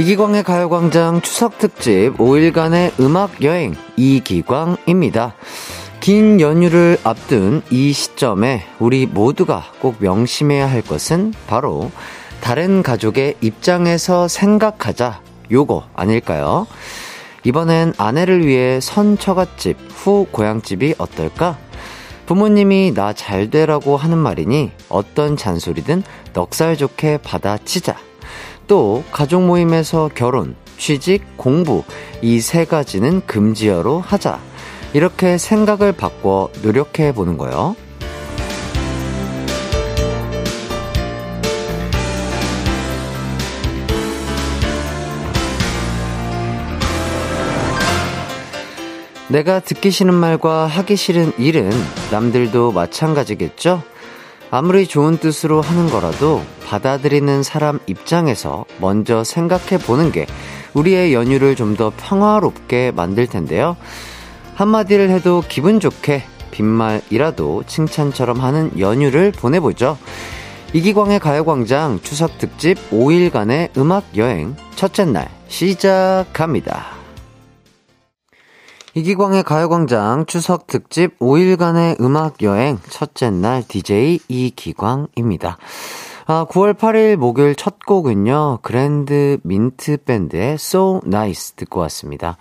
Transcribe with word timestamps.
이기광의 0.00 0.44
가요광장 0.44 1.20
추석특집 1.20 2.16
5일간의 2.16 2.98
음악여행 2.98 3.74
이기광입니다. 3.98 5.34
긴 6.00 6.40
연휴를 6.40 6.96
앞둔 7.04 7.60
이 7.70 7.92
시점에 7.92 8.64
우리 8.78 9.04
모두가 9.04 9.62
꼭 9.78 9.96
명심해야 9.98 10.70
할 10.70 10.80
것은 10.80 11.34
바로 11.46 11.90
다른 12.40 12.82
가족의 12.82 13.34
입장에서 13.42 14.26
생각하자 14.26 15.20
요거 15.52 15.90
아닐까요? 15.94 16.66
이번엔 17.44 17.92
아내를 17.98 18.46
위해 18.46 18.80
선 18.80 19.18
처갓집 19.18 19.76
후 19.96 20.26
고향집이 20.32 20.94
어떨까? 20.96 21.58
부모님이 22.24 22.94
나 22.94 23.12
잘 23.12 23.50
되라고 23.50 23.98
하는 23.98 24.16
말이니 24.16 24.70
어떤 24.88 25.36
잔소리든 25.36 26.04
넉살 26.32 26.78
좋게 26.78 27.18
받아치자. 27.18 28.09
또 28.70 29.02
가족 29.10 29.42
모임에서 29.42 30.08
결혼, 30.14 30.54
취직, 30.78 31.36
공부 31.36 31.82
이 32.22 32.40
세 32.40 32.64
가지는 32.64 33.20
금지어로 33.26 33.98
하자. 33.98 34.38
이렇게 34.92 35.38
생각을 35.38 35.90
바꿔 35.90 36.50
노력해 36.62 37.12
보는 37.12 37.36
거요. 37.36 37.74
내가 49.28 49.58
듣기 49.58 49.90
싫은 49.90 50.14
말과 50.14 50.66
하기 50.68 50.94
싫은 50.94 51.32
일은 51.38 51.70
남들도 52.12 52.70
마찬가지겠죠? 52.70 53.82
아무리 54.50 54.86
좋은 54.86 55.18
뜻으로 55.18 55.60
하는 55.60 55.88
거라도 55.88 56.42
받아들이는 56.66 57.42
사람 57.42 57.78
입장에서 57.86 58.64
먼저 58.80 59.22
생각해 59.22 59.78
보는 59.78 60.10
게 60.10 60.26
우리의 60.74 61.14
연휴를 61.14 61.56
좀 61.56 61.76
더 61.76 61.92
평화롭게 61.96 62.90
만들 62.90 63.26
텐데요. 63.26 63.76
한마디를 64.56 65.08
해도 65.10 65.42
기분 65.48 65.78
좋게 65.80 66.24
빈말이라도 66.50 67.62
칭찬처럼 67.66 68.40
하는 68.40 68.78
연휴를 68.78 69.32
보내보죠. 69.32 69.96
이기광의 70.72 71.20
가요광장 71.20 72.00
추석 72.02 72.38
특집 72.38 72.76
5일간의 72.90 73.76
음악 73.78 74.04
여행 74.16 74.56
첫째 74.76 75.04
날 75.04 75.30
시작합니다. 75.48 76.99
이기광의 79.00 79.44
가요광장 79.44 80.26
추석 80.26 80.66
특집 80.66 81.18
5일간의 81.20 81.98
음악 82.02 82.42
여행 82.42 82.78
첫째 82.90 83.30
날 83.30 83.62
DJ 83.66 84.20
이기광입니다. 84.28 85.56
아, 86.26 86.44
9월 86.50 86.74
8일 86.74 87.16
목요일 87.16 87.54
첫 87.54 87.78
곡은요, 87.86 88.58
그랜드 88.60 89.38
민트 89.42 90.04
밴드의 90.04 90.54
So 90.54 91.00
Nice 91.06 91.56
듣고 91.56 91.80
왔습니다. 91.80 92.36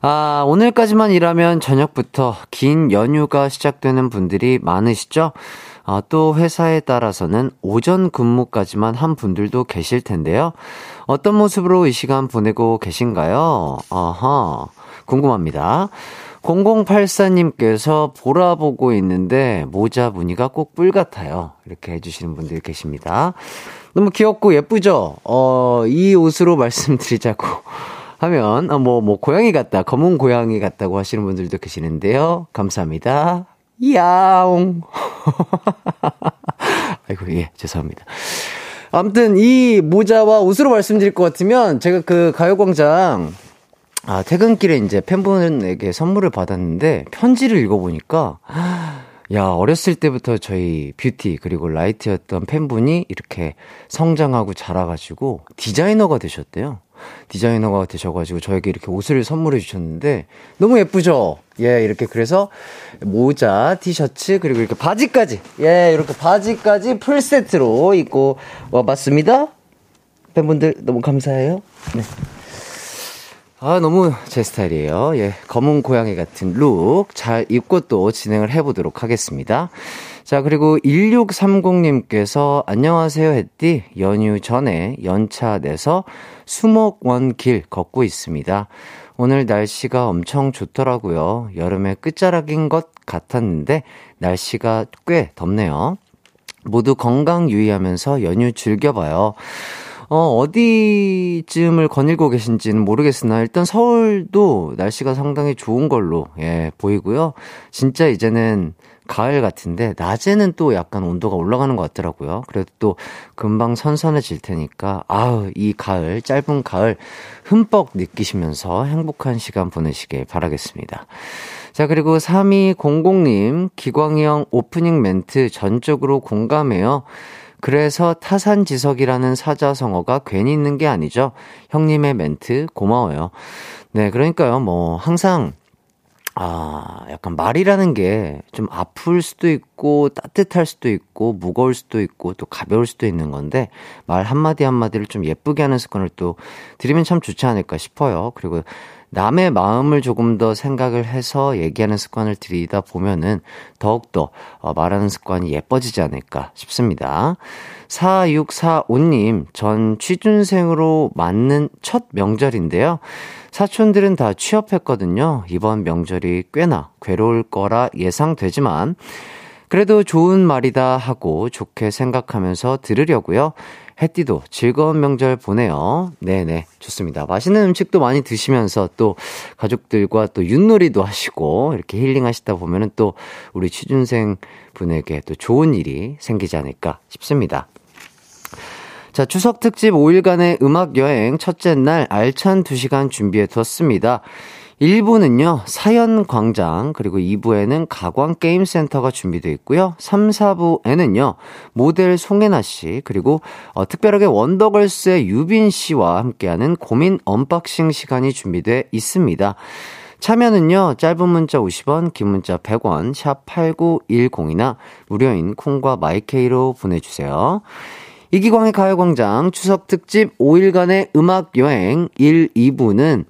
아, 0.00 0.44
오늘까지만 0.46 1.10
일하면 1.10 1.58
저녁부터 1.58 2.36
긴 2.52 2.92
연휴가 2.92 3.48
시작되는 3.48 4.10
분들이 4.10 4.60
많으시죠? 4.62 5.32
아, 5.84 6.02
또 6.08 6.36
회사에 6.36 6.78
따라서는 6.78 7.50
오전 7.62 8.10
근무까지만 8.10 8.94
한 8.94 9.16
분들도 9.16 9.64
계실 9.64 10.02
텐데요. 10.02 10.52
어떤 11.06 11.34
모습으로 11.34 11.88
이 11.88 11.92
시간 11.92 12.28
보내고 12.28 12.78
계신가요? 12.78 13.78
아하. 13.90 14.66
궁금합니다. 15.10 15.88
0084님께서 16.42 18.14
보라 18.14 18.54
보고 18.54 18.94
있는데 18.94 19.66
모자 19.68 20.10
무늬가 20.10 20.48
꼭 20.48 20.74
뿔 20.74 20.92
같아요. 20.92 21.52
이렇게 21.66 21.92
해주시는 21.92 22.34
분들이 22.34 22.60
계십니다. 22.60 23.34
너무 23.92 24.10
귀엽고 24.10 24.54
예쁘죠? 24.54 25.16
어, 25.24 25.84
이 25.86 26.14
옷으로 26.14 26.56
말씀드리자고 26.56 27.46
하면, 28.18 28.70
어, 28.70 28.78
뭐, 28.78 29.00
뭐, 29.00 29.18
고양이 29.18 29.50
같다, 29.50 29.82
검은 29.82 30.18
고양이 30.18 30.60
같다고 30.60 30.98
하시는 30.98 31.24
분들도 31.24 31.58
계시는데요. 31.58 32.46
감사합니다. 32.52 33.46
야옹. 33.94 34.82
아이고, 37.08 37.32
예, 37.32 37.50
죄송합니다. 37.56 38.04
아무튼 38.92 39.36
이 39.38 39.80
모자와 39.80 40.40
옷으로 40.40 40.70
말씀드릴 40.70 41.14
것 41.14 41.24
같으면 41.24 41.80
제가 41.80 42.02
그 42.02 42.32
가요광장 42.36 43.32
아, 44.06 44.22
퇴근길에 44.22 44.78
이제 44.78 45.00
팬분에게 45.00 45.92
선물을 45.92 46.30
받았는데 46.30 47.04
편지를 47.10 47.58
읽어보니까 47.58 48.38
야, 49.32 49.44
어렸을 49.46 49.94
때부터 49.94 50.38
저희 50.38 50.92
뷰티 50.96 51.38
그리고 51.40 51.68
라이트였던 51.68 52.46
팬분이 52.46 53.06
이렇게 53.08 53.54
성장하고 53.88 54.54
자라가지고 54.54 55.42
디자이너가 55.56 56.18
되셨대요. 56.18 56.80
디자이너가 57.28 57.86
되셔가지고 57.86 58.40
저에게 58.40 58.70
이렇게 58.70 58.90
옷을 58.90 59.22
선물해 59.24 59.60
주셨는데 59.60 60.26
너무 60.58 60.78
예쁘죠? 60.80 61.38
예, 61.60 61.82
이렇게 61.84 62.06
그래서 62.06 62.50
모자, 63.00 63.76
티셔츠 63.80 64.38
그리고 64.40 64.60
이렇게 64.60 64.74
바지까지 64.74 65.40
예, 65.60 65.92
이렇게 65.94 66.12
바지까지 66.14 66.98
풀 66.98 67.20
세트로 67.20 67.94
입고 67.94 68.36
와봤습니다. 68.70 69.48
팬분들 70.34 70.74
너무 70.80 71.00
감사해요. 71.00 71.62
네. 71.94 72.02
아, 73.62 73.78
너무 73.78 74.10
제 74.24 74.42
스타일이에요. 74.42 75.18
예. 75.18 75.34
검은 75.46 75.82
고양이 75.82 76.16
같은 76.16 76.54
룩 76.54 77.08
잘 77.12 77.44
입고 77.50 77.80
또 77.80 78.10
진행을 78.10 78.50
해보도록 78.50 79.02
하겠습니다. 79.02 79.68
자, 80.24 80.40
그리고 80.40 80.78
1630님께서 80.78 82.62
안녕하세요 82.66 83.28
했디 83.32 83.84
연휴 83.98 84.40
전에 84.40 84.96
연차 85.04 85.58
내서 85.58 86.04
수목원 86.46 87.34
길 87.34 87.62
걷고 87.68 88.02
있습니다. 88.02 88.66
오늘 89.18 89.44
날씨가 89.44 90.08
엄청 90.08 90.52
좋더라고요. 90.52 91.50
여름의 91.54 91.96
끝자락인 92.00 92.70
것 92.70 92.88
같았는데 93.04 93.82
날씨가 94.16 94.86
꽤 95.06 95.32
덥네요. 95.34 95.98
모두 96.64 96.94
건강 96.94 97.50
유의하면서 97.50 98.22
연휴 98.22 98.52
즐겨봐요. 98.52 99.34
어, 100.12 100.36
어디쯤을 100.38 101.86
거닐고 101.86 102.30
계신지는 102.30 102.84
모르겠으나 102.84 103.40
일단 103.40 103.64
서울도 103.64 104.74
날씨가 104.76 105.14
상당히 105.14 105.54
좋은 105.54 105.88
걸로 105.88 106.26
예, 106.40 106.72
보이고요. 106.78 107.32
진짜 107.70 108.08
이제는 108.08 108.74
가을 109.06 109.40
같은데 109.40 109.94
낮에는 109.96 110.54
또 110.56 110.74
약간 110.74 111.04
온도가 111.04 111.36
올라가는 111.36 111.74
것 111.76 111.82
같더라고요. 111.82 112.42
그래도 112.48 112.70
또 112.80 112.96
금방 113.36 113.76
선선해질 113.76 114.40
테니까 114.40 115.04
아우 115.06 115.52
이 115.54 115.74
가을 115.76 116.22
짧은 116.22 116.64
가을 116.64 116.96
흠뻑 117.44 117.90
느끼시면서 117.94 118.84
행복한 118.86 119.38
시간 119.38 119.70
보내시길 119.70 120.24
바라겠습니다. 120.24 121.06
자, 121.72 121.86
그리고 121.86 122.18
3200님, 122.18 123.70
기광이 123.76 124.24
형 124.24 124.44
오프닝 124.50 125.02
멘트 125.02 125.50
전적으로 125.50 126.18
공감해요. 126.18 127.04
그래서 127.60 128.14
타산지석이라는 128.14 129.34
사자성어가 129.34 130.20
괜히 130.26 130.52
있는 130.52 130.78
게 130.78 130.86
아니죠. 130.86 131.32
형님의 131.70 132.14
멘트 132.14 132.66
고마워요. 132.74 133.30
네, 133.92 134.10
그러니까요. 134.10 134.60
뭐 134.60 134.96
항상 134.96 135.52
아, 136.36 137.04
약간 137.10 137.36
말이라는 137.36 137.92
게 137.94 138.40
좀 138.52 138.66
아플 138.70 139.20
수도 139.20 139.48
있고, 139.50 140.08
따뜻할 140.10 140.64
수도 140.66 140.88
있고, 140.88 141.32
무거울 141.32 141.74
수도 141.74 142.00
있고, 142.00 142.34
또 142.34 142.46
가벼울 142.46 142.86
수도 142.86 143.06
있는 143.06 143.30
건데, 143.30 143.68
말 144.06 144.24
한마디 144.24 144.64
한마디를 144.64 145.06
좀 145.06 145.24
예쁘게 145.24 145.62
하는 145.62 145.78
습관을 145.78 146.08
또 146.16 146.36
들이면 146.78 147.04
참 147.04 147.20
좋지 147.20 147.46
않을까 147.46 147.78
싶어요. 147.78 148.32
그리고 148.34 148.62
남의 149.10 149.50
마음을 149.50 150.02
조금 150.02 150.38
더 150.38 150.54
생각을 150.54 151.04
해서 151.04 151.58
얘기하는 151.58 151.96
습관을 151.96 152.36
들이다 152.36 152.80
보면은 152.80 153.40
더욱더 153.78 154.30
어, 154.58 154.72
말하는 154.72 155.08
습관이 155.08 155.52
예뻐지지 155.52 156.00
않을까 156.00 156.52
싶습니다. 156.54 157.36
4645님, 157.88 159.46
전 159.52 159.98
취준생으로 159.98 161.10
맞는 161.14 161.70
첫 161.82 162.04
명절인데요. 162.12 163.00
사촌들은 163.50 164.14
다 164.14 164.32
취업했거든요. 164.32 165.44
이번 165.50 165.82
명절이 165.82 166.44
꽤나 166.54 166.90
괴로울 167.02 167.42
거라 167.42 167.88
예상되지만, 167.96 168.94
그래도 169.70 170.02
좋은 170.02 170.40
말이다 170.40 170.96
하고 170.96 171.48
좋게 171.48 171.90
생각하면서 171.90 172.78
들으려고요. 172.82 173.52
해띠도 174.02 174.42
즐거운 174.50 175.00
명절 175.00 175.36
보내요. 175.36 176.12
네네, 176.20 176.66
좋습니다. 176.78 177.26
맛있는 177.26 177.62
음식도 177.68 178.00
많이 178.00 178.22
드시면서 178.22 178.88
또 178.96 179.16
가족들과 179.56 180.28
또 180.28 180.44
윷놀이도 180.44 181.02
하시고 181.02 181.74
이렇게 181.74 181.98
힐링 181.98 182.24
하시다 182.26 182.54
보면은 182.54 182.90
또 182.96 183.14
우리 183.52 183.68
취준생 183.68 184.36
분에게 184.74 185.20
또 185.26 185.34
좋은 185.34 185.74
일이 185.74 186.16
생기지 186.18 186.56
않을까 186.56 186.98
싶습니다. 187.08 187.68
자, 189.12 189.24
추석 189.24 189.58
특집 189.60 189.90
5일간의 189.90 190.62
음악 190.62 190.96
여행 190.96 191.36
첫째 191.36 191.74
날 191.74 192.06
알찬 192.08 192.62
2시간 192.62 193.10
준비해 193.10 193.46
두었습니다. 193.46 194.22
1부는요, 194.80 195.60
사연 195.66 196.26
광장, 196.26 196.94
그리고 196.94 197.18
2부에는 197.18 197.86
가광 197.90 198.36
게임센터가 198.40 199.10
준비되어 199.10 199.52
있고요. 199.52 199.94
3, 199.98 200.30
4부에는요, 200.30 201.34
모델 201.74 202.16
송해나 202.16 202.62
씨, 202.62 203.02
그리고 203.04 203.42
어, 203.74 203.86
특별하게 203.86 204.24
원더걸스의 204.24 205.28
유빈 205.28 205.68
씨와 205.68 206.16
함께하는 206.16 206.76
고민 206.76 207.18
unboxing 207.26 207.90
시간이 207.90 208.32
준비되어 208.32 208.84
있습니다. 208.90 209.54
참여는요, 210.18 210.94
짧은 210.96 211.28
문자 211.28 211.58
50원, 211.58 212.14
긴 212.14 212.28
문자 212.28 212.56
100원, 212.56 213.12
샵 213.12 213.44
8910이나 213.44 214.76
무료인 215.08 215.54
콩과 215.56 215.96
마이케이로 215.96 216.74
보내주세요. 216.80 217.60
이기광의 218.30 218.72
가요광장 218.72 219.50
추석 219.50 219.88
특집 219.88 220.38
5일간의 220.38 221.08
음악 221.16 221.50
여행 221.58 222.08
1, 222.16 222.48
2부는 222.54 223.24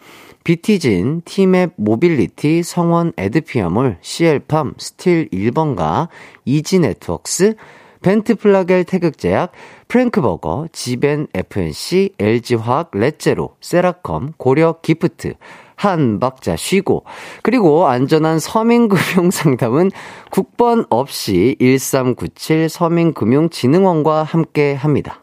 비티진, 0.45 1.23
티맵 1.25 1.75
모빌리티, 1.77 2.63
성원 2.63 3.13
에드피아몰, 3.17 3.99
CL팜, 4.01 4.75
스틸 4.79 5.29
1번가, 5.31 6.09
이지 6.45 6.79
네트웍스, 6.79 7.57
벤트 8.03 8.35
플라겔 8.35 8.85
태극제약, 8.85 9.53
프랭크버거, 9.89 10.69
지벤 10.73 11.27
FNC, 11.35 12.15
LG화학, 12.19 12.91
렛제로, 12.95 13.57
세라컴, 13.61 14.33
고려 14.39 14.77
기프트, 14.81 15.35
한 15.77 16.19
박자 16.19 16.57
쉬고, 16.57 17.05
그리고 17.43 17.87
안전한 17.89 18.39
서민금융 18.39 19.31
상담은 19.33 19.91
국번 20.31 20.87
없이 20.89 21.57
1397 21.61 22.69
서민금융진흥원과 22.69 24.23
함께 24.23 24.75
합니다. 24.75 25.23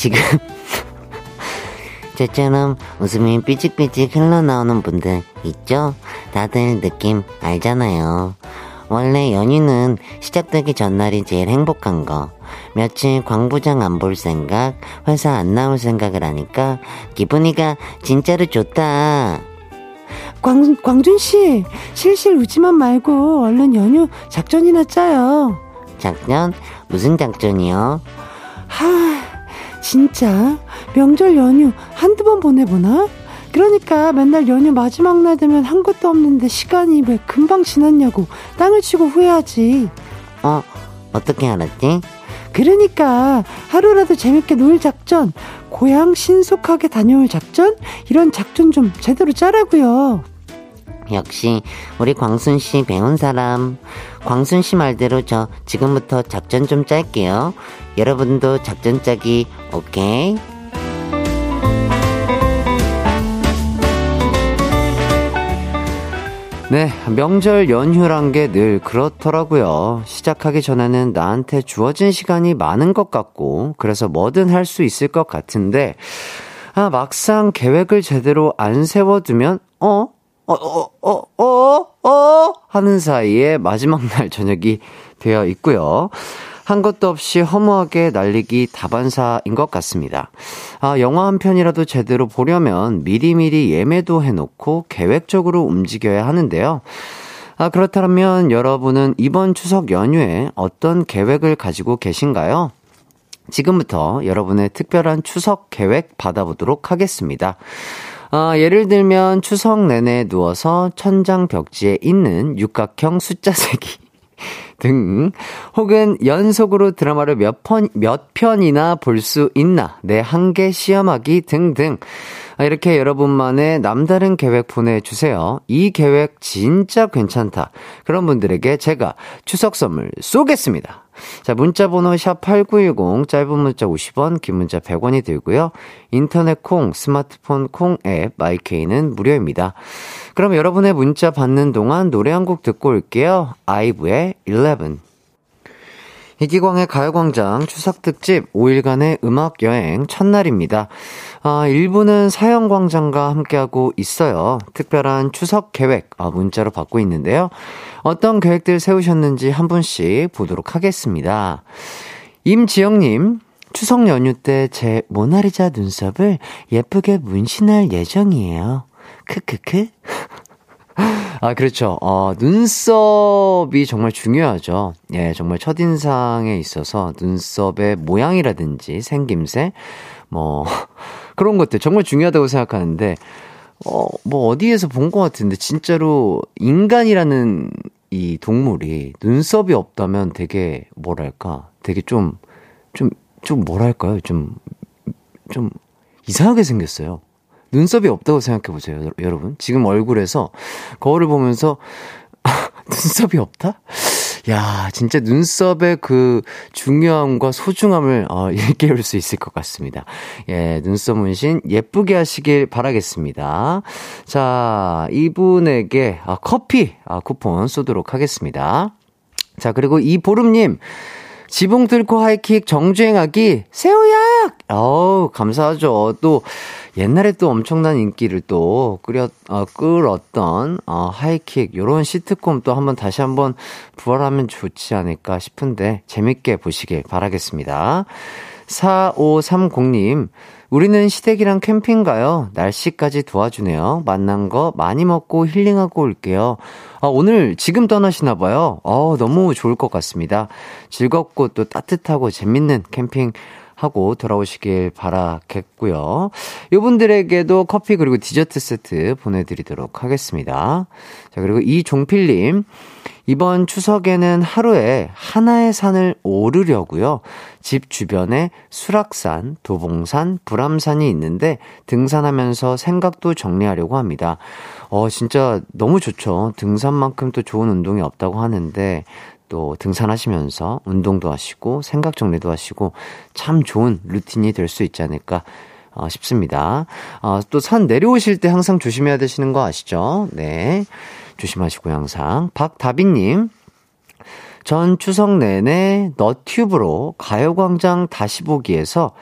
지금 0.00 0.18
저처럼 2.16 2.76
웃음이 3.00 3.42
삐직삐직 3.42 4.16
흘러나오는 4.16 4.80
분들 4.80 5.22
있죠? 5.44 5.94
다들 6.32 6.80
느낌 6.80 7.22
알잖아요. 7.42 8.34
원래 8.88 9.30
연휴는 9.34 9.98
시작되기 10.20 10.72
전날이 10.72 11.22
제일 11.24 11.48
행복한 11.50 12.06
거. 12.06 12.30
며칠 12.74 13.22
광부장 13.22 13.82
안 13.82 13.98
볼 13.98 14.16
생각, 14.16 14.72
회사 15.06 15.32
안 15.32 15.54
나올 15.54 15.76
생각을 15.76 16.24
하니까 16.24 16.78
기분이가 17.14 17.76
진짜로 18.02 18.46
좋다. 18.46 19.38
광, 20.40 20.76
광준씨, 20.82 21.64
실실 21.92 22.38
웃지만 22.38 22.74
말고 22.76 23.44
얼른 23.44 23.74
연휴 23.74 24.08
작전이나 24.30 24.84
짜요. 24.84 25.58
작전? 25.98 26.54
무슨 26.88 27.18
작전이요? 27.18 28.00
하, 28.66 28.86
진짜 29.80 30.58
명절 30.94 31.36
연휴 31.36 31.72
한두 31.94 32.24
번 32.24 32.40
보내보나? 32.40 33.08
그러니까 33.52 34.12
맨날 34.12 34.46
연휴 34.48 34.72
마지막 34.72 35.18
날 35.22 35.36
되면 35.36 35.64
한 35.64 35.82
것도 35.82 36.08
없는데 36.08 36.48
시간이 36.48 37.02
왜 37.06 37.18
금방 37.26 37.64
지났냐고 37.64 38.26
땅을 38.58 38.80
치고 38.80 39.06
후회하지. 39.06 39.88
어, 40.42 40.62
어떻게 41.12 41.48
알았지? 41.48 42.00
그러니까 42.52 43.44
하루라도 43.68 44.14
재밌게 44.14 44.56
놀 44.56 44.80
작전, 44.80 45.32
고향 45.68 46.14
신속하게 46.14 46.88
다녀올 46.88 47.28
작전, 47.28 47.76
이런 48.08 48.32
작전 48.32 48.72
좀 48.72 48.92
제대로 49.00 49.32
짜라고요. 49.32 50.24
역시 51.12 51.62
우리 51.98 52.14
광순 52.14 52.58
씨 52.58 52.84
배운 52.84 53.16
사람. 53.16 53.78
광순 54.24 54.62
씨 54.62 54.76
말대로 54.76 55.22
저 55.22 55.48
지금부터 55.66 56.22
작전 56.22 56.66
좀 56.66 56.84
짤게요. 56.84 57.54
여러분도 57.98 58.62
작전 58.62 59.02
짜기 59.02 59.46
오케이? 59.72 60.36
네, 66.70 66.88
명절 67.16 67.68
연휴란 67.68 68.30
게 68.30 68.46
늘 68.52 68.78
그렇더라고요. 68.78 70.02
시작하기 70.04 70.62
전에는 70.62 71.12
나한테 71.12 71.62
주어진 71.62 72.12
시간이 72.12 72.54
많은 72.54 72.94
것 72.94 73.10
같고, 73.10 73.74
그래서 73.76 74.06
뭐든 74.08 74.50
할 74.50 74.64
수 74.64 74.84
있을 74.84 75.08
것 75.08 75.26
같은데, 75.26 75.96
아, 76.74 76.88
막상 76.88 77.50
계획을 77.52 78.02
제대로 78.02 78.54
안 78.56 78.84
세워두면, 78.84 79.58
어? 79.80 80.08
어, 80.50 80.90
어, 81.00 81.22
어, 81.38 81.44
어, 81.44 82.08
어? 82.08 82.52
하는 82.66 82.98
사이에 82.98 83.56
마지막 83.56 84.02
날 84.06 84.30
저녁이 84.30 84.80
되어 85.20 85.46
있고요. 85.46 86.10
한 86.64 86.82
것도 86.82 87.08
없이 87.08 87.40
허무하게 87.40 88.10
날리기 88.10 88.68
다반사인 88.72 89.54
것 89.54 89.70
같습니다. 89.70 90.30
아, 90.80 90.98
영화 90.98 91.26
한 91.26 91.38
편이라도 91.38 91.84
제대로 91.84 92.26
보려면 92.26 93.04
미리미리 93.04 93.72
예매도 93.72 94.24
해놓고 94.24 94.86
계획적으로 94.88 95.62
움직여야 95.62 96.26
하는데요. 96.26 96.80
아, 97.56 97.68
그렇다면 97.68 98.50
여러분은 98.50 99.14
이번 99.18 99.54
추석 99.54 99.92
연휴에 99.92 100.50
어떤 100.56 101.04
계획을 101.04 101.54
가지고 101.54 101.96
계신가요? 101.96 102.72
지금부터 103.50 104.22
여러분의 104.24 104.70
특별한 104.72 105.22
추석 105.22 105.70
계획 105.70 106.16
받아보도록 106.18 106.90
하겠습니다. 106.90 107.56
아, 108.32 108.56
예를 108.56 108.86
들면 108.86 109.42
추석 109.42 109.86
내내 109.86 110.28
누워서 110.28 110.90
천장 110.94 111.48
벽지에 111.48 111.98
있는 112.00 112.56
육각형 112.56 113.18
숫자 113.18 113.50
세기 113.50 113.99
등 114.80 115.30
혹은 115.76 116.16
연속으로 116.24 116.90
드라마를 116.92 117.36
몇 117.36 117.62
편, 117.62 117.88
몇 117.94 118.34
편이나 118.34 118.96
볼 118.96 119.20
수 119.20 119.50
있나 119.54 119.98
내 120.02 120.18
한계 120.18 120.72
시험하기 120.72 121.42
등등 121.42 121.98
아, 122.56 122.64
이렇게 122.64 122.98
여러분만의 122.98 123.80
남다른 123.80 124.36
계획 124.36 124.66
보내주세요. 124.66 125.60
이 125.66 125.90
계획 125.92 126.42
진짜 126.42 127.06
괜찮다. 127.06 127.70
그런 128.04 128.26
분들에게 128.26 128.76
제가 128.76 129.14
추석 129.46 129.76
선물 129.76 130.10
쏘겠습니다. 130.20 131.04
자, 131.42 131.54
문자 131.54 131.88
번호 131.88 132.10
샵8910 132.10 133.28
짧은 133.28 133.58
문자 133.58 133.86
50원, 133.86 134.42
긴 134.42 134.56
문자 134.56 134.78
100원이 134.78 135.24
들고요. 135.24 135.70
인터넷 136.10 136.62
콩, 136.62 136.92
스마트폰 136.92 137.68
콩 137.68 137.96
앱 138.06 138.34
마이케이는 138.36 139.14
무료입니다. 139.16 139.72
그럼 140.34 140.54
여러분의 140.54 140.92
문자 140.92 141.30
받는 141.30 141.72
동안 141.72 142.10
노래 142.10 142.30
한 142.32 142.44
곡 142.44 142.62
듣고 142.62 142.88
올게요. 142.90 143.54
아이브의 143.66 144.34
11. 144.46 144.98
이기광의 146.42 146.86
가요광장 146.86 147.66
추석특집 147.66 148.50
5일간의 148.54 149.22
음악여행 149.22 150.06
첫날입니다. 150.06 150.88
아, 151.42 151.64
1부는 151.66 152.30
사연광장과 152.30 153.28
함께하고 153.28 153.92
있어요. 153.98 154.58
특별한 154.72 155.32
추석 155.32 155.72
계획, 155.72 156.08
아, 156.16 156.30
문자로 156.30 156.70
받고 156.70 156.98
있는데요. 157.00 157.50
어떤 158.02 158.40
계획들 158.40 158.80
세우셨는지 158.80 159.50
한 159.50 159.68
분씩 159.68 160.32
보도록 160.32 160.74
하겠습니다. 160.74 161.62
임지영님, 162.44 163.40
추석 163.74 164.08
연휴 164.08 164.32
때 164.32 164.66
제 164.68 165.02
모나리자 165.08 165.68
눈썹을 165.74 166.38
예쁘게 166.72 167.18
문신할 167.18 167.92
예정이에요. 167.92 168.84
크크크. 169.30 169.86
아, 171.40 171.54
그렇죠. 171.54 171.96
어, 172.02 172.34
눈썹이 172.38 173.86
정말 173.86 174.12
중요하죠. 174.12 174.92
예, 175.14 175.32
정말 175.32 175.58
첫인상에 175.58 176.58
있어서 176.58 177.12
눈썹의 177.20 177.96
모양이라든지 177.96 179.00
생김새, 179.00 179.72
뭐, 180.28 180.64
그런 181.36 181.56
것들 181.58 181.78
정말 181.80 182.04
중요하다고 182.04 182.48
생각하는데, 182.48 183.14
어, 183.86 184.06
뭐 184.24 184.48
어디에서 184.48 184.88
본 184.88 185.10
것 185.10 185.20
같은데, 185.20 185.56
진짜로 185.56 186.42
인간이라는 186.56 187.70
이 188.10 188.38
동물이 188.38 189.14
눈썹이 189.22 189.72
없다면 189.72 190.32
되게, 190.34 190.88
뭐랄까, 190.96 191.70
되게 191.82 192.02
좀, 192.02 192.36
좀, 192.92 193.08
좀 193.42 193.60
뭐랄까요? 193.60 194.20
좀, 194.20 194.56
좀 195.50 195.70
이상하게 196.28 196.64
생겼어요. 196.64 197.22
눈썹이 197.72 198.08
없다고 198.08 198.40
생각해 198.40 198.74
보세요, 198.74 199.10
여러분. 199.20 199.56
지금 199.58 199.84
얼굴에서 199.84 200.50
거울을 200.98 201.26
보면서 201.26 201.76
눈썹이 202.88 203.40
없다? 203.40 203.80
야, 204.48 204.88
진짜 204.92 205.20
눈썹의 205.20 205.98
그 206.00 206.40
중요함과 206.72 207.52
소중함을 207.52 208.26
어, 208.30 208.50
일깨울 208.52 209.02
수 209.02 209.16
있을 209.16 209.38
것 209.38 209.52
같습니다. 209.54 210.04
예, 210.48 210.80
눈썹 210.82 211.18
문신 211.18 211.60
예쁘게 211.68 212.14
하시길 212.14 212.66
바라겠습니다. 212.66 213.82
자, 214.24 215.08
이분에게 215.10 216.20
아, 216.24 216.36
커피 216.36 216.94
아, 217.04 217.20
쿠폰 217.20 217.68
쏘도록 217.68 218.14
하겠습니다. 218.14 218.94
자, 219.58 219.72
그리고 219.72 220.00
이보름님. 220.00 220.78
지붕 221.50 221.88
뚫고 221.88 222.20
하이킥 222.20 222.66
정주행하기 222.66 223.64
새우약! 223.72 224.56
어우, 224.68 225.30
감사하죠. 225.32 226.14
또, 226.20 226.42
옛날에 226.96 227.32
또 227.32 227.50
엄청난 227.50 227.96
인기를 227.96 228.42
또 228.46 229.00
끌었, 229.02 229.32
어, 229.48 229.64
끌었던, 229.64 230.78
어, 230.86 231.10
하이킥, 231.12 231.74
요런 231.74 232.04
시트콤 232.04 232.62
또 232.62 232.74
한번 232.74 232.94
다시 232.94 233.20
한번 233.20 233.54
부활하면 233.96 234.46
좋지 234.46 234.94
않을까 234.94 235.40
싶은데, 235.40 236.02
재밌게 236.06 236.56
보시길 236.56 237.02
바라겠습니다. 237.08 238.06
4530님, 238.68 240.28
우리는 240.70 241.08
시댁이랑 241.08 241.58
캠핑 241.58 242.04
가요. 242.04 242.48
날씨까지 242.54 243.24
도와주네요. 243.24 244.04
만난 244.06 244.48
거 244.48 244.72
많이 244.76 245.04
먹고 245.04 245.46
힐링하고 245.46 246.00
올게요. 246.00 246.58
아, 247.00 247.08
오늘 247.08 247.56
지금 247.56 247.88
떠나시나 247.88 248.36
봐요. 248.36 248.78
어, 248.84 249.16
너무 249.18 249.52
좋을 249.52 249.74
것 249.74 249.90
같습니다. 249.90 250.46
즐겁고 250.88 251.48
또 251.48 251.64
따뜻하고 251.64 252.30
재밌는 252.30 252.84
캠핑 252.92 253.32
하고 253.74 254.14
돌아오시길 254.14 254.90
바라겠고요. 254.90 256.30
이분들에게도 256.70 257.64
커피 257.64 257.96
그리고 257.96 258.18
디저트 258.18 258.60
세트 258.60 259.16
보내드리도록 259.16 260.04
하겠습니다. 260.04 260.86
자, 261.34 261.40
그리고 261.40 261.60
이종필님. 261.60 262.64
이번 263.30 263.68
추석에는 263.68 264.42
하루에 264.42 265.08
하나의 265.14 265.72
산을 265.72 266.16
오르려고요. 266.24 267.20
집 267.62 267.88
주변에 267.88 268.50
수락산, 268.70 269.56
도봉산, 269.62 270.40
불암산이 270.44 271.08
있는데 271.10 271.58
등산하면서 271.86 272.76
생각도 272.76 273.34
정리하려고 273.34 273.96
합니다. 273.96 274.36
어, 274.88 275.08
진짜 275.08 275.60
너무 275.72 276.00
좋죠. 276.00 276.54
등산만큼 276.56 277.30
또 277.30 277.42
좋은 277.42 277.68
운동이 277.68 278.00
없다고 278.00 278.40
하는데 278.40 279.04
또 279.48 279.76
등산하시면서 279.78 280.80
운동도 280.84 281.30
하시고 281.30 281.82
생각 281.82 282.16
정리도 282.16 282.50
하시고 282.50 282.90
참 283.34 283.62
좋은 283.62 284.00
루틴이 284.08 284.52
될 284.54 284.66
수 284.66 284.82
있지 284.82 285.04
않을까 285.04 285.44
어, 285.92 286.08
싶습니다. 286.08 286.86
어, 287.22 287.38
또 287.50 287.60
산 287.60 287.86
내려오실 287.86 288.38
때 288.38 288.48
항상 288.48 288.80
조심해야 288.80 289.18
되시는 289.18 289.52
거 289.52 289.64
아시죠? 289.64 290.26
네. 290.32 290.84
조심하시고 291.40 291.90
항상. 291.90 292.50
박다비님. 292.54 293.48
전 294.62 294.98
추석 294.98 295.38
내내 295.38 296.12
너튜브로 296.16 297.14
가요광장 297.16 298.08
다시 298.08 298.44
보기에서 298.44 299.12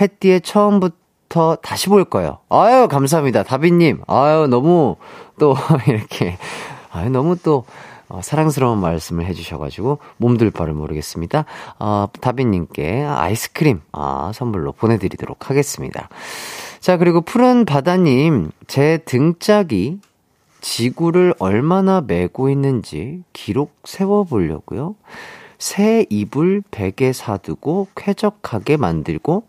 햇띠에 0.00 0.40
처음부터 0.40 1.56
다시 1.62 1.88
볼 1.88 2.04
거예요. 2.04 2.38
아유, 2.48 2.88
감사합니다. 2.88 3.44
다비님. 3.44 4.02
아유, 4.08 4.48
너무 4.48 4.96
또 5.38 5.54
이렇게. 5.86 6.36
아유, 6.90 7.10
너무 7.10 7.36
또 7.36 7.64
어, 8.08 8.20
사랑스러운 8.22 8.78
말씀을 8.78 9.26
해주셔가지고 9.26 9.98
몸둘 10.16 10.50
바를 10.50 10.72
모르겠습니다. 10.72 11.44
어, 11.78 12.06
다빈님께 12.20 13.04
아이스크림 13.04 13.82
아, 13.92 14.32
선물로 14.34 14.72
보내드리도록 14.72 15.50
하겠습니다. 15.50 16.08
자 16.80 16.96
그리고 16.96 17.20
푸른 17.20 17.66
바다님 17.66 18.50
제 18.66 18.98
등짝이 19.04 20.00
지구를 20.68 21.32
얼마나 21.38 22.02
메고 22.02 22.50
있는지 22.50 23.22
기록 23.32 23.72
세워보려고요. 23.84 24.96
새 25.58 26.04
이불 26.10 26.62
베개 26.70 27.14
사두고 27.14 27.88
쾌적하게 27.96 28.76
만들고 28.76 29.44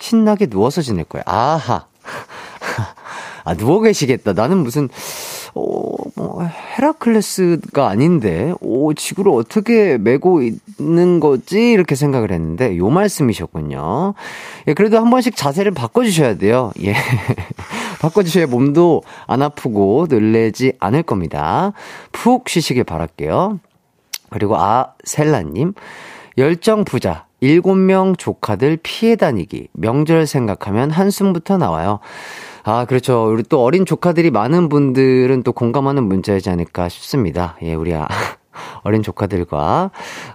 신나게 0.00 0.46
누워서 0.46 0.82
지낼 0.82 1.04
거예요. 1.04 1.22
아하. 1.26 1.86
아, 3.44 3.54
누워 3.54 3.80
계시겠다. 3.80 4.32
나는 4.32 4.58
무슨, 4.58 4.88
어, 5.54 5.94
뭐, 6.14 6.42
헤라클레스가 6.44 7.88
아닌데, 7.88 8.52
오, 8.60 8.94
지구를 8.94 9.32
어떻게 9.32 9.98
메고 9.98 10.42
있는 10.42 11.20
거지? 11.20 11.72
이렇게 11.72 11.94
생각을 11.94 12.30
했는데, 12.30 12.76
요 12.76 12.88
말씀이셨군요. 12.88 14.14
예, 14.68 14.74
그래도 14.74 14.98
한 14.98 15.10
번씩 15.10 15.36
자세를 15.36 15.72
바꿔주셔야 15.72 16.36
돼요. 16.36 16.72
예. 16.82 16.94
바꿔주셔야 18.00 18.46
몸도 18.46 19.02
안 19.26 19.42
아프고 19.42 20.06
늘래지 20.08 20.72
않을 20.78 21.02
겁니다. 21.02 21.72
푹 22.12 22.48
쉬시길 22.48 22.84
바랄게요. 22.84 23.60
그리고 24.30 24.56
아, 24.56 24.94
셀라님. 25.04 25.74
열정 26.38 26.84
부자. 26.84 27.26
일곱 27.40 27.74
명 27.76 28.14
조카들 28.16 28.78
피해 28.82 29.16
다니기. 29.16 29.68
명절 29.72 30.26
생각하면 30.26 30.90
한숨부터 30.90 31.58
나와요. 31.58 32.00
아, 32.64 32.84
그렇죠. 32.84 33.30
우리 33.32 33.42
또 33.42 33.62
어린 33.62 33.86
조카들이 33.86 34.30
많은 34.30 34.68
분들은 34.68 35.42
또 35.42 35.52
공감하는 35.52 36.04
문자이지 36.04 36.50
않을까 36.50 36.88
싶습니다. 36.88 37.56
예, 37.62 37.74
우리 37.74 37.94
아, 37.94 38.06
어린 38.82 39.02
조카들과, 39.02 39.90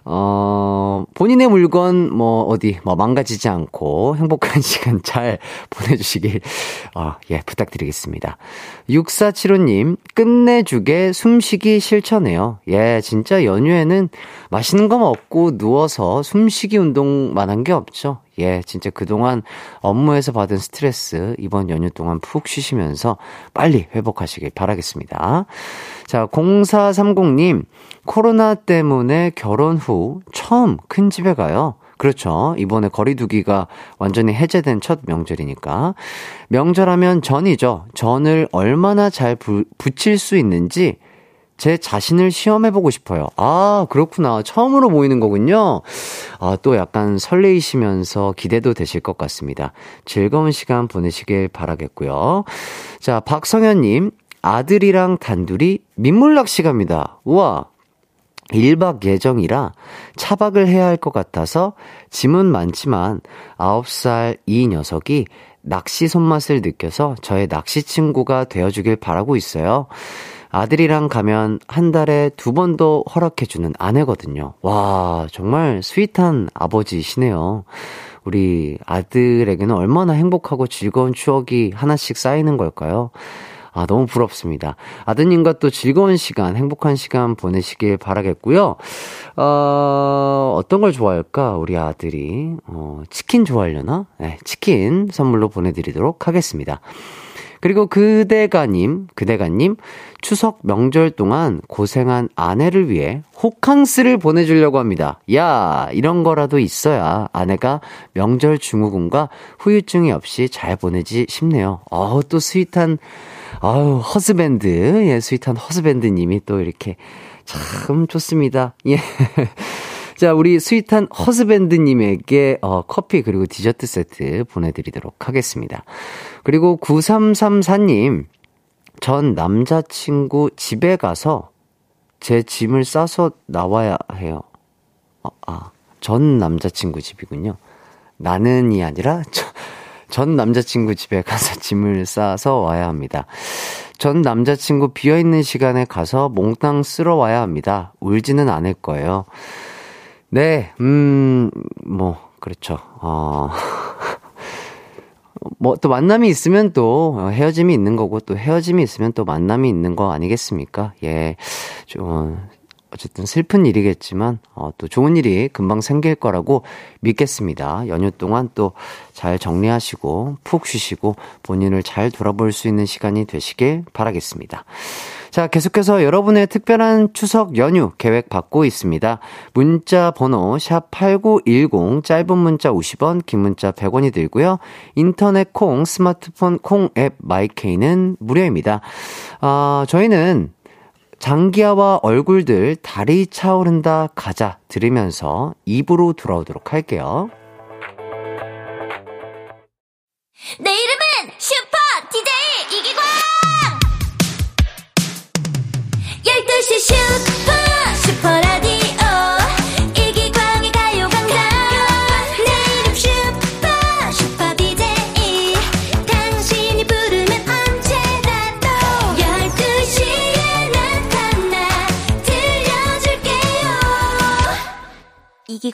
어, 0.05 1.03
본인의 1.13 1.48
물건, 1.48 2.12
뭐, 2.13 2.44
어디, 2.44 2.79
뭐, 2.84 2.96
망가지지 2.96 3.50
않고 3.50 4.15
행복한 4.17 4.62
시간 4.63 5.01
잘 5.03 5.38
보내주시길, 5.70 6.39
어, 6.96 7.13
예, 7.32 7.41
부탁드리겠습니다. 7.46 8.38
6475님, 8.89 9.98
끝내주게 10.15 11.12
숨쉬기 11.13 11.79
실천해요. 11.79 12.60
예, 12.70 13.01
진짜 13.01 13.44
연휴에는 13.44 14.10
맛있는 14.50 14.89
거 14.89 14.98
먹고 14.98 15.58
누워서 15.58 16.24
숨쉬기 16.24 16.77
운동만 16.77 17.50
한 17.50 17.63
게 17.65 17.72
없죠. 17.74 18.20
예, 18.39 18.61
진짜 18.65 18.89
그동안 18.89 19.43
업무에서 19.79 20.31
받은 20.31 20.57
스트레스 20.57 21.35
이번 21.39 21.69
연휴 21.69 21.89
동안 21.89 22.19
푹 22.19 22.47
쉬시면서 22.47 23.17
빨리 23.53 23.87
회복하시길 23.95 24.51
바라겠습니다. 24.55 25.45
자, 26.07 26.25
0430님, 26.27 27.65
코로나 28.05 28.55
때문에 28.55 29.31
결혼 29.35 29.77
후 29.77 30.21
처음 30.33 30.77
큰 30.87 31.09
집에 31.09 31.33
가요. 31.33 31.75
그렇죠. 31.97 32.55
이번에 32.57 32.89
거리두기가 32.89 33.67
완전히 33.97 34.33
해제된 34.33 34.81
첫 34.81 34.99
명절이니까. 35.05 35.95
명절하면 36.49 37.21
전이죠. 37.21 37.85
전을 37.93 38.49
얼마나 38.51 39.09
잘 39.09 39.35
부, 39.35 39.63
붙일 39.77 40.17
수 40.17 40.35
있는지 40.35 40.97
제 41.57 41.77
자신을 41.77 42.31
시험해보고 42.31 42.89
싶어요. 42.89 43.27
아, 43.38 43.88
그렇구나. 43.89 44.41
처음으로 44.43 44.89
모이는 44.89 45.19
거군요. 45.19 45.81
아, 46.39 46.57
또 46.62 46.75
약간 46.75 47.17
설레이시면서 47.17 48.33
기대도 48.35 48.74
되실 48.74 49.01
것 49.01 49.17
같습니다. 49.17 49.71
즐거운 50.05 50.51
시간 50.51 50.88
보내시길 50.88 51.47
바라겠고요. 51.50 52.43
자, 53.00 53.19
박성현님, 53.21 54.12
아들이랑 54.41 55.17
단둘이 55.17 55.79
민물낚시 55.95 56.62
갑니다. 56.63 57.19
우와. 57.24 57.65
1박 58.51 59.03
예정이라 59.03 59.71
차박을 60.17 60.67
해야 60.67 60.85
할 60.85 60.97
것 60.97 61.12
같아서 61.12 61.74
짐은 62.12 62.45
많지만 62.45 63.21
9살 63.57 64.38
이 64.45 64.67
녀석이 64.67 65.25
낚시 65.62 66.07
손맛을 66.07 66.62
느껴서 66.62 67.15
저의 67.24 67.47
낚시 67.47 67.81
친구가 67.81 68.43
되어주길 68.43 68.97
바라고 68.97 69.35
있어요. 69.35 69.88
아들이랑 70.55 71.09
가면 71.09 71.59
한 71.67 71.91
달에 71.91 72.31
두 72.38 72.53
번도 72.53 73.03
허락해주는 73.13 73.74
아내거든요. 73.77 74.53
와, 74.62 75.27
정말 75.29 75.83
스윗한 75.83 76.47
아버지시네요. 76.53 77.65
우리 78.24 78.77
아들에게는 78.85 79.75
얼마나 79.75 80.13
행복하고 80.13 80.67
즐거운 80.67 81.13
추억이 81.13 81.71
하나씩 81.75 82.15
쌓이는 82.15 82.55
걸까요? 82.55 83.09
아, 83.74 83.85
너무 83.85 84.05
부럽습니다. 84.05 84.77
아드님과 85.03 85.59
또 85.59 85.69
즐거운 85.69 86.15
시간, 86.15 86.55
행복한 86.55 86.95
시간 86.95 87.35
보내시길 87.35 87.97
바라겠고요. 87.97 88.77
어, 89.35 90.55
어떤 90.57 90.79
걸 90.79 90.93
좋아할까? 90.93 91.57
우리 91.57 91.75
아들이. 91.75 92.55
어, 92.67 93.03
치킨 93.09 93.43
좋아하려나? 93.43 94.05
네, 94.17 94.38
치킨 94.45 95.09
선물로 95.12 95.50
보내드리도록 95.50 96.29
하겠습니다. 96.29 96.79
그리고 97.65 97.88
그대가님, 97.88 99.07
그대가님, 99.15 99.77
추석 100.22 100.60
명절 100.62 101.10
동안 101.10 101.62
고생한 101.67 102.29
아내를 102.36 102.91
위해 102.91 103.24
호캉스를 103.41 104.19
보내주려고 104.19 104.77
합니다. 104.77 105.19
야, 105.34 105.89
이런 105.91 106.22
거라도 106.22 106.60
있어야 106.60 107.27
아내가 107.34 107.81
명절 108.13 108.60
증후군과 108.60 109.29
후유증이 109.57 110.12
없이 110.12 110.48
잘 110.48 110.75
보내지 110.75 111.25
싶네요. 111.27 111.79
어우, 111.89 112.25
또 112.25 112.38
스윗한, 112.38 113.00
아유, 113.62 113.98
허스밴드, 113.98 114.67
예, 115.07 115.19
sweet한 115.19 115.57
husband님이 115.57 116.41
또 116.45 116.62
이렇게 116.62 116.98
참 117.45 118.05
좋습니다. 118.05 118.75
예. 118.86 119.00
자, 120.15 120.34
우리 120.34 120.62
sweet한 120.62 121.07
husband님에게 121.07 122.59
어, 122.62 122.84
커피 122.84 123.22
그리고 123.22 123.45
디저트 123.45 123.86
세트 123.86 124.45
보내드리도록 124.45 125.27
하겠습니다. 125.27 125.84
그리고 126.43 126.77
9334님, 126.77 128.25
전 129.01 129.36
남자친구 129.36 130.51
집에 130.55 130.95
가서 130.95 131.50
제 132.22 132.43
짐을 132.43 132.86
싸서 132.86 133.31
나와야 133.45 133.98
해요. 134.15 134.41
아, 135.22 135.29
아, 135.48 135.72
전 136.00 136.38
남자친구 136.38 137.01
집이군요. 137.01 137.57
나는이 138.15 138.86
아니라 138.86 139.22
저, 139.31 139.45
전 140.10 140.38
남자친구 140.38 140.95
집에 140.95 141.24
가서 141.24 141.60
짐을 141.60 142.05
싸서 142.05 142.60
와야 142.60 142.88
합니다. 142.88 143.25
전 143.98 144.22
남자친구 144.22 144.93
비어있는 144.93 145.43
시간에 145.43 145.84
가서 145.84 146.29
몽땅 146.29 146.84
쓸어 146.84 147.15
와야 147.15 147.41
합니다. 147.41 147.93
울지는 148.00 148.48
않을 148.48 148.75
거예요. 148.75 149.25
네, 150.29 150.72
음, 150.82 151.50
뭐, 151.86 152.17
그렇죠. 152.39 152.77
어, 153.01 153.50
뭐, 155.60 155.75
또 155.77 155.89
만남이 155.89 156.27
있으면 156.27 156.74
또 156.74 157.29
헤어짐이 157.32 157.74
있는 157.74 157.96
거고, 157.96 158.20
또 158.20 158.36
헤어짐이 158.36 158.84
있으면 158.84 159.13
또 159.13 159.25
만남이 159.25 159.70
있는 159.70 159.96
거 159.96 160.12
아니겠습니까? 160.12 160.94
예. 161.03 161.36
좀, 161.86 162.39
어쨌든 162.91 163.25
슬픈 163.25 163.65
일이겠지만 163.65 164.39
어, 164.53 164.70
또 164.77 164.88
좋은 164.88 165.17
일이 165.17 165.50
금방 165.50 165.82
생길 165.82 166.15
거라고 166.15 166.63
믿겠습니다. 167.01 167.89
연휴 167.89 168.10
동안 168.10 168.50
또 168.55 168.72
잘 169.15 169.39
정리하시고 169.39 170.38
푹 170.44 170.67
쉬시고 170.67 171.15
본인을 171.41 171.84
잘 171.84 172.12
돌아볼 172.12 172.51
수 172.51 172.67
있는 172.67 172.86
시간이 172.86 173.25
되시길 173.25 173.86
바라겠습니다. 173.94 174.65
자, 175.35 175.47
계속해서 175.47 176.01
여러분의 176.05 176.47
특별한 176.47 177.11
추석 177.11 177.57
연휴 177.57 177.91
계획 177.97 178.29
받고 178.29 178.63
있습니다. 178.63 179.19
문자 179.53 180.11
번호 180.11 180.55
샵8910 180.55 182.05
짧은 182.05 182.37
문자 182.37 182.71
50원, 182.71 183.25
긴 183.25 183.41
문자 183.41 183.73
100원이 183.73 184.13
들고요. 184.13 184.59
인터넷 184.95 185.51
콩, 185.51 185.83
스마트폰 185.83 186.57
콩 186.59 186.87
앱 186.97 187.15
마이케이는 187.17 188.15
무료입니다. 188.21 188.79
아, 189.41 189.85
저희는 189.89 190.53
장기하와 191.19 191.99
얼굴들 192.01 192.77
다리 192.77 193.27
차오른다 193.27 194.07
가자 194.15 194.59
들으면서 194.69 195.53
입으로 195.65 196.13
돌아오도록 196.13 196.71
할게요. 196.71 197.29
내 200.61 200.71
이름은 200.71 201.04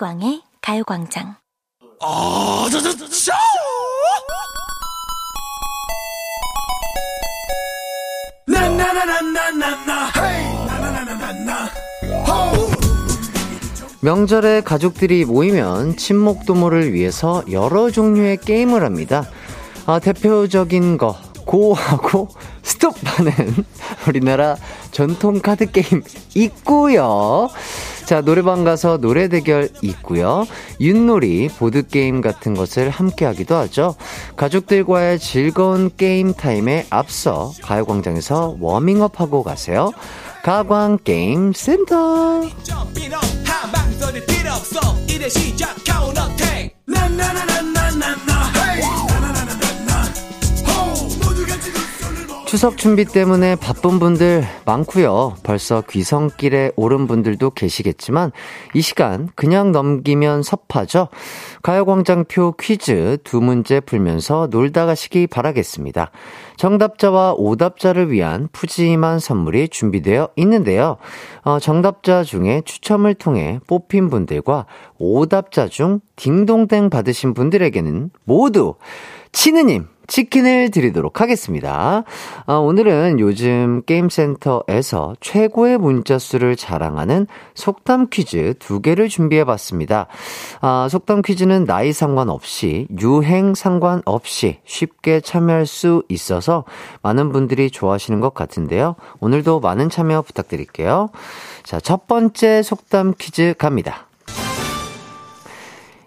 이기광의 0.01 0.41
가요광장. 0.61 1.35
당신이 2.01 2.31
부르면 7.01 8.31
언제라도 8.47 8.47
12시에 8.47 9.11
나타나 10.07 10.40
명절에 14.03 14.61
가족들이 14.61 15.25
모이면 15.25 15.95
친목 15.95 16.45
도모를 16.47 16.91
위해서 16.91 17.43
여러 17.51 17.91
종류의 17.91 18.37
게임을 18.37 18.83
합니다. 18.83 19.29
아, 19.85 19.99
대표적인 19.99 20.97
거 20.97 21.15
고하고 21.45 22.29
스톱하는 22.63 23.33
우리나라 24.07 24.57
전통 24.91 25.39
카드 25.39 25.69
게임 25.71 26.01
있고요. 26.35 27.49
자, 28.05 28.21
노래방 28.21 28.63
가서 28.63 28.97
노래 28.97 29.27
대결 29.27 29.69
있고요. 29.81 30.45
윷놀이, 30.79 31.47
보드 31.47 31.85
게임 31.87 32.21
같은 32.21 32.55
것을 32.55 32.89
함께 32.89 33.25
하기도 33.25 33.55
하죠. 33.55 33.95
가족들과의 34.35 35.19
즐거운 35.19 35.91
게임 35.95 36.33
타임에 36.33 36.87
앞서 36.89 37.53
가요광장에서 37.61 38.57
워밍업 38.59 39.21
하고 39.21 39.43
가세요. 39.43 39.91
가광 40.43 40.97
게임 41.03 41.53
센터. 41.53 42.41
추석 52.51 52.77
준비 52.77 53.05
때문에 53.05 53.55
바쁜 53.55 53.97
분들 53.97 54.43
많고요. 54.65 55.35
벌써 55.41 55.81
귀성길에 55.89 56.73
오른 56.75 57.07
분들도 57.07 57.51
계시겠지만 57.51 58.33
이 58.73 58.81
시간 58.81 59.29
그냥 59.35 59.71
넘기면 59.71 60.43
섭하죠. 60.43 61.07
가요광장표 61.63 62.55
퀴즈 62.59 63.19
두 63.23 63.39
문제 63.39 63.79
풀면서 63.79 64.49
놀다 64.51 64.85
가시기 64.85 65.27
바라겠습니다. 65.27 66.11
정답자와 66.61 67.33
오답자를 67.39 68.11
위한 68.11 68.47
푸짐한 68.51 69.17
선물이 69.17 69.69
준비되어 69.69 70.29
있는데요. 70.35 70.97
어, 71.41 71.57
정답자 71.57 72.23
중에 72.23 72.61
추첨을 72.65 73.15
통해 73.15 73.59
뽑힌 73.65 74.11
분들과 74.11 74.67
오답자 74.99 75.69
중 75.69 76.01
딩동댕 76.17 76.91
받으신 76.91 77.33
분들에게는 77.33 78.11
모두 78.25 78.75
치느님 79.31 79.87
치킨을 80.11 80.71
드리도록 80.71 81.21
하겠습니다. 81.21 82.03
아, 82.45 82.53
오늘은 82.53 83.21
요즘 83.21 83.81
게임센터에서 83.85 85.15
최고의 85.21 85.77
문자 85.77 86.19
수를 86.19 86.57
자랑하는 86.57 87.27
속담 87.55 88.07
퀴즈 88.11 88.55
두 88.59 88.81
개를 88.81 89.07
준비해 89.07 89.45
봤습니다. 89.45 90.07
아, 90.59 90.89
속담 90.91 91.21
퀴즈는 91.21 91.63
나이 91.63 91.93
상관없이, 91.93 92.87
유행 92.99 93.55
상관없이 93.55 94.59
쉽게 94.65 95.21
참여할 95.21 95.65
수 95.65 96.03
있어서 96.09 96.65
많은 97.01 97.31
분들이 97.31 97.71
좋아하시는 97.71 98.19
것 98.19 98.33
같은데요. 98.33 98.97
오늘도 99.21 99.61
많은 99.61 99.89
참여 99.89 100.23
부탁드릴게요. 100.23 101.09
자, 101.63 101.79
첫 101.79 102.07
번째 102.07 102.61
속담 102.63 103.13
퀴즈 103.17 103.53
갑니다. 103.57 104.07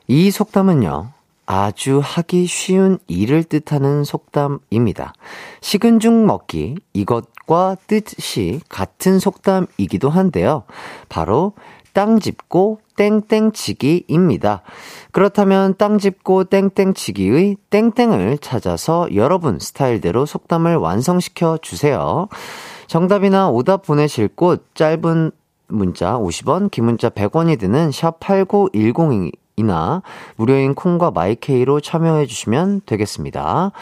이 0.06 0.30
속담은요, 0.30 1.13
아주 1.46 2.00
하기 2.02 2.46
쉬운 2.46 2.98
일을 3.06 3.44
뜻하는 3.44 4.04
속담입니다. 4.04 5.12
식은 5.60 6.00
죽 6.00 6.12
먹기, 6.12 6.76
이것과 6.92 7.76
뜻이 7.86 8.60
같은 8.68 9.18
속담이기도 9.18 10.10
한데요. 10.10 10.64
바로 11.08 11.52
땅 11.92 12.18
짚고 12.18 12.80
땡땡치기입니다. 12.96 14.62
그렇다면 15.12 15.76
땅 15.78 15.98
짚고 15.98 16.44
땡땡치기의 16.44 17.56
땡땡을 17.70 18.38
찾아서 18.38 19.08
여러분 19.14 19.58
스타일대로 19.58 20.26
속담을 20.26 20.76
완성시켜 20.76 21.58
주세요. 21.62 22.28
정답이나 22.88 23.48
오답 23.48 23.82
보내실 23.82 24.28
곳 24.28 24.74
짧은 24.74 25.30
문자 25.68 26.18
50원, 26.18 26.70
긴 26.70 26.84
문자 26.84 27.08
100원이 27.08 27.58
드는 27.58 27.90
샵 27.90 28.20
8910 28.20 29.32
이 29.56 29.60
이나 29.60 30.02
무료인 30.36 30.74
콩과 30.74 31.10
마이케이로 31.12 31.80
참여해 31.80 32.26
주시면 32.26 32.82
되겠습니다. 32.86 33.72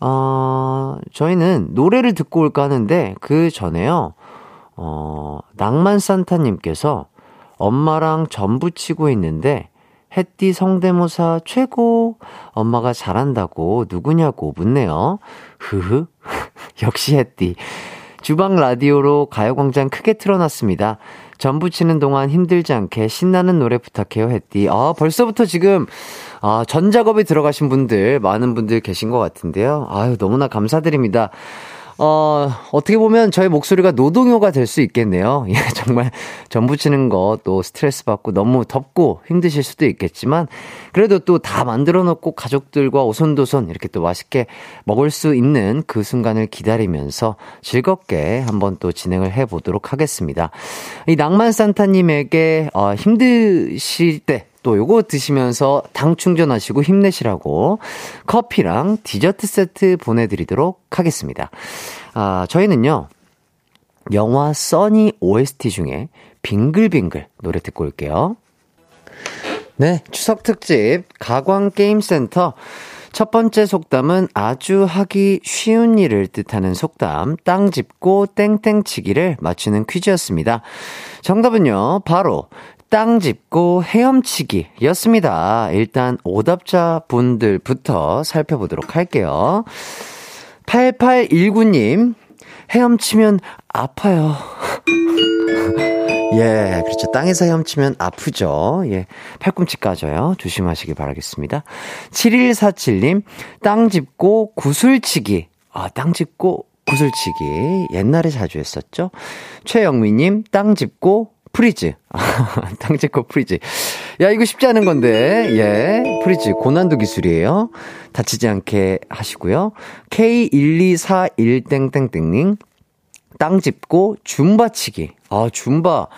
어, 0.00 0.98
저희는 1.12 1.68
노래를 1.72 2.14
듣고 2.14 2.40
올까 2.40 2.62
하는데 2.64 3.14
그 3.20 3.50
전에요. 3.50 4.14
어, 4.76 5.40
낭만 5.56 5.98
산타 5.98 6.38
님께서 6.38 7.06
엄마랑 7.58 8.28
전부 8.28 8.70
치고 8.70 9.10
있는데 9.10 9.68
햇띠 10.16 10.52
성대모사 10.52 11.40
최고 11.44 12.16
엄마가 12.52 12.92
잘한다고 12.92 13.84
누구냐고 13.88 14.52
묻네요. 14.56 15.18
흐흐 15.58 16.06
역시 16.82 17.16
햇띠 17.16 17.54
주방 18.22 18.56
라디오로 18.56 19.26
가요광장 19.26 19.88
크게 19.88 20.14
틀어놨습니다. 20.14 20.98
전부 21.40 21.70
치는 21.70 21.98
동안 21.98 22.30
힘들지 22.30 22.72
않게 22.72 23.08
신나는 23.08 23.58
노래 23.58 23.78
부탁해요, 23.78 24.30
했디. 24.30 24.68
아, 24.68 24.92
벌써부터 24.96 25.46
지금, 25.46 25.86
아, 26.42 26.64
전 26.68 26.90
작업에 26.90 27.24
들어가신 27.24 27.68
분들, 27.70 28.20
많은 28.20 28.54
분들 28.54 28.80
계신 28.80 29.10
것 29.10 29.18
같은데요. 29.18 29.88
아유, 29.90 30.16
너무나 30.18 30.46
감사드립니다. 30.46 31.30
어, 32.02 32.50
어떻게 32.72 32.96
보면 32.96 33.30
저의 33.30 33.50
목소리가 33.50 33.92
노동요가 33.92 34.50
될 34.50 34.66
수 34.66 34.80
있겠네요. 34.80 35.44
예, 35.50 35.54
정말 35.74 36.10
전 36.48 36.66
부 36.66 36.76
치는 36.78 37.08
거 37.10 37.36
또 37.44 37.60
스트레스 37.62 38.04
받고 38.04 38.32
너무 38.32 38.64
덥고 38.64 39.20
힘드실 39.26 39.62
수도 39.62 39.84
있겠지만, 39.86 40.46
그래도 40.92 41.18
또 41.18 41.38
다 41.38 41.64
만들어 41.64 42.02
놓고 42.04 42.32
가족들과 42.32 43.04
오손도손 43.04 43.68
이렇게 43.68 43.88
또 43.88 44.00
맛있게 44.00 44.46
먹을 44.84 45.10
수 45.10 45.34
있는 45.34 45.82
그 45.86 46.02
순간을 46.02 46.46
기다리면서 46.46 47.36
즐겁게 47.60 48.40
한번 48.40 48.76
또 48.80 48.92
진행을 48.92 49.32
해 49.32 49.44
보도록 49.44 49.92
하겠습니다. 49.92 50.50
이 51.06 51.16
낭만 51.16 51.52
산타님에게 51.52 52.70
어, 52.72 52.94
힘드실 52.94 54.20
때, 54.20 54.46
또 54.62 54.76
요거 54.76 55.02
드시면서 55.02 55.82
당 55.92 56.16
충전하시고 56.16 56.82
힘내시라고 56.82 57.78
커피랑 58.26 58.98
디저트 59.02 59.46
세트 59.46 59.96
보내드리도록 59.98 60.82
하겠습니다. 60.90 61.50
아, 62.14 62.46
저희는요, 62.48 63.08
영화 64.12 64.52
써니 64.52 65.14
OST 65.20 65.70
중에 65.70 66.08
빙글빙글 66.42 67.26
노래 67.42 67.60
듣고 67.60 67.84
올게요. 67.84 68.36
네, 69.76 70.02
추석 70.10 70.42
특집 70.42 71.04
가광 71.18 71.70
게임 71.70 72.00
센터 72.00 72.54
첫 73.12 73.30
번째 73.30 73.66
속담은 73.66 74.28
아주 74.34 74.84
하기 74.84 75.40
쉬운 75.42 75.98
일을 75.98 76.26
뜻하는 76.28 76.74
속담, 76.74 77.36
땅 77.44 77.70
짚고 77.70 78.26
땡땡치기를 78.34 79.38
맞추는 79.40 79.86
퀴즈였습니다. 79.86 80.62
정답은요, 81.22 82.02
바로 82.04 82.48
땅 82.90 83.20
짚고 83.20 83.84
헤엄치기 83.84 84.66
였습니다. 84.82 85.70
일단 85.70 86.18
오답자 86.24 87.02
분들부터 87.06 88.24
살펴보도록 88.24 88.96
할게요. 88.96 89.64
8819님, 90.66 92.14
헤엄치면 92.74 93.38
아파요. 93.68 94.34
예, 96.34 96.82
그렇죠. 96.84 97.10
땅에서 97.12 97.44
헤엄치면 97.44 97.94
아프죠. 97.98 98.82
예, 98.86 99.06
팔꿈치 99.38 99.78
까져요. 99.78 100.34
조심하시기 100.38 100.94
바라겠습니다. 100.94 101.62
7147님, 102.10 103.22
땅 103.62 103.88
짚고 103.88 104.54
구슬치기. 104.54 105.46
아, 105.72 105.88
땅 105.90 106.12
짚고 106.12 106.66
구슬치기. 106.86 107.88
옛날에 107.92 108.30
자주 108.30 108.58
했었죠. 108.58 109.12
최영미님, 109.64 110.42
땅 110.50 110.74
짚고 110.74 111.30
freeze. 111.52 111.92
땅 112.78 113.01
짚고 113.01 113.24
freeze. 113.24 113.58
야, 114.20 114.30
이거 114.30 114.44
쉽지 114.44 114.66
않은 114.66 114.84
건데, 114.84 115.48
예. 115.56 116.02
freeze. 116.24 116.52
고난도 116.52 116.98
기술이에요. 116.98 117.70
다치지 118.12 118.48
않게 118.48 118.98
하시고요. 119.08 119.72
K1241땡땡땡님. 120.10 122.56
땅 123.38 123.60
짚고 123.60 124.16
줌바치기. 124.24 125.12
아, 125.30 125.48
줌바. 125.52 126.08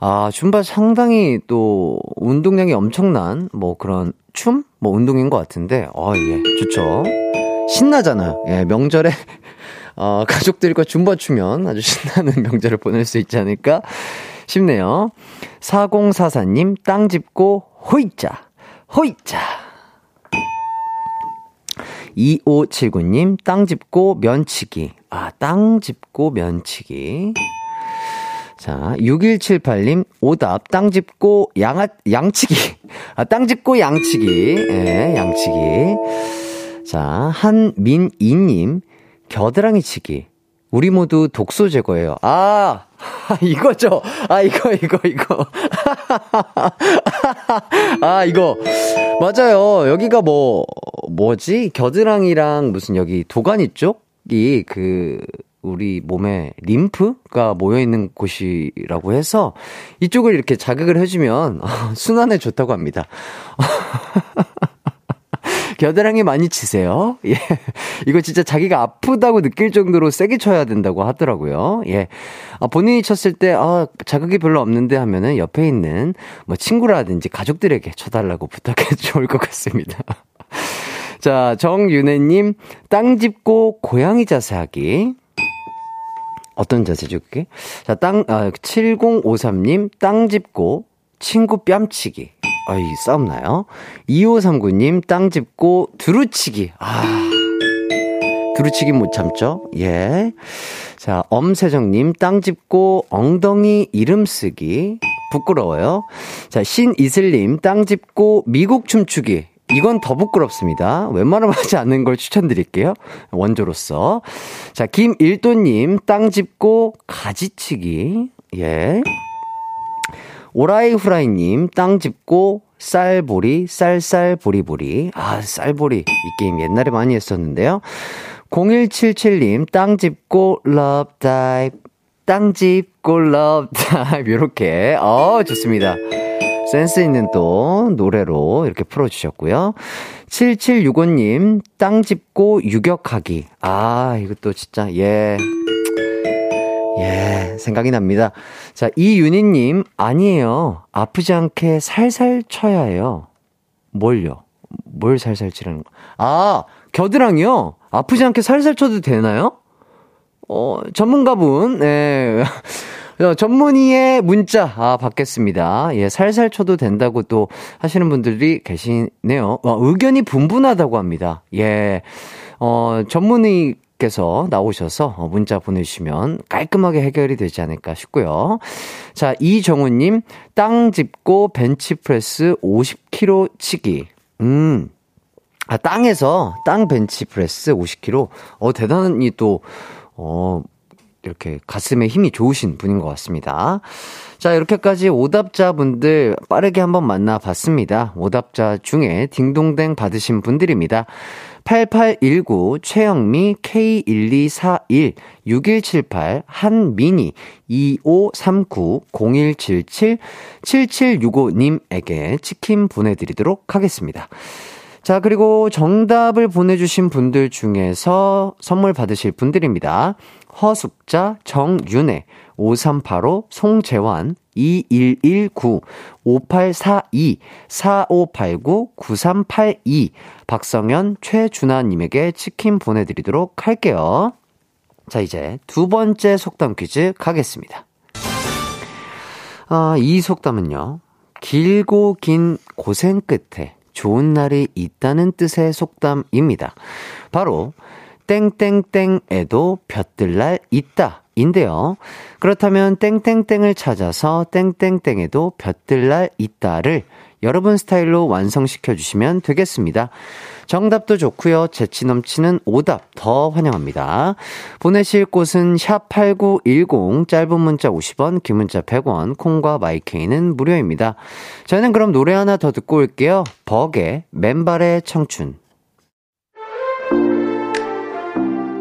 아, 0.00 0.30
줌바 0.32 0.62
상당히 0.62 1.38
또 1.46 2.00
운동량이 2.16 2.72
엄청난 2.72 3.48
뭐 3.52 3.76
그런 3.76 4.12
춤? 4.32 4.64
뭐 4.78 4.92
운동인 4.92 5.28
것 5.30 5.38
같은데, 5.38 5.88
아, 5.94 6.12
예. 6.16 6.42
좋죠. 6.58 7.04
신나잖아요. 7.68 8.44
예, 8.48 8.64
명절에 8.64 9.10
어, 9.96 10.24
가족들과 10.26 10.84
줌바 10.84 11.16
추면 11.16 11.66
아주 11.66 11.80
신나는 11.80 12.34
명절을 12.44 12.78
보낼 12.78 13.04
수 13.04 13.18
있지 13.18 13.38
않을까 13.38 13.82
싶네요. 14.52 15.10
4044님, 15.60 16.76
땅 16.84 17.08
짚고, 17.08 17.64
호이자, 17.90 18.46
호이자. 18.94 19.38
2579님, 22.16 23.42
땅 23.42 23.66
짚고 23.66 24.16
면치기. 24.20 24.92
아, 25.10 25.30
땅 25.38 25.80
짚고 25.80 26.32
면치기. 26.32 27.34
자, 28.58 28.94
6178님, 28.98 30.04
오답, 30.20 30.68
땅 30.68 30.90
짚고 30.90 31.52
양아, 31.58 31.88
양치기. 32.10 32.54
아, 33.16 33.24
땅 33.24 33.46
짚고 33.46 33.78
양치기. 33.78 34.56
예, 34.70 35.14
양치기. 35.16 35.56
자, 36.86 37.00
한민이님, 37.34 38.82
겨드랑이 39.28 39.80
치기. 39.80 40.26
우리 40.72 40.88
모두 40.90 41.28
독소 41.30 41.68
제거예요. 41.68 42.16
아, 42.22 42.86
이거죠. 43.42 44.00
아, 44.28 44.40
이거, 44.40 44.72
이거, 44.72 44.98
이거. 45.04 45.46
아, 48.00 48.24
이거. 48.24 48.56
맞아요. 49.20 49.88
여기가 49.90 50.22
뭐, 50.22 50.64
뭐지? 51.10 51.70
겨드랑이랑 51.74 52.72
무슨 52.72 52.96
여기 52.96 53.22
도가니 53.28 53.74
쪽이 53.74 54.64
그, 54.66 55.20
우리 55.60 56.00
몸에 56.02 56.54
림프가 56.62 57.54
모여있는 57.54 58.10
곳이라고 58.14 59.12
해서 59.12 59.52
이쪽을 60.00 60.34
이렇게 60.34 60.56
자극을 60.56 60.98
해주면 60.98 61.60
순환에 61.94 62.38
좋다고 62.38 62.72
합니다. 62.72 63.04
겨드랑이 65.82 66.22
많이 66.22 66.48
치세요. 66.48 67.18
예. 67.26 67.34
이거 68.06 68.20
진짜 68.20 68.44
자기가 68.44 68.80
아프다고 68.82 69.40
느낄 69.40 69.72
정도로 69.72 70.10
세게 70.10 70.38
쳐야 70.38 70.64
된다고 70.64 71.02
하더라고요. 71.02 71.82
예. 71.88 72.06
아, 72.60 72.68
본인이 72.68 73.02
쳤을 73.02 73.32
때, 73.32 73.52
아, 73.52 73.88
자극이 74.06 74.38
별로 74.38 74.60
없는데 74.60 74.94
하면은 74.94 75.36
옆에 75.38 75.66
있는 75.66 76.14
뭐 76.46 76.54
친구라든지 76.54 77.28
가족들에게 77.28 77.90
쳐달라고 77.96 78.46
부탁해도 78.52 78.94
좋을 78.94 79.26
것 79.26 79.38
같습니다. 79.38 79.98
자, 81.18 81.56
정윤혜님, 81.58 82.54
땅 82.88 83.18
짚고 83.18 83.80
고양이 83.80 84.24
자세 84.24 84.54
하기. 84.54 85.14
어떤 86.54 86.84
자세죠, 86.84 87.18
그게? 87.18 87.46
자, 87.82 87.96
땅, 87.96 88.22
아, 88.28 88.50
7053님, 88.50 89.90
땅 89.98 90.28
짚고 90.28 90.84
친구 91.18 91.64
뺨치기. 91.64 92.30
어이, 92.68 92.94
싸움 93.04 93.24
나요? 93.24 93.66
2539님, 94.08 95.06
땅 95.06 95.30
짚고 95.30 95.90
두루치기. 95.98 96.72
아, 96.78 97.30
두루치기 98.56 98.92
못 98.92 99.12
참죠? 99.12 99.68
예. 99.76 100.32
자, 100.96 101.24
엄세정님, 101.30 102.12
땅 102.14 102.40
짚고 102.40 103.06
엉덩이 103.10 103.88
이름 103.92 104.26
쓰기. 104.26 105.00
부끄러워요. 105.32 106.04
자, 106.50 106.62
신이슬님, 106.62 107.58
땅 107.60 107.84
짚고 107.84 108.44
미국 108.46 108.86
춤추기. 108.86 109.46
이건 109.72 110.00
더 110.00 110.14
부끄럽습니다. 110.14 111.08
웬만하면 111.08 111.54
하지 111.56 111.76
않는 111.78 112.04
걸 112.04 112.16
추천드릴게요. 112.16 112.94
원조로서. 113.30 114.20
자, 114.74 114.86
김일도님, 114.86 116.00
땅 116.06 116.30
짚고 116.30 116.94
가지치기. 117.06 118.30
예. 118.58 119.02
오라이 120.54 120.92
후라이님, 120.92 121.68
땅 121.68 121.98
짚고 121.98 122.62
쌀보리, 122.78 123.66
쌀쌀 123.68 124.36
보리보리. 124.36 125.12
아, 125.14 125.40
쌀보리. 125.40 126.00
이 126.00 126.04
게임 126.38 126.60
옛날에 126.60 126.90
많이 126.90 127.14
했었는데요. 127.14 127.80
0177님, 128.50 129.70
땅 129.70 129.96
짚고 129.96 130.60
love 130.66 131.12
dive. 131.18 131.78
땅 132.26 132.52
짚고 132.52 133.20
love 133.20 133.68
dive. 133.72 134.32
요렇게. 134.32 134.98
어, 135.00 135.42
좋습니다. 135.46 135.96
센스 136.70 137.00
있는 137.00 137.28
또 137.32 137.90
노래로 137.96 138.64
이렇게 138.66 138.84
풀어주셨고요. 138.84 139.74
7765님, 140.28 141.60
땅 141.78 142.02
짚고 142.02 142.62
유격하기. 142.64 143.46
아, 143.60 144.18
이것도 144.22 144.52
진짜, 144.54 144.92
예. 144.94 145.36
예, 146.98 147.56
생각이 147.58 147.90
납니다. 147.90 148.32
자, 148.74 148.90
이윤희님, 148.96 149.84
아니에요. 149.96 150.84
아프지 150.92 151.32
않게 151.32 151.80
살살 151.80 152.44
쳐야 152.48 152.82
해요. 152.82 153.28
뭘요? 153.90 154.44
뭘 154.84 155.18
살살 155.18 155.50
치라는 155.50 155.82
거? 155.82 155.90
아, 156.18 156.64
겨드랑이요? 156.92 157.76
아프지 157.90 158.24
않게 158.24 158.42
살살 158.42 158.74
쳐도 158.74 159.00
되나요? 159.00 159.58
어, 160.48 160.80
전문가분, 160.94 161.82
예. 161.82 162.44
전문의의 163.36 164.20
문자, 164.22 164.64
아, 164.76 164.96
받겠습니다. 164.96 165.90
예, 165.94 166.08
살살 166.08 166.50
쳐도 166.50 166.76
된다고 166.76 167.22
또 167.22 167.48
하시는 167.78 168.08
분들이 168.08 168.62
계시네요. 168.64 169.58
어, 169.62 169.76
의견이 169.80 170.22
분분하다고 170.22 170.98
합니다. 170.98 171.42
예. 171.54 172.02
어, 172.58 173.02
전문의 173.08 173.76
께서 174.02 174.48
나오셔서 174.50 175.28
문자 175.30 175.60
보내주시면 175.60 176.40
깔끔하게 176.48 177.02
해결이 177.02 177.36
되지 177.36 177.60
않을까 177.60 177.94
싶고요. 177.94 178.58
자, 179.14 179.34
이정우님, 179.38 180.22
땅 180.54 180.90
짚고 180.90 181.48
벤치프레스 181.52 182.56
50kg 182.62 183.58
치기. 183.60 184.08
음, 184.40 184.90
아, 185.68 185.76
땅에서 185.76 186.56
땅 186.66 186.88
벤치프레스 186.88 187.74
50kg. 187.74 188.28
어, 188.58 188.72
대단히 188.72 189.30
또, 189.30 189.60
어, 190.16 190.62
이렇게 191.22 191.60
가슴에 191.68 192.08
힘이 192.08 192.32
좋으신 192.32 192.78
분인 192.78 192.98
것 192.98 193.06
같습니다. 193.10 193.80
자, 194.38 194.54
이렇게까지 194.54 195.08
오답자 195.08 195.72
분들 195.72 196.34
빠르게 196.48 196.80
한번 196.80 197.06
만나봤습니다. 197.06 198.14
오답자 198.16 198.78
중에 198.82 199.28
딩동댕 199.30 199.94
받으신 199.94 200.40
분들입니다. 200.40 201.06
8819 201.64 202.78
최영미 202.82 203.56
K1241 203.62 205.14
6178 205.46 206.42
한미니 206.46 207.32
2539 207.68 209.02
0177 209.12 210.18
7765님에게 210.62 212.42
치킨 212.42 212.88
보내드리도록 212.88 213.74
하겠습니다. 213.74 214.28
자, 215.02 215.18
그리고 215.18 215.68
정답을 215.68 216.46
보내주신 216.46 217.10
분들 217.10 217.50
중에서 217.50 218.54
선물 218.60 218.92
받으실 218.92 219.32
분들입니다. 219.32 220.14
허숙자, 220.60 221.38
정윤혜, 221.42 222.24
5385, 222.62 223.44
송재환, 223.50 224.36
2119, 224.54 225.80
5842, 226.24 227.38
4589, 227.68 228.90
9382, 228.96 230.10
박성현, 230.46 231.16
최준하님에게 231.20 232.32
치킨 232.32 232.78
보내드리도록 232.78 233.66
할게요. 233.66 234.32
자, 235.08 235.20
이제 235.20 235.58
두 235.66 235.88
번째 235.88 236.36
속담 236.36 236.74
퀴즈 236.76 237.12
가겠습니다. 237.18 237.86
아, 239.68 239.96
이 239.98 240.20
속담은요. 240.20 241.00
길고 241.40 242.16
긴 242.20 242.58
고생 242.76 243.20
끝에 243.20 243.74
좋은 243.92 244.32
날이 244.32 244.68
있다는 244.74 245.32
뜻의 245.32 245.72
속담입니다. 245.72 246.74
바로 247.32 247.72
땡땡땡에도 248.26 249.78
볕들 249.88 250.36
날 250.36 250.58
있다. 250.70 251.21
인데요. 251.34 251.96
그렇다면 252.38 252.96
땡땡땡을 252.96 253.74
찾아서 253.74 254.44
땡땡땡에도 254.50 255.52
볕들 255.58 256.08
날 256.08 256.30
있다를 256.38 257.04
여러분 257.42 257.76
스타일로 257.76 258.28
완성시켜 258.28 258.94
주시면 258.94 259.40
되겠습니다. 259.40 260.10
정답도 260.66 261.16
좋고요. 261.16 261.68
재치 261.68 262.06
넘치는 262.06 262.60
오답 262.64 263.14
더 263.16 263.48
환영합니다. 263.48 264.36
보내실 264.78 265.26
곳은 265.26 265.74
샵8910 265.74 267.26
짧은 267.26 267.60
문자 267.60 267.90
50원, 267.90 268.42
긴 268.42 268.56
문자 268.56 268.80
100원, 268.80 269.36
콩과 269.36 269.78
마이케이는 269.78 270.56
무료입니다. 270.56 271.16
저는 271.66 271.92
그럼 271.92 272.12
노래 272.12 272.32
하나 272.32 272.56
더 272.56 272.70
듣고 272.70 272.98
올게요. 272.98 273.42
벅의 273.64 274.24
맨발의 274.30 275.02
청춘. 275.02 275.61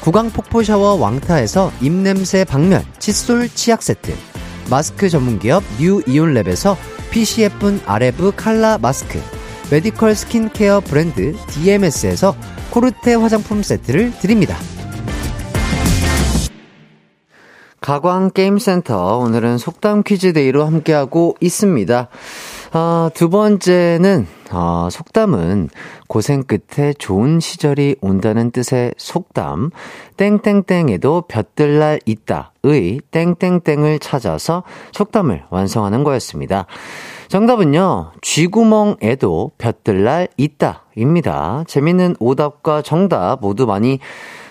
구강 0.00 0.30
폭포 0.30 0.62
샤워 0.62 0.94
왕타에서 0.94 1.72
입냄새 1.80 2.44
박멸 2.44 2.82
칫솔 2.98 3.48
치약 3.48 3.82
세트, 3.82 4.14
마스크 4.70 5.08
전문기업 5.08 5.62
뉴 5.78 6.00
이온랩에서 6.02 6.76
예쁜 7.38 7.80
아레브 7.86 8.32
칼라 8.36 8.76
마스크, 8.76 9.18
메디컬 9.70 10.14
스킨케어 10.14 10.80
브랜드 10.80 11.34
DMS에서 11.48 12.36
코르테 12.70 13.14
화장품 13.14 13.62
세트를 13.62 14.12
드립니다. 14.18 14.56
가광 17.80 18.32
게임센터 18.32 19.18
오늘은 19.18 19.58
속담 19.58 20.02
퀴즈 20.02 20.32
day로 20.32 20.64
함께하고 20.66 21.36
있습니다. 21.40 22.08
아, 22.78 23.10
두 23.14 23.30
번째는 23.30 24.26
아, 24.50 24.90
속담은 24.92 25.70
고생 26.08 26.42
끝에 26.42 26.92
좋은 26.92 27.40
시절이 27.40 27.96
온다는 28.02 28.50
뜻의 28.50 28.92
속담 28.98 29.70
땡땡땡에도 30.18 31.22
볕들 31.26 31.78
날 31.78 32.00
있다 32.04 32.52
의 32.64 33.00
땡땡땡을 33.12 33.98
찾아서 34.00 34.62
속담을 34.92 35.44
완성하는 35.48 36.04
거였습니다. 36.04 36.66
정답은요. 37.28 38.12
쥐구멍에도 38.20 39.52
볕들 39.56 40.04
날 40.04 40.28
있다 40.36 40.84
입니다. 40.96 41.64
재밌는 41.66 42.16
오답과 42.20 42.82
정답 42.82 43.40
모두 43.40 43.64
많이 43.64 44.00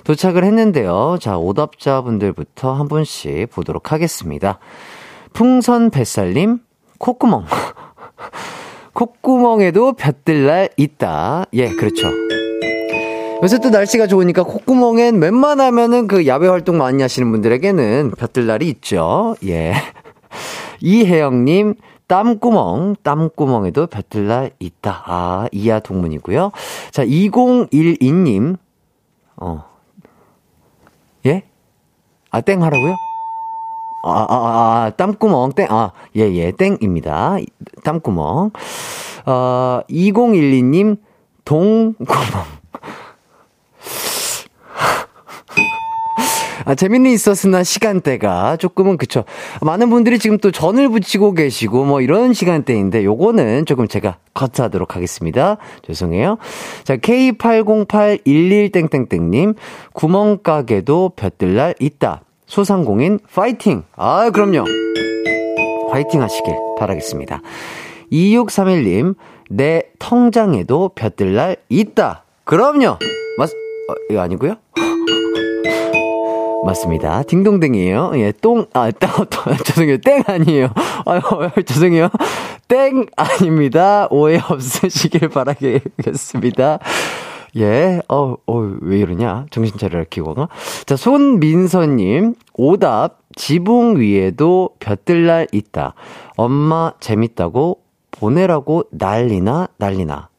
도착을 0.03 0.43
했는데요. 0.43 1.19
자, 1.21 1.37
오답자분들부터 1.37 2.73
한 2.73 2.87
분씩 2.87 3.51
보도록 3.51 3.91
하겠습니다. 3.91 4.57
풍선 5.31 5.91
뱃살님, 5.91 6.61
콧구멍. 6.97 7.45
콧구멍에도 8.93 9.93
볕들 9.93 10.45
날 10.45 10.69
있다. 10.77 11.45
예, 11.53 11.69
그렇죠. 11.69 12.09
요새 13.43 13.59
또 13.59 13.69
날씨가 13.69 14.07
좋으니까 14.07 14.43
콧구멍엔 14.43 15.21
웬만하면은 15.21 16.07
그 16.07 16.25
야외 16.25 16.47
활동 16.47 16.77
많이 16.77 17.01
하시는 17.01 17.29
분들에게는 17.31 18.11
볕들 18.17 18.47
날이 18.47 18.69
있죠. 18.69 19.35
예. 19.45 19.73
이혜영님, 20.79 21.75
땀구멍, 22.07 22.95
땀구멍에도 23.03 23.87
볕들 23.87 24.27
날 24.27 24.51
있다. 24.59 25.03
아, 25.05 25.47
이하 25.51 25.79
동문이고요. 25.79 26.51
자, 26.91 27.05
2012님, 27.05 28.57
어, 29.37 29.63
예? 31.25 31.43
아, 32.31 32.41
땡 32.41 32.63
하라고요? 32.63 32.95
아, 34.05 34.11
아, 34.11 34.25
아, 34.29 34.85
아, 34.85 34.89
땀구멍, 34.91 35.53
땡, 35.53 35.65
아, 35.69 35.91
예, 36.15 36.31
예, 36.31 36.51
땡입니다. 36.51 37.37
땀구멍. 37.83 38.51
어, 39.25 39.79
2012님, 39.89 40.97
동구멍. 41.43 42.55
아, 46.65 46.75
재밌는 46.75 47.11
있었으나 47.11 47.63
시간대가 47.63 48.57
조금은 48.57 48.97
그쵸. 48.97 49.23
많은 49.61 49.91
분들이 49.91 50.19
지금 50.19 50.37
또 50.39 50.51
전을 50.51 50.89
붙이고 50.89 51.33
계시고 51.33 51.85
뭐 51.85 52.01
이런 52.01 52.33
시간대인데 52.33 53.05
요거는 53.05 53.65
조금 53.65 53.87
제가 53.87 54.17
커트하도록 54.33 54.93
하겠습니다. 54.95 55.57
죄송해요. 55.83 56.37
자, 56.83 56.97
K808111땡땡땡님, 56.97 59.55
구멍가게도 59.93 61.11
볕들날 61.15 61.75
있다. 61.79 62.23
소상공인 62.47 63.19
파이팅! 63.33 63.83
아, 63.95 64.29
그럼요. 64.29 64.65
파이팅 65.91 66.21
하시길 66.21 66.53
바라겠습니다. 66.77 67.41
2631님, 68.11 69.15
내 69.49 69.83
통장에도 69.99 70.89
볕들 70.95 71.33
날 71.33 71.57
있다. 71.69 72.23
그럼요. 72.43 72.97
맞, 73.37 73.49
어, 73.49 73.93
이거 74.09 74.21
아니고요? 74.21 74.55
맞습니다. 76.65 77.23
딩동댕이에요. 77.23 78.11
예, 78.15 78.31
똥, 78.41 78.65
아, 78.73 78.89
땡, 78.91 79.09
죄송해요. 79.65 79.97
땡 79.99 80.23
아니에요. 80.25 80.69
아유, 81.05 81.21
죄송해요. 81.65 82.09
땡 82.67 83.05
아닙니다. 83.15 84.07
오해 84.09 84.39
없으시길 84.49 85.29
바라겠습니다. 85.29 86.79
예, 87.57 88.01
어, 88.09 88.35
어, 88.45 88.57
왜 88.81 88.99
이러냐? 88.99 89.45
정신 89.49 89.77
차려라, 89.77 90.03
기고가. 90.09 90.49
자, 90.85 90.97
손민서님, 90.97 92.35
오답, 92.53 93.19
지붕 93.35 93.97
위에도 93.97 94.71
볕들날 94.79 95.47
있다. 95.51 95.93
엄마 96.35 96.91
재밌다고 96.99 97.79
보내라고 98.11 98.83
난리나 98.91 99.69
난리나. 99.77 100.29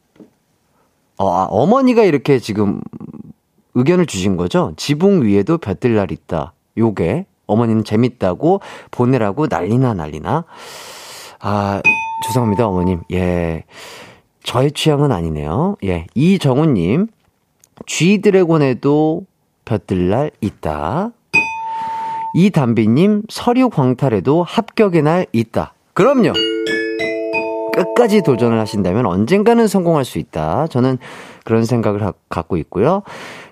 어, 1.18 1.30
아, 1.30 1.44
어머니가 1.44 2.04
이렇게 2.04 2.38
지금 2.38 2.80
의견을 3.74 4.06
주신 4.06 4.36
거죠? 4.36 4.72
지붕 4.76 5.22
위에도 5.22 5.56
볕들날 5.58 6.12
있다. 6.12 6.52
요게 6.76 7.26
어머니는 7.46 7.84
재밌다고 7.84 8.60
보내라고 8.90 9.46
난리나 9.48 9.94
난리나. 9.94 10.44
아, 11.40 11.80
죄송합니다, 12.26 12.66
어머님. 12.66 13.02
예. 13.12 13.64
저의 14.46 14.70
취향은 14.70 15.12
아니네요. 15.12 15.76
예. 15.84 16.06
이정우님, 16.14 17.08
G 17.84 18.22
드래곤에도 18.22 19.26
볕들 19.64 20.08
날 20.08 20.30
있다. 20.40 21.10
이담비님, 22.32 23.24
서류 23.28 23.68
광탈에도 23.70 24.44
합격의 24.44 25.02
날 25.02 25.26
있다. 25.32 25.74
그럼요! 25.94 26.32
끝까지 27.74 28.22
도전을 28.22 28.60
하신다면 28.60 29.06
언젠가는 29.06 29.66
성공할 29.66 30.04
수 30.04 30.20
있다. 30.20 30.68
저는 30.68 30.98
그런 31.44 31.64
생각을 31.64 32.04
하, 32.04 32.12
갖고 32.28 32.56
있고요. 32.58 33.02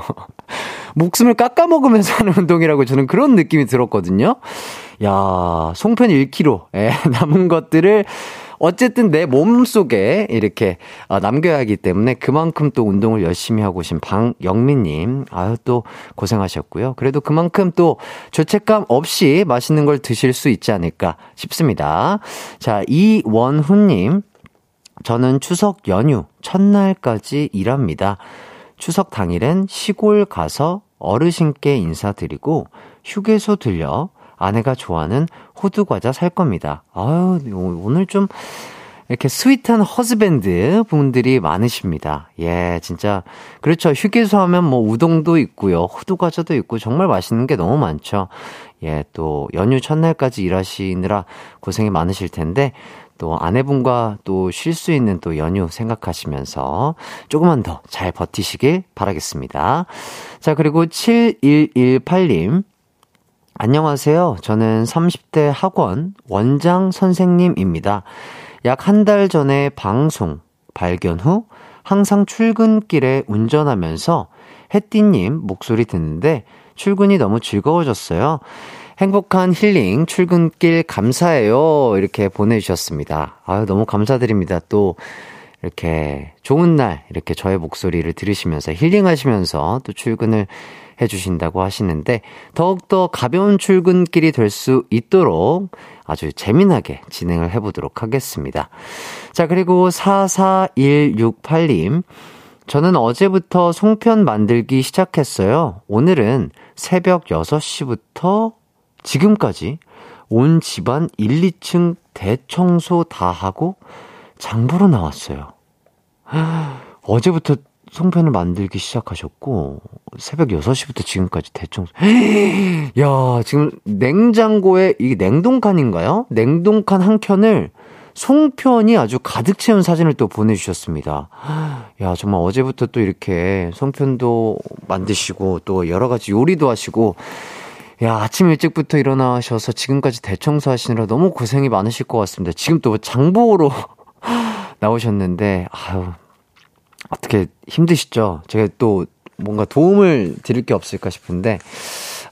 목숨을 0.94 1.34
깎아먹으면서 1.34 2.14
하는 2.14 2.32
운동이라고 2.36 2.86
저는 2.86 3.06
그런 3.06 3.34
느낌이 3.34 3.66
들었거든요. 3.66 4.36
야 5.04 5.72
송편 5.74 6.08
1kg 6.08 6.64
예, 6.74 6.92
남은 7.12 7.48
것들을 7.48 8.06
어쨌든 8.58 9.10
내 9.10 9.26
몸속에 9.26 10.26
이렇게 10.30 10.78
어, 11.08 11.18
남겨야 11.18 11.58
하기 11.58 11.76
때문에 11.76 12.14
그만큼 12.14 12.70
또 12.70 12.84
운동을 12.84 13.22
열심히 13.22 13.62
하고 13.62 13.80
오신 13.80 14.00
방영민님, 14.00 15.26
아유, 15.30 15.56
또 15.64 15.84
고생하셨고요. 16.14 16.94
그래도 16.94 17.20
그만큼 17.20 17.70
또 17.74 17.98
죄책감 18.30 18.86
없이 18.88 19.44
맛있는 19.46 19.84
걸 19.86 19.98
드실 19.98 20.32
수 20.32 20.48
있지 20.48 20.72
않을까 20.72 21.16
싶습니다. 21.34 22.20
자, 22.58 22.82
이원훈님, 22.88 24.22
저는 25.04 25.40
추석 25.40 25.88
연휴 25.88 26.24
첫날까지 26.42 27.50
일합니다. 27.52 28.16
추석 28.76 29.10
당일엔 29.10 29.66
시골 29.68 30.24
가서 30.24 30.82
어르신께 30.98 31.76
인사드리고 31.76 32.66
휴게소 33.04 33.56
들려 33.56 34.08
아내가 34.36 34.74
좋아하는 34.74 35.26
호두 35.60 35.84
과자 35.84 36.12
살 36.12 36.30
겁니다. 36.30 36.82
아유, 36.92 37.40
오늘 37.52 38.06
좀 38.06 38.28
이렇게 39.08 39.28
스윗한 39.28 39.82
허즈밴드 39.82 40.82
분들이 40.88 41.38
많으십니다. 41.38 42.28
예, 42.40 42.80
진짜. 42.82 43.22
그렇죠. 43.60 43.90
휴게소 43.90 44.38
하면 44.38 44.64
뭐 44.64 44.80
우동도 44.80 45.38
있고요. 45.38 45.84
호두 45.84 46.16
과자도 46.16 46.54
있고 46.56 46.78
정말 46.78 47.06
맛있는 47.06 47.46
게 47.46 47.54
너무 47.56 47.78
많죠. 47.78 48.28
예, 48.82 49.04
또 49.12 49.48
연휴 49.54 49.80
첫날까지 49.80 50.42
일하시느라 50.42 51.24
고생이 51.60 51.88
많으실 51.90 52.28
텐데 52.28 52.72
또 53.16 53.38
아내분과 53.38 54.18
또 54.24 54.50
쉴 54.50 54.74
수 54.74 54.92
있는 54.92 55.20
또 55.20 55.38
연휴 55.38 55.68
생각하시면서 55.70 56.96
조금만 57.28 57.62
더 57.62 57.80
잘 57.88 58.10
버티시길 58.12 58.82
바라겠습니다. 58.94 59.86
자, 60.40 60.54
그리고 60.54 60.84
7118님. 60.86 62.64
안녕하세요. 63.58 64.36
저는 64.42 64.84
30대 64.84 65.50
학원 65.54 66.14
원장 66.28 66.90
선생님입니다. 66.90 68.02
약 68.66 68.86
한 68.86 69.04
달 69.04 69.28
전에 69.28 69.70
방송 69.70 70.40
발견 70.74 71.18
후 71.18 71.44
항상 71.82 72.26
출근길에 72.26 73.22
운전하면서 73.26 74.28
햇띠님 74.74 75.40
목소리 75.42 75.84
듣는데 75.86 76.44
출근이 76.74 77.16
너무 77.16 77.40
즐거워졌어요. 77.40 78.40
행복한 78.98 79.52
힐링 79.54 80.04
출근길 80.06 80.82
감사해요. 80.82 81.94
이렇게 81.96 82.28
보내주셨습니다. 82.28 83.40
아유, 83.46 83.64
너무 83.66 83.84
감사드립니다. 83.86 84.60
또, 84.68 84.96
이렇게 85.62 86.32
좋은 86.42 86.76
날, 86.76 87.04
이렇게 87.10 87.34
저의 87.34 87.58
목소리를 87.58 88.10
들으시면서 88.12 88.72
힐링하시면서 88.72 89.80
또 89.84 89.92
출근을 89.92 90.46
해주신다고 91.00 91.62
하시는데 91.62 92.20
더욱더 92.54 93.08
가벼운 93.08 93.58
출근길이 93.58 94.32
될 94.32 94.50
수 94.50 94.84
있도록 94.90 95.70
아주 96.04 96.32
재미나게 96.32 97.00
진행을 97.10 97.50
해보도록 97.52 98.02
하겠습니다. 98.02 98.68
자, 99.32 99.46
그리고 99.46 99.88
44168님. 99.88 102.02
저는 102.66 102.96
어제부터 102.96 103.72
송편 103.72 104.24
만들기 104.24 104.82
시작했어요. 104.82 105.82
오늘은 105.88 106.50
새벽 106.74 107.26
6시부터 107.26 108.54
지금까지 109.02 109.78
온 110.28 110.60
집안 110.60 111.08
1, 111.16 111.42
2층 111.42 111.96
대청소 112.14 113.04
다 113.04 113.30
하고 113.30 113.76
장보러 114.38 114.88
나왔어요. 114.88 115.52
어제부터 117.02 117.56
송편을 117.90 118.30
만들기 118.30 118.78
시작하셨고 118.78 119.80
새벽 120.18 120.48
6시부터 120.48 121.04
지금까지 121.04 121.52
대충 121.52 121.86
야, 122.98 123.42
지금 123.44 123.70
냉장고에 123.84 124.94
이게 124.98 125.14
냉동칸인가요? 125.14 126.26
냉동칸 126.30 127.00
한 127.00 127.20
켠을 127.20 127.70
송편이 128.14 128.96
아주 128.96 129.18
가득 129.22 129.58
채운 129.58 129.82
사진을 129.82 130.14
또 130.14 130.26
보내주셨습니다. 130.26 131.28
야, 132.00 132.14
정말 132.16 132.40
어제부터 132.40 132.86
또 132.86 133.00
이렇게 133.00 133.70
송편도 133.74 134.58
만드시고 134.88 135.60
또 135.64 135.88
여러 135.88 136.08
가지 136.08 136.32
요리도 136.32 136.68
하시고 136.68 137.14
야, 138.02 138.16
아침 138.16 138.50
일찍부터 138.50 138.98
일어나셔서 138.98 139.72
지금까지 139.72 140.20
대청소 140.20 140.70
하시느라 140.70 141.06
너무 141.06 141.30
고생이 141.30 141.70
많으실 141.70 142.04
것 142.06 142.18
같습니다. 142.18 142.52
지금 142.54 142.80
또 142.80 142.98
장보러 142.98 143.70
나오셨는데, 144.80 145.68
아유, 145.70 146.04
어떻게 147.08 147.46
힘드시죠? 147.68 148.42
제가 148.48 148.68
또 148.78 149.06
뭔가 149.36 149.64
도움을 149.64 150.36
드릴 150.42 150.64
게 150.64 150.74
없을까 150.74 151.10
싶은데, 151.10 151.58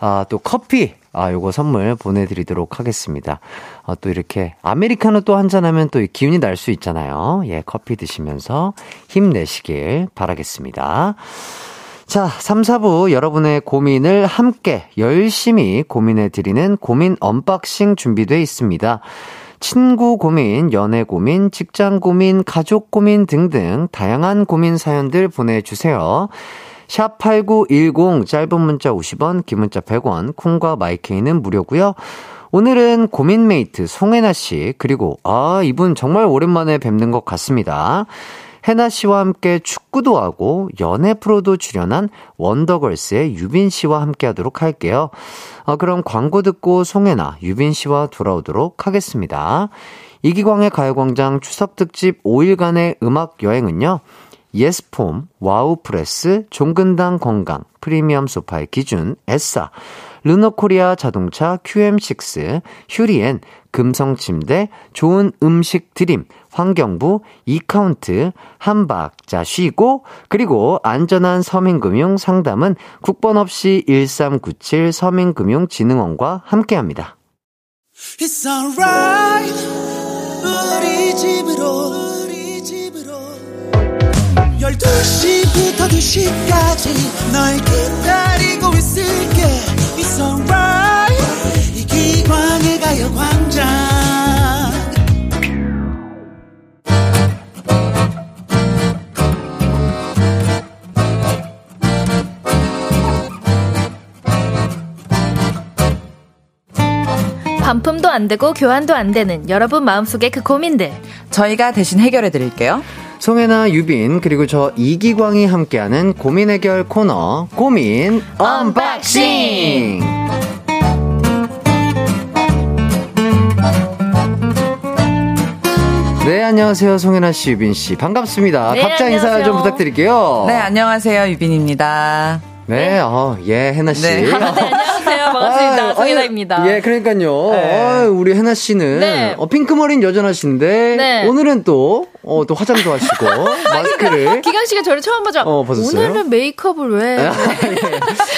아, 0.01 0.25
또 0.29 0.39
커피, 0.39 0.95
아, 1.13 1.31
요거 1.33 1.53
선물 1.53 1.95
보내드리도록 1.97 2.79
하겠습니다. 2.81 3.41
아, 3.85 3.95
또 3.95 4.09
이렇게, 4.11 4.55
아메리카노 4.63 5.21
또 5.23 5.37
한잔 5.37 5.65
하면 5.65 5.89
또 5.91 6.05
기운이 6.13 6.39
날 6.39 6.57
수 6.57 6.71
있잖아요. 6.73 7.43
예, 7.47 7.63
커피 7.65 7.97
드시면서 7.97 8.73
힘내시길 9.09 10.09
바라겠습니다. 10.15 11.15
자, 12.07 12.27
3, 12.27 12.63
4부 12.63 13.13
여러분의 13.13 13.61
고민을 13.63 14.27
함께 14.27 14.85
열심히 14.99 15.83
고민해드리는 15.83 16.77
고민 16.77 17.17
언박싱 17.21 17.97
준비되어 17.97 18.39
있습니다. 18.39 19.01
친구 19.67 20.19
고민, 20.19 20.75
연애 20.75 21.05
고민, 21.05 21.51
직장 21.51 21.99
고민, 21.99 22.45
가족 22.45 22.91
고민 22.91 23.25
등등 23.25 23.89
다양한 23.93 24.45
고민 24.45 24.77
사연들 24.77 25.29
보내주세요. 25.29 26.29
샵8910 26.87 28.27
짧은 28.27 28.61
문자 28.61 28.93
50원, 28.93 29.47
긴 29.47 29.61
문자 29.61 29.81
100원, 29.81 30.37
콩과 30.37 30.77
마이케이는 30.77 31.41
무료고요. 31.41 31.95
오늘은 32.53 33.09
고민메이트 33.09 33.87
송혜나 33.87 34.35
씨, 34.35 34.75
그리고 34.77 35.17
아, 35.25 35.63
이분 35.65 35.95
정말 35.95 36.27
오랜만에 36.27 36.77
뵙는 36.77 37.11
것 37.11 37.25
같습니다. 37.25 38.05
해나 38.67 38.89
씨와 38.89 39.21
함께 39.21 39.59
축구도 39.59 40.19
하고 40.19 40.71
연애 40.81 41.15
프로도 41.15 41.59
출연한 41.59 42.09
원더걸스의 42.39 43.35
유빈 43.35 43.69
씨와 43.69 44.01
함께 44.01 44.27
하도록 44.29 44.63
할게요. 44.63 45.11
어, 45.65 45.77
그럼 45.77 46.03
광고 46.05 46.43
듣고 46.43 46.85
송해나, 46.85 47.39
유빈 47.43 47.73
씨와 47.73 48.07
돌아오도록 48.07 48.87
하겠습니다. 48.87 49.69
이기광의 50.23 50.71
가요광장 50.71 51.41
추석 51.41 51.77
특집 51.77 52.23
5일간의 52.23 52.97
음악 53.03 53.43
여행은요. 53.43 54.01
예스폼, 54.55 55.29
와우프레스, 55.41 56.47
종근당 56.49 57.19
건강, 57.19 57.65
프리미엄 57.81 58.27
소파의 58.27 58.69
기준, 58.71 59.17
에싸, 59.27 59.71
르노코리아 60.25 60.97
자동차 60.97 61.59
QM6, 61.63 62.63
휴리엔, 62.89 63.41
금성침대, 63.71 64.69
좋은 64.93 65.33
음식 65.43 65.95
드림, 65.95 66.25
환경부, 66.51 67.21
이카운트, 67.45 68.33
한 68.59 68.87
박자 68.87 69.45
쉬고, 69.45 70.05
그리고 70.29 70.79
안전한 70.83 71.43
서민금융 71.43 72.17
상담은 72.17 72.77
국번 73.03 73.37
없이 73.37 73.85
1397 73.87 74.93
서민금융진흥원과 74.93 76.43
함께 76.45 76.77
합니다. 76.77 77.17
It's 77.95 78.47
alright. 78.47 79.55
우리 80.45 81.17
집으로 81.17 82.23
우리 82.25 82.63
집으로. 82.63 83.13
12시부터 84.61 85.89
2시까지 85.89 87.33
널 87.33 87.57
기다리고 87.57 88.73
있을게 88.77 89.84
It's 89.97 90.21
alright 90.21 91.15
이기광의 91.77 92.81
가요광장 92.81 93.65
반품도 107.61 108.09
안 108.11 108.29
되고 108.29 108.53
교환도 108.53 108.95
안 108.95 109.11
되는 109.11 109.49
여러분 109.49 109.85
마음속의 109.85 110.31
그 110.31 110.43
고민들. 110.43 110.93
저희가 111.31 111.73
대신 111.73 111.99
해결해 111.99 112.31
드릴게요. 112.31 112.83
송해나, 113.25 113.71
유빈, 113.71 114.21
그리고 114.21 114.47
저 114.47 114.71
이기광이 114.77 115.47
함께하는 115.47 116.13
고민 116.13 116.51
해결 116.51 116.85
코너, 116.87 117.49
고민 117.55 118.23
언박싱! 118.37 120.03
네, 126.27 126.43
안녕하세요. 126.43 126.99
송해나 126.99 127.33
씨, 127.33 127.53
유빈 127.53 127.73
씨. 127.73 127.97
반갑습니다. 127.97 128.75
네, 128.75 128.83
각자 128.83 129.09
인사 129.09 129.29
좀 129.29 129.33
안녕하세요. 129.37 129.57
부탁드릴게요. 129.57 130.45
네, 130.47 130.57
안녕하세요. 130.57 131.31
유빈입니다. 131.31 132.43
네, 132.67 132.99
어, 132.99 133.39
예, 133.47 133.73
혜나 133.73 133.95
씨. 133.95 134.03
네. 134.03 134.31
안녕하세요. 134.31 135.25
반갑습니다. 135.33 135.83
아유, 135.87 135.95
송혜나입니다. 135.95 136.61
아유, 136.61 136.71
예, 136.73 136.81
그러니까요. 136.83 137.51
네. 137.53 137.81
아유, 137.81 138.11
우리 138.11 138.35
혜나 138.35 138.53
씨는 138.53 139.01
네. 139.01 139.35
어, 139.39 139.47
핑크머리는 139.47 140.03
여전하신데 140.07 140.97
네. 140.99 141.27
오늘은 141.27 141.65
또, 141.65 142.09
어, 142.27 142.45
또 142.47 142.55
화장도 142.55 142.93
하시고 142.93 143.27
마스크를 143.71 144.41
기강 144.43 144.65
씨가 144.67 144.83
저를 144.83 145.01
처음 145.01 145.23
보죠. 145.25 145.41
어, 145.41 145.65
벗었어요? 145.65 146.07
오늘은 146.09 146.31
메이크업을 146.31 146.91
왜? 146.91 147.19
예. 147.27 147.31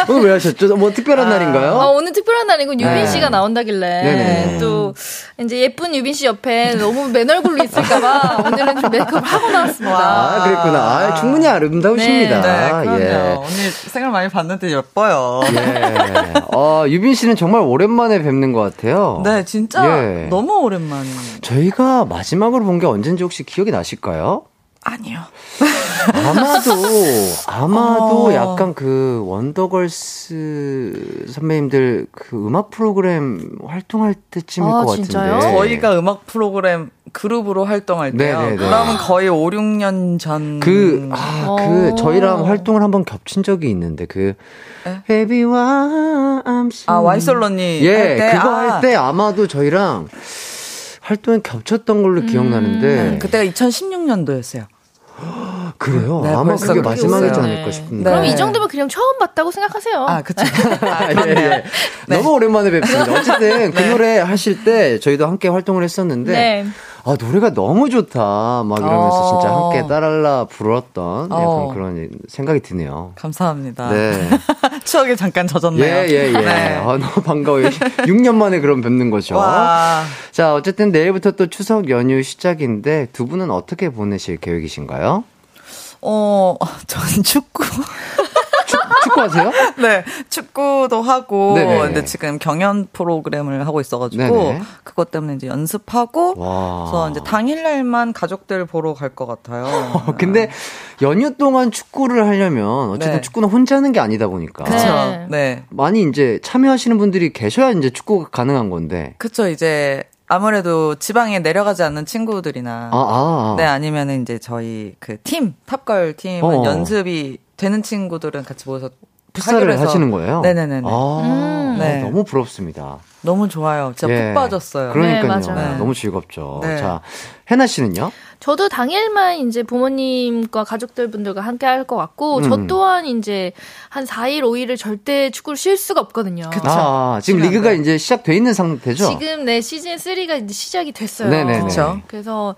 오늘 0.09 0.23
왜 0.27 0.33
하셨죠? 0.33 0.77
뭐 0.77 0.91
특별한 0.93 1.29
날인가요? 1.29 1.73
어, 1.73 1.91
오늘 1.93 2.13
특별한 2.13 2.47
날이고 2.47 2.73
유빈 2.75 2.87
네. 2.87 3.07
씨가 3.07 3.29
나온다길래 3.31 4.03
네네. 4.03 4.59
또 4.59 4.95
이제 5.39 5.61
예쁜 5.61 5.95
유빈 5.95 6.15
씨 6.15 6.27
옆에 6.27 6.75
너무 6.77 7.09
맨 7.09 7.29
얼굴로 7.29 7.63
있을까봐 7.65 8.45
오늘은 8.47 8.81
좀 8.81 8.91
메이크업을 8.91 9.23
하고 9.23 9.51
나왔습니다. 9.51 9.97
아, 9.99 10.45
그랬구나. 10.45 10.79
아, 10.79 11.15
충분히 11.15 11.47
아름다우십니다. 11.47 12.41
네, 12.41 12.69
그럼요. 12.71 13.01
예. 13.01 13.35
오늘 13.37 13.71
생을 13.71 14.11
많이 14.11 14.29
봤는데 14.29 14.71
예뻐요. 14.71 15.41
예. 15.53 16.33
어, 16.55 16.85
유빈 16.89 17.15
씨는 17.15 17.37
정말 17.37 17.61
오랜만에 17.63 18.23
뵙는 18.23 18.53
것 18.53 18.61
같아요. 18.61 19.21
네, 19.25 19.45
진짜 19.45 19.85
예. 19.87 20.27
너무 20.29 20.59
오랜만에. 20.61 21.07
저희가 21.43 22.05
마지막으로 22.07 22.65
본 22.65 22.77
게 22.77 22.85
언젠지 22.87 23.23
혹시 23.23 23.43
기억이 23.43 23.71
나실까요? 23.77 24.43
아니요. 24.83 25.19
아마도, 26.15 26.71
아마도 27.49 28.27
어. 28.29 28.35
약간 28.35 28.73
그 28.73 29.21
원더걸스 29.27 31.25
선배님들 31.29 32.07
그 32.13 32.37
음악 32.37 32.71
프로그램 32.71 33.59
활동할 33.67 34.15
때쯤일 34.31 34.71
아, 34.71 34.85
것 34.85 34.95
진짜요? 34.95 35.33
같은데. 35.33 35.57
저희가 35.57 35.99
음악 35.99 36.25
프로그램 36.27 36.91
그룹으로 37.13 37.65
활동할 37.65 38.13
때요. 38.13 38.39
네네네. 38.39 38.57
그러면 38.59 38.97
거의 38.99 39.29
5, 39.29 39.51
6년 39.51 40.21
전. 40.21 40.61
그, 40.61 41.09
아, 41.13 41.57
그, 41.59 41.91
어. 41.93 41.95
저희랑 41.97 42.47
활동을 42.47 42.81
한번 42.83 43.05
겹친 43.05 43.43
적이 43.43 43.71
있는데, 43.71 44.07
그, 44.07 44.35
에? 44.87 45.03
Baby와 45.09 46.43
I'm 46.45 46.71
아, 46.87 47.01
와이솔로니. 47.01 47.81
예, 47.83 47.97
할 47.97 48.17
때. 48.17 48.31
그거 48.37 48.49
아, 48.55 48.59
할때 48.75 48.95
아마도 48.95 49.49
저희랑 49.49 50.07
활동이 51.07 51.41
겹쳤던 51.41 52.03
걸로 52.03 52.23
기억나는데. 52.23 53.19
그때가 53.21 53.45
2016년도였어요. 53.53 54.67
그래요? 55.79 56.21
네, 56.23 56.33
아마 56.33 56.55
그게 56.55 56.67
그렇게 56.67 56.89
마지막이지. 56.89 57.41
않을까 57.41 57.65
네. 57.67 57.73
싶은데. 57.73 58.05
그럼 58.05 58.23
네. 58.23 58.29
이 58.29 58.37
정도면 58.37 58.69
그냥 58.69 58.89
처음 58.89 59.19
봤다고 59.19 59.51
생각하세요. 59.51 60.07
아, 60.09 60.23
그쵸. 60.23 60.45
아, 60.83 60.87
아, 61.17 61.27
예. 61.27 61.31
예. 61.31 61.65
너무 62.07 62.31
오랜만에 62.31 62.71
뵙습니다. 62.71 63.13
어쨌든 63.13 63.73
그 63.75 63.83
노래 63.83 64.19
하실 64.19 64.65
때 64.65 64.99
저희도 65.01 65.27
함께 65.27 65.49
활동을 65.49 65.83
했었는데 65.83 66.33
네. 66.33 66.67
아 67.05 67.15
노래가 67.21 67.55
너무 67.55 67.89
좋다 67.89 68.65
막 68.65 68.79
이러면서 68.81 69.17
어. 69.17 69.39
진짜 69.41 69.55
함께 69.55 69.87
따랄라 69.89 70.47
불렀던 70.47 71.27
약간 71.31 71.45
어. 71.47 71.71
그런 71.73 72.11
생각이 72.27 72.61
드네요. 72.61 73.13
감사합니다. 73.15 73.91
네. 73.91 74.29
추억에 74.83 75.15
잠깐 75.15 75.47
젖었네요. 75.47 75.85
예, 75.85 76.09
예, 76.09 76.29
예. 76.29 76.33
네. 76.33 76.75
아, 76.77 76.97
너무 76.99 77.23
반가워요. 77.23 77.69
6년 77.69 78.35
만에 78.35 78.59
그럼 78.61 78.83
뵙는 78.83 79.11
거죠. 79.11 79.37
와. 79.37 80.03
자, 80.33 80.55
어쨌든 80.55 80.91
내일부터 80.91 81.33
또 81.33 81.47
추석 81.47 81.91
연휴 81.91 82.23
시작인데 82.23 83.09
두 83.13 83.27
분은 83.27 83.51
어떻게 83.53 83.89
보내실 83.89 84.39
계획이신가요? 84.39 85.25
어, 86.03 86.57
전 86.87 87.23
축구. 87.23 87.65
축구하세요? 89.05 89.53
네, 89.79 90.05
축구도 90.29 91.01
하고, 91.03 91.55
네네. 91.55 91.79
근데 91.79 92.05
지금 92.05 92.39
경연 92.39 92.89
프로그램을 92.93 93.67
하고 93.67 93.81
있어가지고, 93.81 94.23
네네. 94.23 94.63
그것 94.83 95.11
때문에 95.11 95.35
이제 95.35 95.47
연습하고, 95.47 96.35
와. 96.37 96.85
그래서 96.91 97.11
이제 97.11 97.21
당일날만 97.25 98.13
가족들 98.13 98.67
보러 98.67 98.95
갈 98.95 99.15
것 99.15 99.27
같아요. 99.27 99.65
어, 99.65 100.15
근데 100.19 100.51
연휴 101.01 101.37
동안 101.37 101.71
축구를 101.71 102.27
하려면 102.27 102.91
어쨌든 102.91 103.13
네. 103.17 103.21
축구는 103.21 103.49
혼자 103.49 103.77
하는 103.77 103.93
게 103.93 104.01
아니다 104.01 104.27
보니까 104.27 104.65
그쵸. 104.65 104.77
네. 104.77 105.27
네. 105.31 105.65
많이 105.71 106.03
이제 106.03 106.41
참여하시는 106.43 106.99
분들이 106.99 107.33
계셔야 107.33 107.71
이제 107.71 107.89
축구가 107.91 108.31
가능한 108.31 108.69
건데. 108.71 109.15
그쵸, 109.19 109.49
이제, 109.49 110.03
아무래도 110.29 110.97
지방에 110.97 111.39
내려가지 111.39 111.83
않는 111.85 112.07
친구들이나, 112.07 112.91
아, 112.93 112.97
아, 112.97 113.53
아. 113.53 113.55
네, 113.57 113.65
아니면은 113.65 114.23
이제 114.23 114.39
저희 114.39 114.95
그 114.99 115.21
팀, 115.23 115.55
탑걸 115.67 116.15
팀은 116.17 116.45
어. 116.45 116.65
연습이 116.65 117.39
되는 117.57 117.83
친구들은 117.83 118.45
같이 118.45 118.69
모여서 118.69 118.91
풋살을 119.33 119.81
하시는 119.81 120.11
거예요? 120.11 120.41
네네네네. 120.41 120.89
아, 120.91 121.21
음. 121.23 121.79
네. 121.79 122.01
너무 122.03 122.25
부럽습니다. 122.25 122.99
너무 123.27 123.49
좋아요. 123.49 123.93
진짜 123.97 124.13
예. 124.15 124.27
푹 124.33 124.35
빠졌어요. 124.35 124.93
그러니까요. 124.93 125.41
네, 125.41 125.51
맞아요. 125.53 125.77
너무 125.79 125.93
즐겁죠. 125.95 126.61
네. 126.63 126.79
자, 126.79 127.03
해나 127.51 127.67
씨는요? 127.67 128.11
저도 128.41 128.69
당일만 128.69 129.39
이제 129.49 129.63
부모님과 129.63 130.65
가족들 130.65 131.11
분들과 131.11 131.41
함께 131.41 131.67
할 131.67 131.85
것 131.87 131.97
같고, 131.97 132.43
저 132.43 132.55
음. 132.55 132.67
또한 132.67 133.05
이제 133.07 133.53
한 133.89 134.05
4일, 134.05 134.43
5일을 134.43 134.77
절대 134.79 135.31
축구를 135.31 135.57
쉴 135.57 135.77
수가 135.77 136.01
없거든요. 136.01 136.49
그쵸. 136.51 136.65
아, 136.67 137.21
지금 137.23 137.41
시간 137.41 137.51
리그가 137.53 137.71
돼. 137.71 137.77
이제 137.77 137.99
시작돼 137.99 138.35
있는 138.35 138.55
상태죠? 138.55 139.09
지금 139.19 139.45
네 139.45 139.61
시즌 139.61 139.97
3가 139.97 140.43
이제 140.45 140.53
시작이 140.55 140.93
됐어요. 140.93 141.29
네네네. 141.31 141.61
그쵸. 141.63 142.01
그래서 142.09 142.55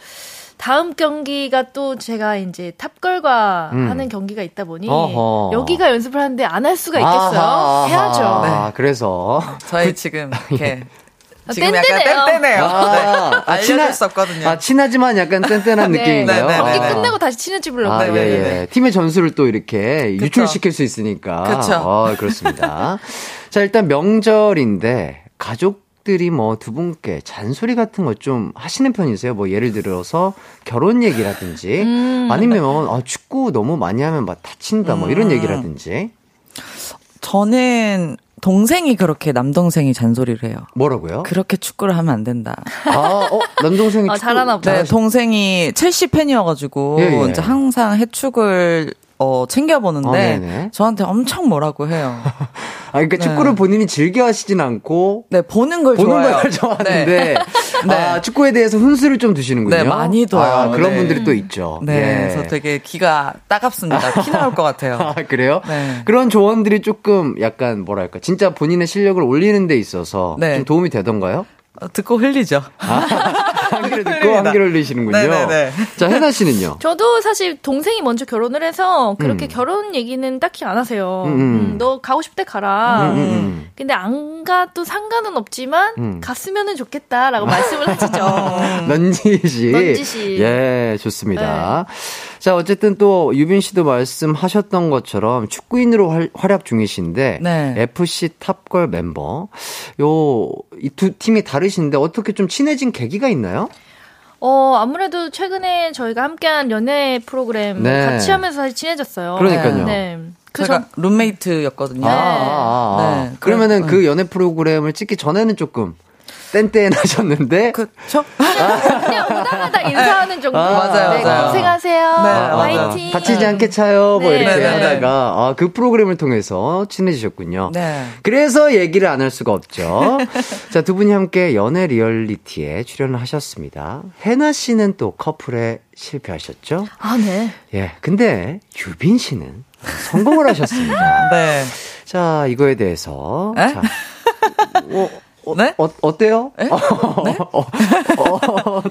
다음 0.59 0.95
경기가 0.95 1.65
또 1.73 1.97
제가 1.97 2.37
이제 2.37 2.73
탑걸과 2.77 3.71
음. 3.73 3.89
하는 3.91 4.09
경기가 4.09 4.43
있다 4.43 4.65
보니 4.65 4.89
어허. 4.91 5.51
여기가 5.55 5.91
연습을 5.93 6.21
하는데 6.21 6.45
안 6.45 6.67
할 6.67 6.77
수가 6.77 6.99
있겠어요? 6.99 7.41
아하, 7.41 7.87
해야죠. 7.87 8.23
아하. 8.25 8.67
네. 8.67 8.73
그래서. 8.75 9.41
저희 9.69 9.95
지금 9.95 10.31
이렇게 10.51 10.83
아, 11.47 11.53
지금 11.53 11.71
뗀뗀해요. 11.71 12.01
약간 12.01 12.27
뗀뗀해요. 12.43 12.63
아, 12.63 12.93
네. 12.93 12.99
아, 13.07 13.43
알려줄 13.47 13.77
친하- 13.79 13.93
수 13.93 14.05
없거든요. 14.07 14.49
아, 14.49 14.59
친하지만 14.59 15.17
약간 15.17 15.41
뗀뗀한 15.43 15.93
네. 15.93 15.99
느낌인가요? 15.99 16.47
네, 16.47 16.53
네, 16.53 16.59
경기 16.59 16.81
네. 16.81 16.89
끝내고 16.95 17.19
다시 17.19 17.39
친해지려고. 17.39 17.95
아, 17.95 18.07
요 18.09 18.17
예, 18.17 18.21
예. 18.63 18.67
팀의 18.67 18.93
전술을 18.93 19.31
또 19.37 19.47
이렇게 19.47 20.17
그쵸. 20.17 20.25
유출시킬 20.27 20.73
수 20.73 20.83
있으니까. 20.83 21.45
그쵸. 21.45 21.75
어, 21.77 22.15
그렇습니다. 22.19 22.99
자, 23.49 23.61
일단 23.63 23.89
명절인데, 23.89 25.23
가족 25.39 25.88
들이 26.09 26.31
뭐 26.31 26.57
두 26.57 26.73
분께 26.73 27.21
잔소리 27.23 27.75
같은 27.75 28.07
거좀 28.07 28.53
하시는 28.55 28.95
편이세요? 28.95 29.35
뭐 29.35 29.51
예를 29.51 29.73
들어서 29.73 30.33
결혼 30.65 31.03
얘기라든지, 31.03 31.83
음. 31.83 32.29
아니면, 32.31 32.89
아, 32.89 33.03
축구 33.05 33.53
너무 33.53 33.77
많이 33.77 34.01
하면 34.01 34.25
막 34.25 34.43
다친다, 34.43 34.95
뭐 34.97 35.11
이런 35.11 35.27
음. 35.27 35.33
얘기라든지. 35.33 36.11
저는 37.21 38.17
동생이 38.41 38.97
그렇게 38.97 39.33
남동생이 39.33 39.93
잔소리를 39.93 40.49
해요. 40.49 40.67
뭐라고요? 40.75 41.25
그렇게 41.25 41.59
축구를 41.59 41.95
하면 41.99 42.15
안 42.15 42.25
된다. 42.25 42.57
아, 42.87 43.29
어, 43.31 43.41
남동생이 43.63 44.09
아, 44.09 44.15
축구 44.15 44.25
잘하나 44.27 44.57
보다. 44.57 44.73
네, 44.73 44.85
동생이 44.85 45.73
첼시 45.75 46.07
팬이어가지고 46.07 46.97
예, 47.01 47.05
예. 47.27 47.31
이제 47.31 47.43
항상 47.43 47.99
해축을 47.99 48.95
어, 49.19 49.47
챙겨보는데 49.49 50.41
어. 50.43 50.69
저한테 50.73 51.05
엄청 51.05 51.49
뭐라고 51.49 51.89
해요. 51.89 52.17
아, 52.89 52.93
그러니까 52.93 53.17
네. 53.17 53.23
축구를 53.23 53.55
본인이 53.55 53.87
즐겨 53.87 54.25
하시진 54.25 54.61
않고, 54.61 55.25
네, 55.31 55.43
보는 55.43 55.83
걸 55.85 55.97
보는 55.97 56.11
좋아해요. 56.11 56.37
걸 56.37 56.51
좋아하는데, 56.51 57.05
네. 57.05 57.35
네. 57.87 57.95
아, 57.95 58.21
축구에 58.21 58.53
대해서 58.53 58.79
훈수를 58.79 59.19
좀 59.19 59.35
두시는군요. 59.35 59.77
네, 59.77 59.85
많이 59.85 60.25
둬요. 60.25 60.43
아, 60.43 60.69
그런 60.71 60.93
네. 60.93 60.97
분들이 60.97 61.25
또 61.25 61.35
있죠. 61.35 61.81
네, 61.83 61.97
예. 61.97 62.19
그래서 62.33 62.49
되게 62.49 62.79
기가 62.79 63.35
따갑습니다. 63.49 64.23
피 64.23 64.31
나올 64.31 64.55
것 64.55 64.63
같아요. 64.63 64.95
아, 65.01 65.15
그래요? 65.15 65.61
네. 65.69 66.03
그런 66.05 66.31
조언들이 66.31 66.81
조금 66.81 67.35
약간 67.41 67.85
뭐랄까, 67.85 68.21
진짜 68.21 68.55
본인의 68.55 68.87
실력을 68.87 69.23
올리는 69.23 69.67
데 69.67 69.77
있어서 69.77 70.37
네. 70.39 70.57
좀 70.57 70.65
도움이 70.65 70.91
되던가요? 70.91 71.45
어, 71.81 71.87
듣고 71.93 72.19
흘리죠. 72.19 72.63
한기를 72.79 74.05
듣고 74.05 74.37
한기를 74.37 74.71
흘리시는군요. 74.71 75.17
네네네. 75.17 75.73
자, 75.97 76.09
혜나 76.09 76.31
씨는요? 76.31 76.79
저도 76.81 77.21
사실 77.21 77.57
동생이 77.61 78.03
먼저 78.03 78.25
결혼을 78.25 78.63
해서 78.63 79.15
그렇게 79.19 79.47
음. 79.47 79.49
결혼 79.49 79.95
얘기는 79.95 80.41
딱히 80.41 80.65
안 80.65 80.77
하세요. 80.77 81.25
음, 81.27 81.33
음. 81.33 81.39
음, 81.41 81.79
너 81.79 82.01
가고 82.01 82.23
싶을 82.23 82.37
때 82.37 82.45
가라. 82.45 83.11
음, 83.13 83.17
음, 83.17 83.19
음. 83.19 83.71
근데 83.77 83.95
안 83.95 84.43
가도 84.45 84.85
상관은 84.85 85.37
없지만 85.37 85.95
음. 85.99 86.21
갔으면 86.21 86.75
좋겠다라고 86.75 87.47
말씀을 87.47 87.89
하시죠. 87.89 88.19
넌지 88.89 89.41
씨. 89.47 89.71
넌지 89.71 90.05
씨. 90.05 90.41
예, 90.41 90.97
좋습니다. 91.01 91.87
자, 92.39 92.55
어쨌든 92.55 92.97
또 92.97 93.35
유빈 93.35 93.61
씨도 93.61 93.85
말씀하셨던 93.85 94.91
것처럼 94.91 95.49
축구인으로 95.49 96.11
활, 96.11 96.31
활약 96.35 96.65
중이신데 96.65 97.41
네. 97.43 97.75
FC 97.77 98.31
탑걸 98.39 98.89
멤버. 98.89 99.49
요 100.01 100.51
이 100.81 100.91
두 100.91 101.13
팀이 101.19 101.43
다르신데 101.43 101.97
어떻게 101.97 102.33
좀 102.33 102.47
친해진 102.49 102.93
계기가 102.93 103.29
있나요? 103.29 103.69
어, 104.41 104.77
아무래도 104.79 105.31
최근에 105.31 105.91
저희가 105.91 106.23
함께한 106.23 106.71
연애 106.71 107.21
프로그램 107.27 107.83
네. 107.83 108.07
같이 108.07 108.31
하면서 108.31 108.59
사실 108.63 108.77
친해졌어요. 108.77 109.35
그러니까요. 109.39 109.85
네. 109.85 110.19
그 110.53 110.63
제가 110.63 110.79
전, 110.79 110.89
룸메이트였거든요. 110.97 112.07
아, 112.07 112.11
아, 112.11 112.15
아, 112.15 112.99
아. 113.01 113.25
네. 113.31 113.37
그러면은 113.41 113.83
그- 113.83 113.97
그 113.99 114.07
연애 114.07 114.23
프로그램을 114.25 114.93
찍기 114.93 115.17
전에는 115.17 115.57
조금 115.57 115.97
뗀뗀하셨는데 116.53 117.73
그쵸? 117.73 118.25
그냥 118.37 119.27
오다가다 119.27 119.81
인사하는 119.83 120.41
정도. 120.41 120.59
아, 120.59 120.71
맞아요, 120.71 121.11
네, 121.19 121.23
맞아요. 121.23 121.47
고생하세요. 121.49 122.11
네, 122.17 122.23
맞아요. 122.23 122.57
화이팅. 122.91 123.11
다치지 123.13 123.47
않게 123.47 123.71
차요. 123.71 124.19
뭐 124.21 124.31
네. 124.31 124.39
이렇게 124.41 124.57
네, 124.57 124.63
네, 124.63 124.67
하다가 124.85 125.09
아, 125.09 125.55
그 125.57 125.73
프로그램을 125.73 126.17
통해서 126.17 126.87
친해지셨군요. 126.89 127.71
네. 127.75 128.05
그래서 128.23 128.75
얘기를 128.75 129.07
안 129.09 129.19
할 129.19 129.31
수가 129.33 129.53
없죠. 129.53 130.19
자, 130.71 130.83
두 130.83 130.95
분이 130.95 131.11
함께 131.11 131.55
연애 131.57 131.87
리얼리티에 131.89 132.85
출연을 132.85 133.21
하셨습니다. 133.21 134.03
해나 134.23 134.53
씨는 134.53 134.95
또 134.97 135.11
커플에 135.11 135.81
실패하셨죠? 135.97 136.87
아, 136.99 137.17
네. 137.17 137.51
예. 137.75 137.93
근데 138.01 138.61
유빈 138.87 139.19
씨는 139.19 139.65
성공을 140.11 140.49
하셨습니다. 140.51 141.29
네. 141.33 141.65
자, 142.05 142.47
이거에 142.49 142.77
대해서 142.77 143.53
에? 143.59 143.67
자, 143.75 143.83
어, 144.85 145.11
어, 145.49 145.55
네? 145.57 145.75
어, 145.79 145.89
어때요? 146.03 146.53
에? 146.61 146.69
어, 146.69 146.77
어, 146.77 147.65
어, 148.19 148.41
어, 148.77 148.83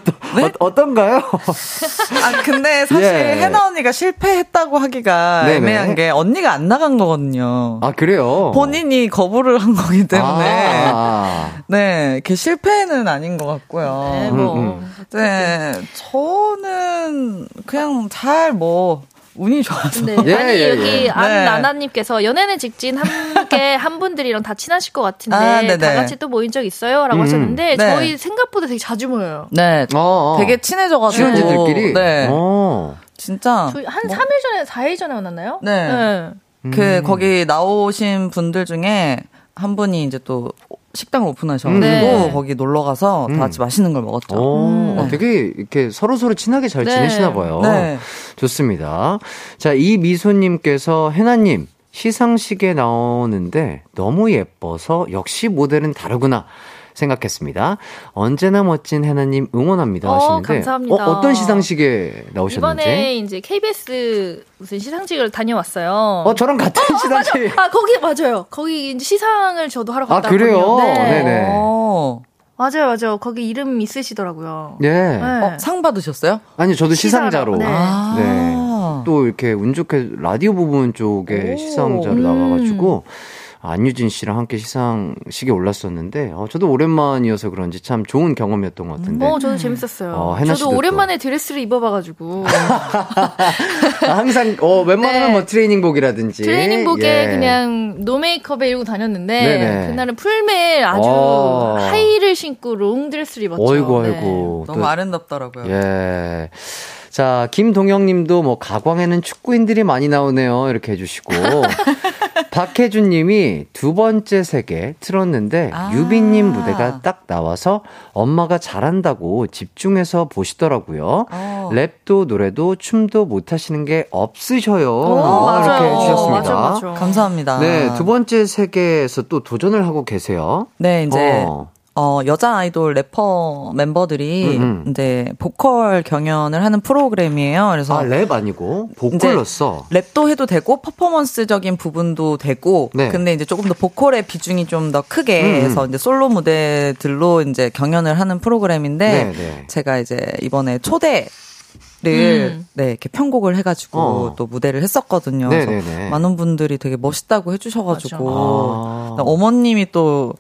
어떤가요? 0.60 1.18
아, 1.18 2.41
근데 2.43 2.86
사실 2.88 3.03
예. 3.03 3.41
해나 3.41 3.68
언니가 3.68 3.91
실패했다고 3.91 4.78
하기가 4.80 5.43
네네. 5.45 5.58
애매한 5.58 5.95
게 5.95 6.10
언니가 6.10 6.51
안 6.53 6.68
나간 6.68 6.97
거거든요. 6.97 7.80
아, 7.84 7.91
그래요? 7.91 8.51
본인이 8.55 9.08
거부를 9.08 9.60
한 9.60 9.76
거기 9.76 10.08
때문에. 10.08 10.91
아, 10.93 11.51
네, 11.68 12.14
이렇게 12.16 12.34
실패는 12.36 13.08
아닌 13.08 13.38
것 13.38 13.45
같고요. 13.45 14.10
네, 14.14 14.30
음, 14.30 14.36
뭐. 14.38 14.55
음. 14.55 14.93
네, 15.14 15.74
저는 15.93 17.47
그냥 17.68 18.08
잘 18.10 18.51
뭐, 18.51 19.03
운이 19.38 19.64
좋아서. 19.64 20.06
네. 20.06 20.16
예, 20.26 20.34
아니, 20.34 20.52
예, 20.54 20.70
여기 20.72 21.06
예. 21.06 21.10
안나나님께서 21.10 22.24
연애는 22.24 22.58
직진 22.58 22.98
함께 22.98 23.76
한 23.76 24.00
분들이랑 24.00 24.44
다 24.44 24.54
친하실 24.54 24.94
것 24.94 25.02
같은데 25.02 25.36
아, 25.38 25.62
네네. 25.62 25.78
다 25.78 25.94
같이 25.96 26.16
또 26.18 26.28
모인 26.28 26.52
적 26.52 26.64
있어요? 26.64 27.08
라고 27.08 27.16
음. 27.22 27.22
하셨는데 27.22 27.76
네. 27.78 27.96
저희 27.96 28.18
생각보다 28.18 28.68
되게 28.68 28.78
자주 28.80 29.08
모여요. 29.08 29.48
네, 29.52 29.86
어, 29.94 30.00
어. 30.00 30.38
되게 30.40 30.58
친해져가지고. 30.58 31.12
출연진들끼리? 31.36 31.94
네. 31.94 32.28
어. 32.30 32.98
진짜. 33.16 33.52
한 33.52 33.74
뭐- 33.74 33.82
3일 33.84 34.30
전에, 34.44 34.64
4일 34.64 34.98
전에 34.98 35.14
만났나요? 35.14 35.60
네. 35.64 35.90
음. 36.66 36.72
그, 36.74 37.02
거기 37.06 37.46
나오신 37.46 38.30
분들 38.32 38.66
중에 38.66 39.18
한 39.58 39.76
분이 39.76 40.03
이제 40.03 40.20
또 40.24 40.51
식당을 40.93 41.28
오픈하셔가지고 41.30 41.80
네. 41.82 42.32
거기 42.34 42.55
놀러 42.55 42.84
가서 42.84 43.28
음. 43.28 43.34
다 43.34 43.39
같이 43.41 43.60
맛있는 43.60 43.93
걸 43.93 44.03
먹었죠. 44.03 44.36
어, 44.36 44.95
네. 45.03 45.08
되게 45.10 45.51
이렇게 45.55 45.89
서로 45.89 46.16
서로 46.16 46.34
친하게 46.34 46.68
잘 46.68 46.86
네. 46.86 46.91
지내시나 46.91 47.34
봐요. 47.34 47.62
네. 47.62 47.97
좋습니다. 48.36 49.20
자, 49.58 49.74
이 49.74 49.97
미소님께서 49.97 51.12
해나님, 51.12 51.68
시상식에 51.91 52.74
나오는데 52.74 53.84
너무 53.95 54.32
예뻐서 54.32 55.08
역시 55.12 55.47
모델은 55.47 55.93
다르구나. 55.93 56.45
생각했습니다. 56.98 57.78
언제나 58.14 58.64
멋진 58.64 59.06
해나님 59.06 59.48
응원합니다 59.54 60.10
어, 60.10 60.16
하시는데 60.16 60.54
감사합니다. 60.56 61.08
어, 61.08 61.22
떤 61.22 61.34
시상식에 61.36 62.26
나오셨는지? 62.34 62.82
이번에 62.84 63.16
이제 63.18 63.39
KBS 63.39 64.43
무슨 64.58 64.80
시상식을 64.80 65.30
다녀왔어요. 65.32 66.24
어 66.26 66.34
저랑 66.36 66.58
같은 66.58 66.82
시상식. 66.98 67.58
아, 67.58 67.70
거기 67.70 67.98
맞아요. 68.00 68.45
거기 68.50 68.91
이제 68.91 69.04
시상을 69.04 69.70
저도 69.70 69.93
하러 69.93 70.06
아 70.06 70.10
갔다 70.10 70.30
그래요? 70.30 70.58
왔거든요. 70.60 70.93
네. 70.93 71.10
네네. 71.24 71.48
어. 71.52 72.22
맞아요, 72.60 72.88
맞아요. 72.88 73.18
거기 73.20 73.48
이름 73.48 73.80
있으시더라고요. 73.82 74.80
예. 74.82 74.89
네. 74.89 75.22
어, 75.22 75.58
상 75.60 75.84
받으셨어요? 75.84 76.41
아니 76.58 76.76
저도 76.76 76.95
시상자로. 76.95 77.56
시상자로, 77.56 77.58
네. 77.58 77.66
아. 77.68 78.16
네. 78.18 79.04
또 79.06 79.26
이렇게 79.28 79.54
운 79.54 79.76
좋게 79.76 80.10
라디오 80.20 80.54
부분 80.54 80.93
쪽에 80.93 81.54
오. 81.54 81.58
시상자로 81.58 82.16
음. 82.16 82.24
나와가지고 82.24 83.04
안유진 83.62 84.10
씨랑 84.10 84.38
함께 84.38 84.58
시상식에 84.58 85.51
올랐었는데 85.51 86.32
어, 86.34 86.47
저도 86.49 86.70
오랜만이어서 86.70 87.49
그런지 87.49 87.82
참 87.82 88.05
좋은 88.05 88.36
경험이었던 88.36 88.88
것 88.88 88.97
같은데 88.97 89.26
어, 89.26 89.39
저도 89.39 89.58
재밌었어요. 89.58 90.14
어, 90.14 90.45
저도 90.45 90.70
오랜만에 90.76 91.18
드레스를 91.18 91.62
입어봐가지고 91.62 92.45
아, 92.47 93.36
항상 94.16 94.55
어, 94.62 94.84
웬만하면 94.84 95.28
네. 95.28 95.34
뭐 95.34 95.45
트레이닝복이라든지 95.45 96.43
트레이닝복에 96.43 97.24
예. 97.24 97.32
그냥 97.32 98.05
no 98.06 98.20
메이크업에 98.20 98.70
이러고 98.70 98.84
다녔는데 98.84 99.41
네네. 99.41 99.88
그날은 99.88 100.16
풀메 100.16 100.84
아주 100.84 101.01
어. 101.03 101.78
하이힐을 101.80 102.36
신고 102.36 102.76
롱 102.76 103.10
드레스를 103.10 103.45
입었죠. 103.45 103.64
어이구 103.64 104.03
네. 104.03 104.10
아이고 104.10 104.66
너무 104.68 104.86
아름답더라고요. 104.86 105.68
예. 105.68 106.49
자, 107.18 107.47
김동영 107.49 108.05
님도 108.05 108.43
뭐 108.43 108.60
가광에는 108.60 109.24
축구인들이 109.24 109.84
많이 109.84 110.08
나오네요. 110.08 110.70
이렇게 110.70 110.91
해주시고. 110.91 111.34
박혜준 112.52 113.10
님이 113.10 113.66
두 113.74 113.94
번째 113.94 114.44
세계 114.44 114.96
틀었는데 115.00 115.72
아. 115.74 115.92
유빈 115.94 116.32
님 116.32 116.48
무대가 116.48 117.02
딱 117.02 117.24
나와서 117.28 117.82
엄마가 118.14 118.58
잘한다고 118.58 119.48
집중해서 119.48 120.26
보시더라고요. 120.26 121.26
어. 121.32 121.70
랩도 121.74 122.28
노래도 122.28 122.76
춤도 122.76 123.26
못 123.26 123.52
하시는 123.54 123.86
게 123.86 124.08
없으셔요. 124.12 124.92
오. 124.92 125.62
이렇게 125.64 125.86
해주셨습니다. 125.86 126.38
맞아, 126.38 126.54
맞아. 126.56 127.00
감사합니다. 127.00 127.60
네, 127.60 127.94
두 127.96 128.06
번째 128.06 128.46
세계에서 128.46 129.24
또 129.24 129.42
도전을 129.44 129.86
하고 129.86 130.06
계세요. 130.06 130.68
네, 130.78 131.04
이제 131.04 131.46
어. 131.48 131.70
어, 132.00 132.22
여자 132.28 132.56
아이돌 132.58 132.93
래퍼 132.93 133.74
멤버들이 133.76 134.58
음, 134.58 134.62
음. 134.62 134.91
이제 134.91 135.34
보컬 135.39 136.04
경연을 136.04 136.64
하는 136.64 136.80
프로그램이에요. 136.80 137.70
그래서 137.72 137.98
아, 137.98 138.04
랩 138.04 138.32
아니고 138.32 138.91
보컬로서. 138.95 139.88
랩도 139.91 140.30
해도 140.30 140.45
되고 140.45 140.82
퍼포먼스적인 140.82 141.76
부분도 141.78 142.38
되고 142.38 142.91
네. 142.93 143.10
근데 143.10 143.34
이제 143.34 143.45
조금 143.45 143.66
더 143.68 143.74
보컬의 143.74 144.28
비중이 144.28 144.66
좀 144.66 144.88
더 144.91 145.02
크게 145.02 145.41
음, 145.41 145.45
음. 145.48 145.62
해서 145.66 145.86
이제 145.86 145.98
솔로 145.98 146.30
무대들로 146.30 147.41
이제 147.41 147.70
경연을 147.74 148.20
하는 148.20 148.39
프로그램인데 148.39 149.12
네, 149.12 149.32
네. 149.32 149.68
제가 149.68 149.98
이제 149.98 150.34
이번에 150.41 150.78
초대 150.80 151.28
를 152.04 152.60
음. 152.60 152.68
네 152.74 152.89
이렇게 152.91 153.10
편곡을 153.10 153.56
해가지고 153.56 154.00
어. 154.00 154.36
또 154.38 154.45
무대를 154.45 154.84
했었거든요. 154.84 155.50
네, 155.50 155.66
그래서 155.66 155.89
네, 155.89 155.95
네. 155.98 156.10
많은 156.10 156.36
분들이 156.36 156.78
되게 156.78 156.95
멋있다고 156.95 157.54
해주셔가지고 157.54 158.30
아. 158.30 159.16
어머님이 159.18 159.91
또 159.91 160.34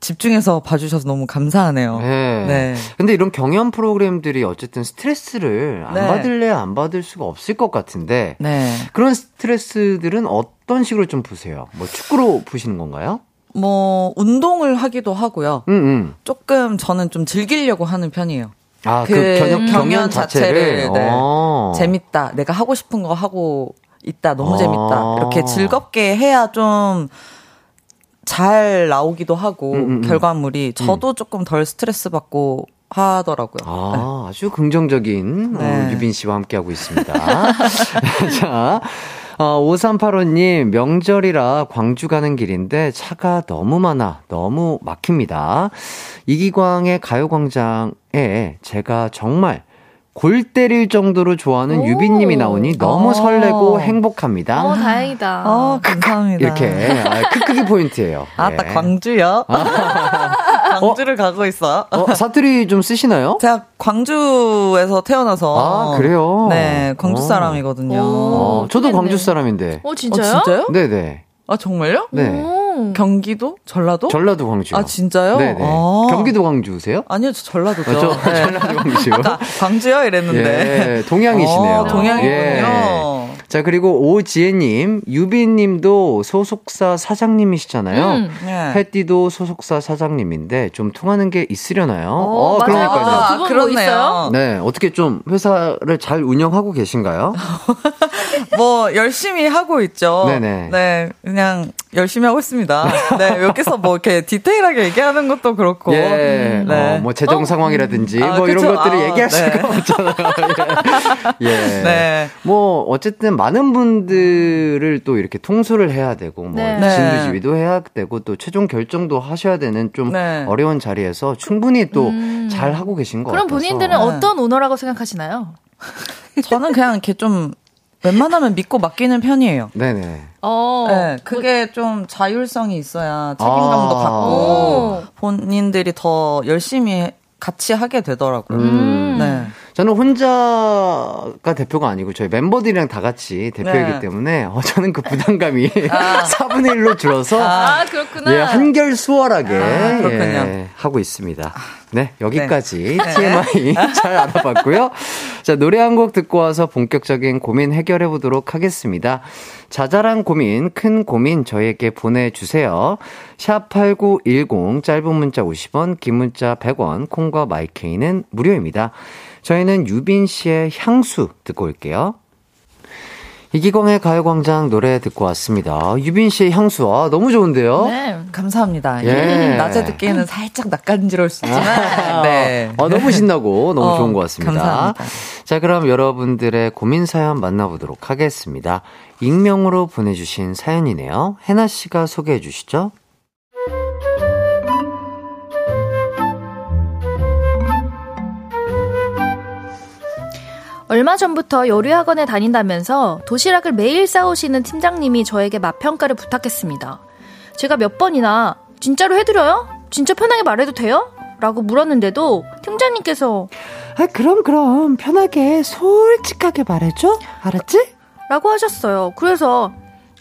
집중해서 0.00 0.60
봐주셔서 0.60 1.06
너무 1.06 1.26
감사하네요. 1.26 1.98
네. 2.00 2.44
네. 2.46 2.74
근데 2.96 3.12
이런 3.12 3.30
경연 3.30 3.70
프로그램들이 3.70 4.42
어쨌든 4.44 4.82
스트레스를 4.82 5.84
안 5.86 5.94
네. 5.94 6.06
받을래야 6.06 6.58
안 6.58 6.74
받을 6.74 7.02
수가 7.02 7.26
없을 7.26 7.54
것 7.54 7.70
같은데 7.70 8.36
네. 8.38 8.72
그런 8.92 9.14
스트레스들은 9.14 10.26
어떤 10.26 10.84
식으로 10.84 11.06
좀 11.06 11.22
푸세요? 11.22 11.68
뭐 11.72 11.86
축구로 11.86 12.42
푸시는 12.46 12.78
건가요? 12.78 13.20
뭐 13.54 14.12
운동을 14.16 14.74
하기도 14.76 15.12
하고요. 15.12 15.64
응, 15.68 15.74
응. 15.74 16.14
조금 16.24 16.78
저는 16.78 17.10
좀 17.10 17.26
즐기려고 17.26 17.84
하는 17.84 18.10
편이에요. 18.10 18.52
아, 18.84 19.04
그, 19.06 19.12
그 19.12 19.38
경연, 19.38 19.66
경연 19.66 20.10
자체를, 20.10 20.60
자체를, 20.60 20.92
네. 20.92 21.08
어. 21.12 21.72
재밌다. 21.76 22.32
내가 22.34 22.52
하고 22.52 22.74
싶은 22.74 23.02
거 23.02 23.12
하고 23.12 23.74
있다. 24.04 24.34
너무 24.34 24.54
아. 24.54 24.56
재밌다. 24.56 25.16
이렇게 25.18 25.44
즐겁게 25.44 26.16
해야 26.16 26.50
좀 26.52 27.08
잘 28.30 28.88
나오기도 28.88 29.34
하고 29.34 29.72
음, 29.72 29.78
음, 29.80 29.90
음. 29.90 30.00
결과물이 30.02 30.74
저도 30.74 31.14
조금 31.14 31.42
덜 31.42 31.66
스트레스 31.66 32.10
받고 32.10 32.68
하더라고요. 32.88 33.58
아, 33.66 34.26
아주 34.28 34.50
긍정적인 34.50 35.56
어, 35.56 35.58
네. 35.58 35.92
유빈 35.92 36.12
씨와 36.12 36.36
함께하고 36.36 36.70
있습니다. 36.70 37.12
자, 38.40 38.80
어, 39.36 39.60
5385님, 39.60 40.66
명절이라 40.66 41.66
광주 41.70 42.06
가는 42.06 42.36
길인데 42.36 42.92
차가 42.92 43.42
너무 43.48 43.80
많아, 43.80 44.22
너무 44.28 44.78
막힙니다. 44.82 45.70
이기광의 46.26 47.00
가요광장에 47.00 48.58
제가 48.62 49.08
정말 49.12 49.64
골 50.12 50.42
때릴 50.42 50.88
정도로 50.88 51.36
좋아하는 51.36 51.80
오. 51.80 51.86
유빈님이 51.86 52.36
나오니 52.36 52.78
너무 52.78 53.10
어. 53.10 53.14
설레고 53.14 53.80
행복합니다. 53.80 54.64
어, 54.64 54.74
다행이다. 54.74 55.42
아, 55.46 55.80
감사합니다. 55.82 56.44
이렇게 56.44 57.02
아, 57.08 57.28
크크기 57.30 57.64
포인트예요. 57.64 58.26
아, 58.36 58.50
예. 58.52 58.56
딱 58.56 58.74
광주요? 58.74 59.44
광주를 60.80 61.16
가고 61.16 61.46
있어요. 61.46 61.86
어, 61.90 62.12
사투리 62.14 62.66
좀 62.66 62.82
쓰시나요? 62.82 63.38
제가 63.40 63.64
광주에서 63.78 65.02
태어나서 65.02 65.94
아, 65.94 65.96
그래요? 65.96 66.48
네, 66.50 66.94
광주 66.98 67.22
어. 67.22 67.26
사람이거든요. 67.26 68.00
어, 68.02 68.66
저도 68.70 68.92
광주 68.92 69.16
사람인데. 69.16 69.80
어, 69.84 69.94
진짜요? 69.94 70.36
어, 70.38 70.42
진짜요? 70.42 70.66
네네. 70.72 71.24
아, 71.46 71.56
정말요? 71.56 72.08
네. 72.12 72.28
오. 72.28 72.59
경기도? 72.94 73.56
전라도? 73.64 74.08
전라도 74.08 74.48
광주요. 74.48 74.78
아, 74.78 74.84
진짜요? 74.84 75.36
네네. 75.38 75.58
아. 75.60 76.06
경기도 76.10 76.42
광주세요? 76.42 77.02
아니요, 77.08 77.32
저 77.32 77.42
전라도죠. 77.44 77.90
아, 77.90 78.18
저 78.22 78.30
네. 78.30 78.42
전라도 78.44 78.76
광주. 78.76 79.14
아까 79.14 79.38
광주요? 79.60 80.04
이랬는데. 80.04 80.98
예, 80.98 81.02
동양이시네요. 81.08 81.78
어, 81.80 81.86
동양이군요. 81.86 82.30
예. 82.32 82.62
자, 83.50 83.62
그리고 83.62 84.12
오지혜님, 84.12 85.02
유빈님도 85.08 86.22
소속사 86.22 86.96
사장님이시잖아요. 86.96 88.10
음. 88.12 88.30
네. 88.46 88.86
소속사 89.28 89.80
사장님인데 89.80 90.68
좀 90.68 90.92
통하는 90.92 91.30
게 91.30 91.48
있으려나요? 91.50 92.10
어, 92.10 92.58
맞아요. 92.58 92.88
그러니까요. 92.88 93.06
아, 93.06 93.36
뭐 93.36 93.48
그렇네요. 93.48 93.80
있어요? 93.80 94.30
네, 94.32 94.60
어떻게 94.62 94.90
좀 94.90 95.22
회사를 95.28 95.98
잘 95.98 96.22
운영하고 96.22 96.70
계신가요? 96.70 97.34
뭐 98.56 98.94
열심히 98.94 99.48
하고 99.48 99.80
있죠. 99.80 100.26
네네. 100.28 100.68
네, 100.70 101.08
그냥 101.24 101.72
열심히 101.96 102.26
하고 102.26 102.38
있습니다. 102.38 102.88
네, 103.18 103.42
여기서 103.42 103.78
뭐 103.78 103.94
이렇게 103.94 104.20
디테일하게 104.20 104.84
얘기하는 104.84 105.26
것도 105.26 105.56
그렇고. 105.56 105.92
예, 105.92 106.64
네. 106.66 106.96
어, 106.96 107.00
뭐 107.02 107.12
재정 107.12 107.44
상황이라든지 107.44 108.22
아, 108.22 108.36
뭐 108.36 108.48
이런 108.48 108.64
그쵸? 108.64 108.76
것들을 108.76 108.96
아, 108.96 109.08
얘기할 109.08 109.28
네. 109.28 109.50
수가 109.50 109.68
없잖아요. 109.68 110.14
예. 111.42 111.46
예. 111.50 111.82
네. 111.82 112.30
뭐 112.42 112.82
어쨌든 112.84 113.36
많은 113.40 113.72
분들을 113.72 115.00
또 115.04 115.16
이렇게 115.16 115.38
통솔을 115.38 115.90
해야 115.90 116.14
되고 116.14 116.42
뭐 116.42 116.52
네. 116.52 116.78
네. 116.78 116.90
진두지휘도 116.90 117.56
해야 117.56 117.80
되고 117.80 118.20
또 118.20 118.36
최종 118.36 118.66
결정도 118.66 119.18
하셔야 119.18 119.56
되는 119.56 119.90
좀 119.94 120.12
네. 120.12 120.44
어려운 120.46 120.78
자리에서 120.78 121.34
충분히 121.36 121.90
또 121.90 122.08
음. 122.08 122.50
잘 122.50 122.74
하고 122.74 122.94
계신 122.94 123.24
것 123.24 123.30
그럼 123.30 123.46
같아서. 123.46 123.56
본인들은 123.58 123.96
네. 123.96 123.96
어떤 123.96 124.38
오너라고 124.38 124.76
생각하시나요? 124.76 125.54
저는 126.44 126.72
그냥 126.72 126.92
이렇게 126.92 127.14
좀 127.14 127.52
웬만하면 128.04 128.54
믿고 128.54 128.78
맡기는 128.78 129.18
편이에요. 129.20 129.70
네네. 129.72 130.20
어. 130.42 130.86
네, 130.88 131.16
그게 131.24 131.72
좀 131.72 132.04
자율성이 132.06 132.76
있어야 132.76 133.36
책임감도 133.38 133.96
아. 133.96 134.02
갖고 134.02 134.26
오. 134.26 135.02
본인들이 135.16 135.92
더 135.94 136.42
열심히 136.44 137.10
같이 137.38 137.72
하게 137.72 138.02
되더라고요. 138.02 138.58
음. 138.58 139.16
네. 139.18 139.46
저는 139.74 139.92
혼자가 139.94 141.54
대표가 141.56 141.88
아니고 141.88 142.12
저희 142.12 142.28
멤버들이랑 142.28 142.88
다 142.88 143.00
같이 143.00 143.50
대표이기 143.54 143.92
네. 143.92 144.00
때문에 144.00 144.44
어, 144.44 144.60
저는 144.62 144.92
그 144.92 145.00
부담감이 145.02 145.68
4분의 145.70 146.74
1로 146.74 146.98
줄어서 146.98 147.40
아, 147.42 147.84
그렇구나. 147.84 148.34
예, 148.34 148.40
한결 148.40 148.96
수월하게 148.96 149.56
아. 149.56 150.00
예, 150.10 150.68
하고 150.76 150.98
있습니다. 150.98 151.52
네, 151.92 152.12
여기까지 152.20 152.98
네. 152.98 153.14
TMI 153.14 153.74
잘 153.94 154.16
알아봤고요. 154.16 154.90
자, 155.42 155.56
노래 155.56 155.78
한 155.78 155.90
곡 155.96 156.12
듣고 156.12 156.38
와서 156.38 156.66
본격적인 156.66 157.40
고민 157.40 157.72
해결해 157.72 158.06
보도록 158.06 158.54
하겠습니다. 158.54 159.20
자잘한 159.70 160.22
고민, 160.24 160.70
큰 160.70 161.04
고민 161.04 161.44
저희에게 161.44 161.90
보내주세요. 161.90 162.96
샵8910, 163.38 164.82
짧은 164.84 165.14
문자 165.14 165.42
50원, 165.42 165.98
긴 166.00 166.14
문자 166.14 166.54
100원, 166.54 167.10
콩과 167.10 167.46
마이케이는 167.46 168.24
무료입니다. 168.30 168.92
저희는 169.42 169.88
유빈 169.88 170.26
씨의 170.26 170.70
향수 170.78 171.28
듣고 171.44 171.64
올게요. 171.64 172.14
이기광의 173.52 173.98
가요광장 173.98 174.70
노래 174.70 175.00
듣고 175.00 175.24
왔습니다. 175.24 175.94
유빈 175.98 176.30
씨의 176.30 176.52
향수, 176.52 176.92
아, 176.94 177.10
너무 177.10 177.32
좋은데요? 177.32 177.86
네. 177.86 178.20
감사합니다. 178.30 179.04
예. 179.04 179.56
낮에 179.56 179.84
듣기에는 179.86 180.24
살짝 180.24 180.68
낯간지러울 180.68 181.28
수 181.28 181.44
있지만, 181.46 182.22
네. 182.22 182.70
어, 182.76 182.88
너무 182.88 183.10
신나고 183.10 183.74
너무 183.74 183.88
어, 183.88 183.96
좋은 183.96 184.12
것 184.12 184.20
같습니다. 184.20 184.52
감사합니다. 184.52 185.04
자, 185.44 185.58
그럼 185.58 185.88
여러분들의 185.88 186.70
고민 186.76 187.06
사연 187.06 187.40
만나보도록 187.40 188.08
하겠습니다. 188.08 188.82
익명으로 189.20 189.88
보내주신 189.88 190.54
사연이네요. 190.54 191.36
해나 191.48 191.66
씨가 191.66 192.06
소개해 192.06 192.40
주시죠. 192.40 192.92
얼마 200.90 201.16
전부터 201.16 201.68
요리학원에 201.68 202.24
다닌다면서 202.24 203.20
도시락을 203.24 203.70
매일 203.70 204.08
싸오시는 204.08 204.64
팀장님이 204.64 205.24
저에게 205.24 205.60
맛평가를 205.60 206.16
부탁했습니다. 206.16 206.98
제가 207.56 207.76
몇 207.76 207.96
번이나 207.96 208.56
진짜로 208.80 209.16
해드려요? 209.16 209.68
진짜 209.90 210.14
편하게 210.14 210.42
말해도 210.42 210.72
돼요? 210.72 211.12
라고 211.38 211.62
물었는데도 211.62 212.44
팀장님께서 212.62 213.46
아, 213.98 214.06
그럼, 214.08 214.42
그럼. 214.42 214.96
편하게, 214.96 215.62
솔직하게 215.62 216.64
말해줘. 216.66 217.20
알았지? 217.42 217.94
라고 218.28 218.50
하셨어요. 218.50 219.12
그래서 219.14 219.72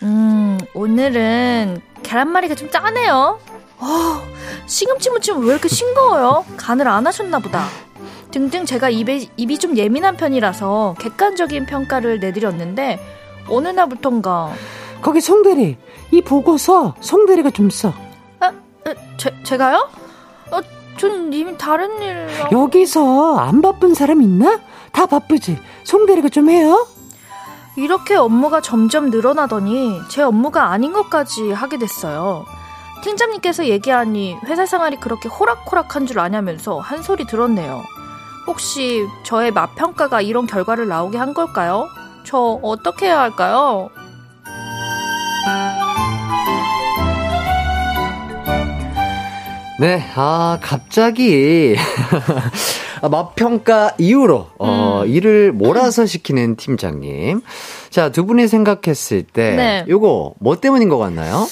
음 0.03 0.59
오늘은 0.76 1.82
계란말이가 2.03 2.53
좀 2.53 2.70
짜네요. 2.70 3.39
어, 3.80 4.22
시금치 4.67 5.09
무침 5.09 5.39
왜 5.39 5.47
이렇게 5.47 5.67
싱거워요? 5.67 6.45
간을 6.57 6.88
안 6.88 7.07
하셨나 7.07 7.39
보다. 7.39 7.65
등등 8.32 8.65
제가 8.65 8.89
입에, 8.89 9.27
입이 9.38 9.57
좀 9.57 9.75
예민한 9.77 10.15
편이라서 10.15 10.95
객관적인 10.99 11.65
평가를 11.65 12.19
내드렸는데 12.19 12.99
어느 13.47 13.67
날부턴가 13.69 14.53
거기 15.01 15.21
송대리. 15.21 15.77
이 16.11 16.21
보고서 16.21 16.95
송대리가 16.99 17.51
좀 17.51 17.69
써. 17.69 17.93
아, 18.39 18.51
에, 18.88 18.95
제, 19.17 19.34
제가요? 19.43 19.89
어, 20.51 20.59
전 20.97 21.32
이미 21.32 21.57
다른 21.57 22.01
일 22.01 22.27
여기서 22.51 23.38
안 23.38 23.61
바쁜 23.61 23.93
사람 23.93 24.21
있나? 24.21 24.59
다 24.91 25.05
바쁘지. 25.05 25.57
송대리가 25.84 26.30
좀 26.30 26.49
해요. 26.49 26.88
이렇게 27.77 28.15
업무가 28.15 28.59
점점 28.61 29.09
늘어나더니 29.09 30.01
제 30.09 30.21
업무가 30.21 30.71
아닌 30.71 30.91
것까지 30.91 31.51
하게 31.51 31.77
됐어요. 31.77 32.45
팀장님께서 33.03 33.67
얘기하니 33.67 34.38
회사 34.45 34.65
생활이 34.65 34.97
그렇게 34.97 35.30
호락호락한 35.30 36.05
줄 36.05 36.19
아냐면서 36.19 36.80
한 36.80 37.01
소리 37.01 37.25
들었네요. 37.25 37.84
혹시 38.50 39.08
저의 39.22 39.52
맛평가가 39.52 40.22
이런 40.22 40.47
결과를 40.47 40.88
나오게 40.88 41.20
한 41.20 41.36
걸까요? 41.36 41.88
저 42.24 42.60
어떻게 42.64 43.06
해야 43.06 43.20
할까요? 43.20 43.91
네, 49.80 50.04
아, 50.16 50.58
갑자기, 50.64 51.76
아, 53.02 53.08
맛평가 53.08 53.93
이후로, 54.00 54.47
어, 54.58 55.04
음. 55.04 55.08
일을 55.08 55.52
몰아서 55.54 56.08
시키는 56.08 56.56
팀장님. 56.56 57.41
자, 57.91 58.10
두 58.10 58.26
분이 58.26 58.47
생각했을 58.47 59.24
때, 59.24 59.56
네. 59.56 59.86
요거, 59.88 60.34
뭐 60.39 60.56
때문인 60.60 60.89
것 60.89 60.97
같나요? 60.97 61.45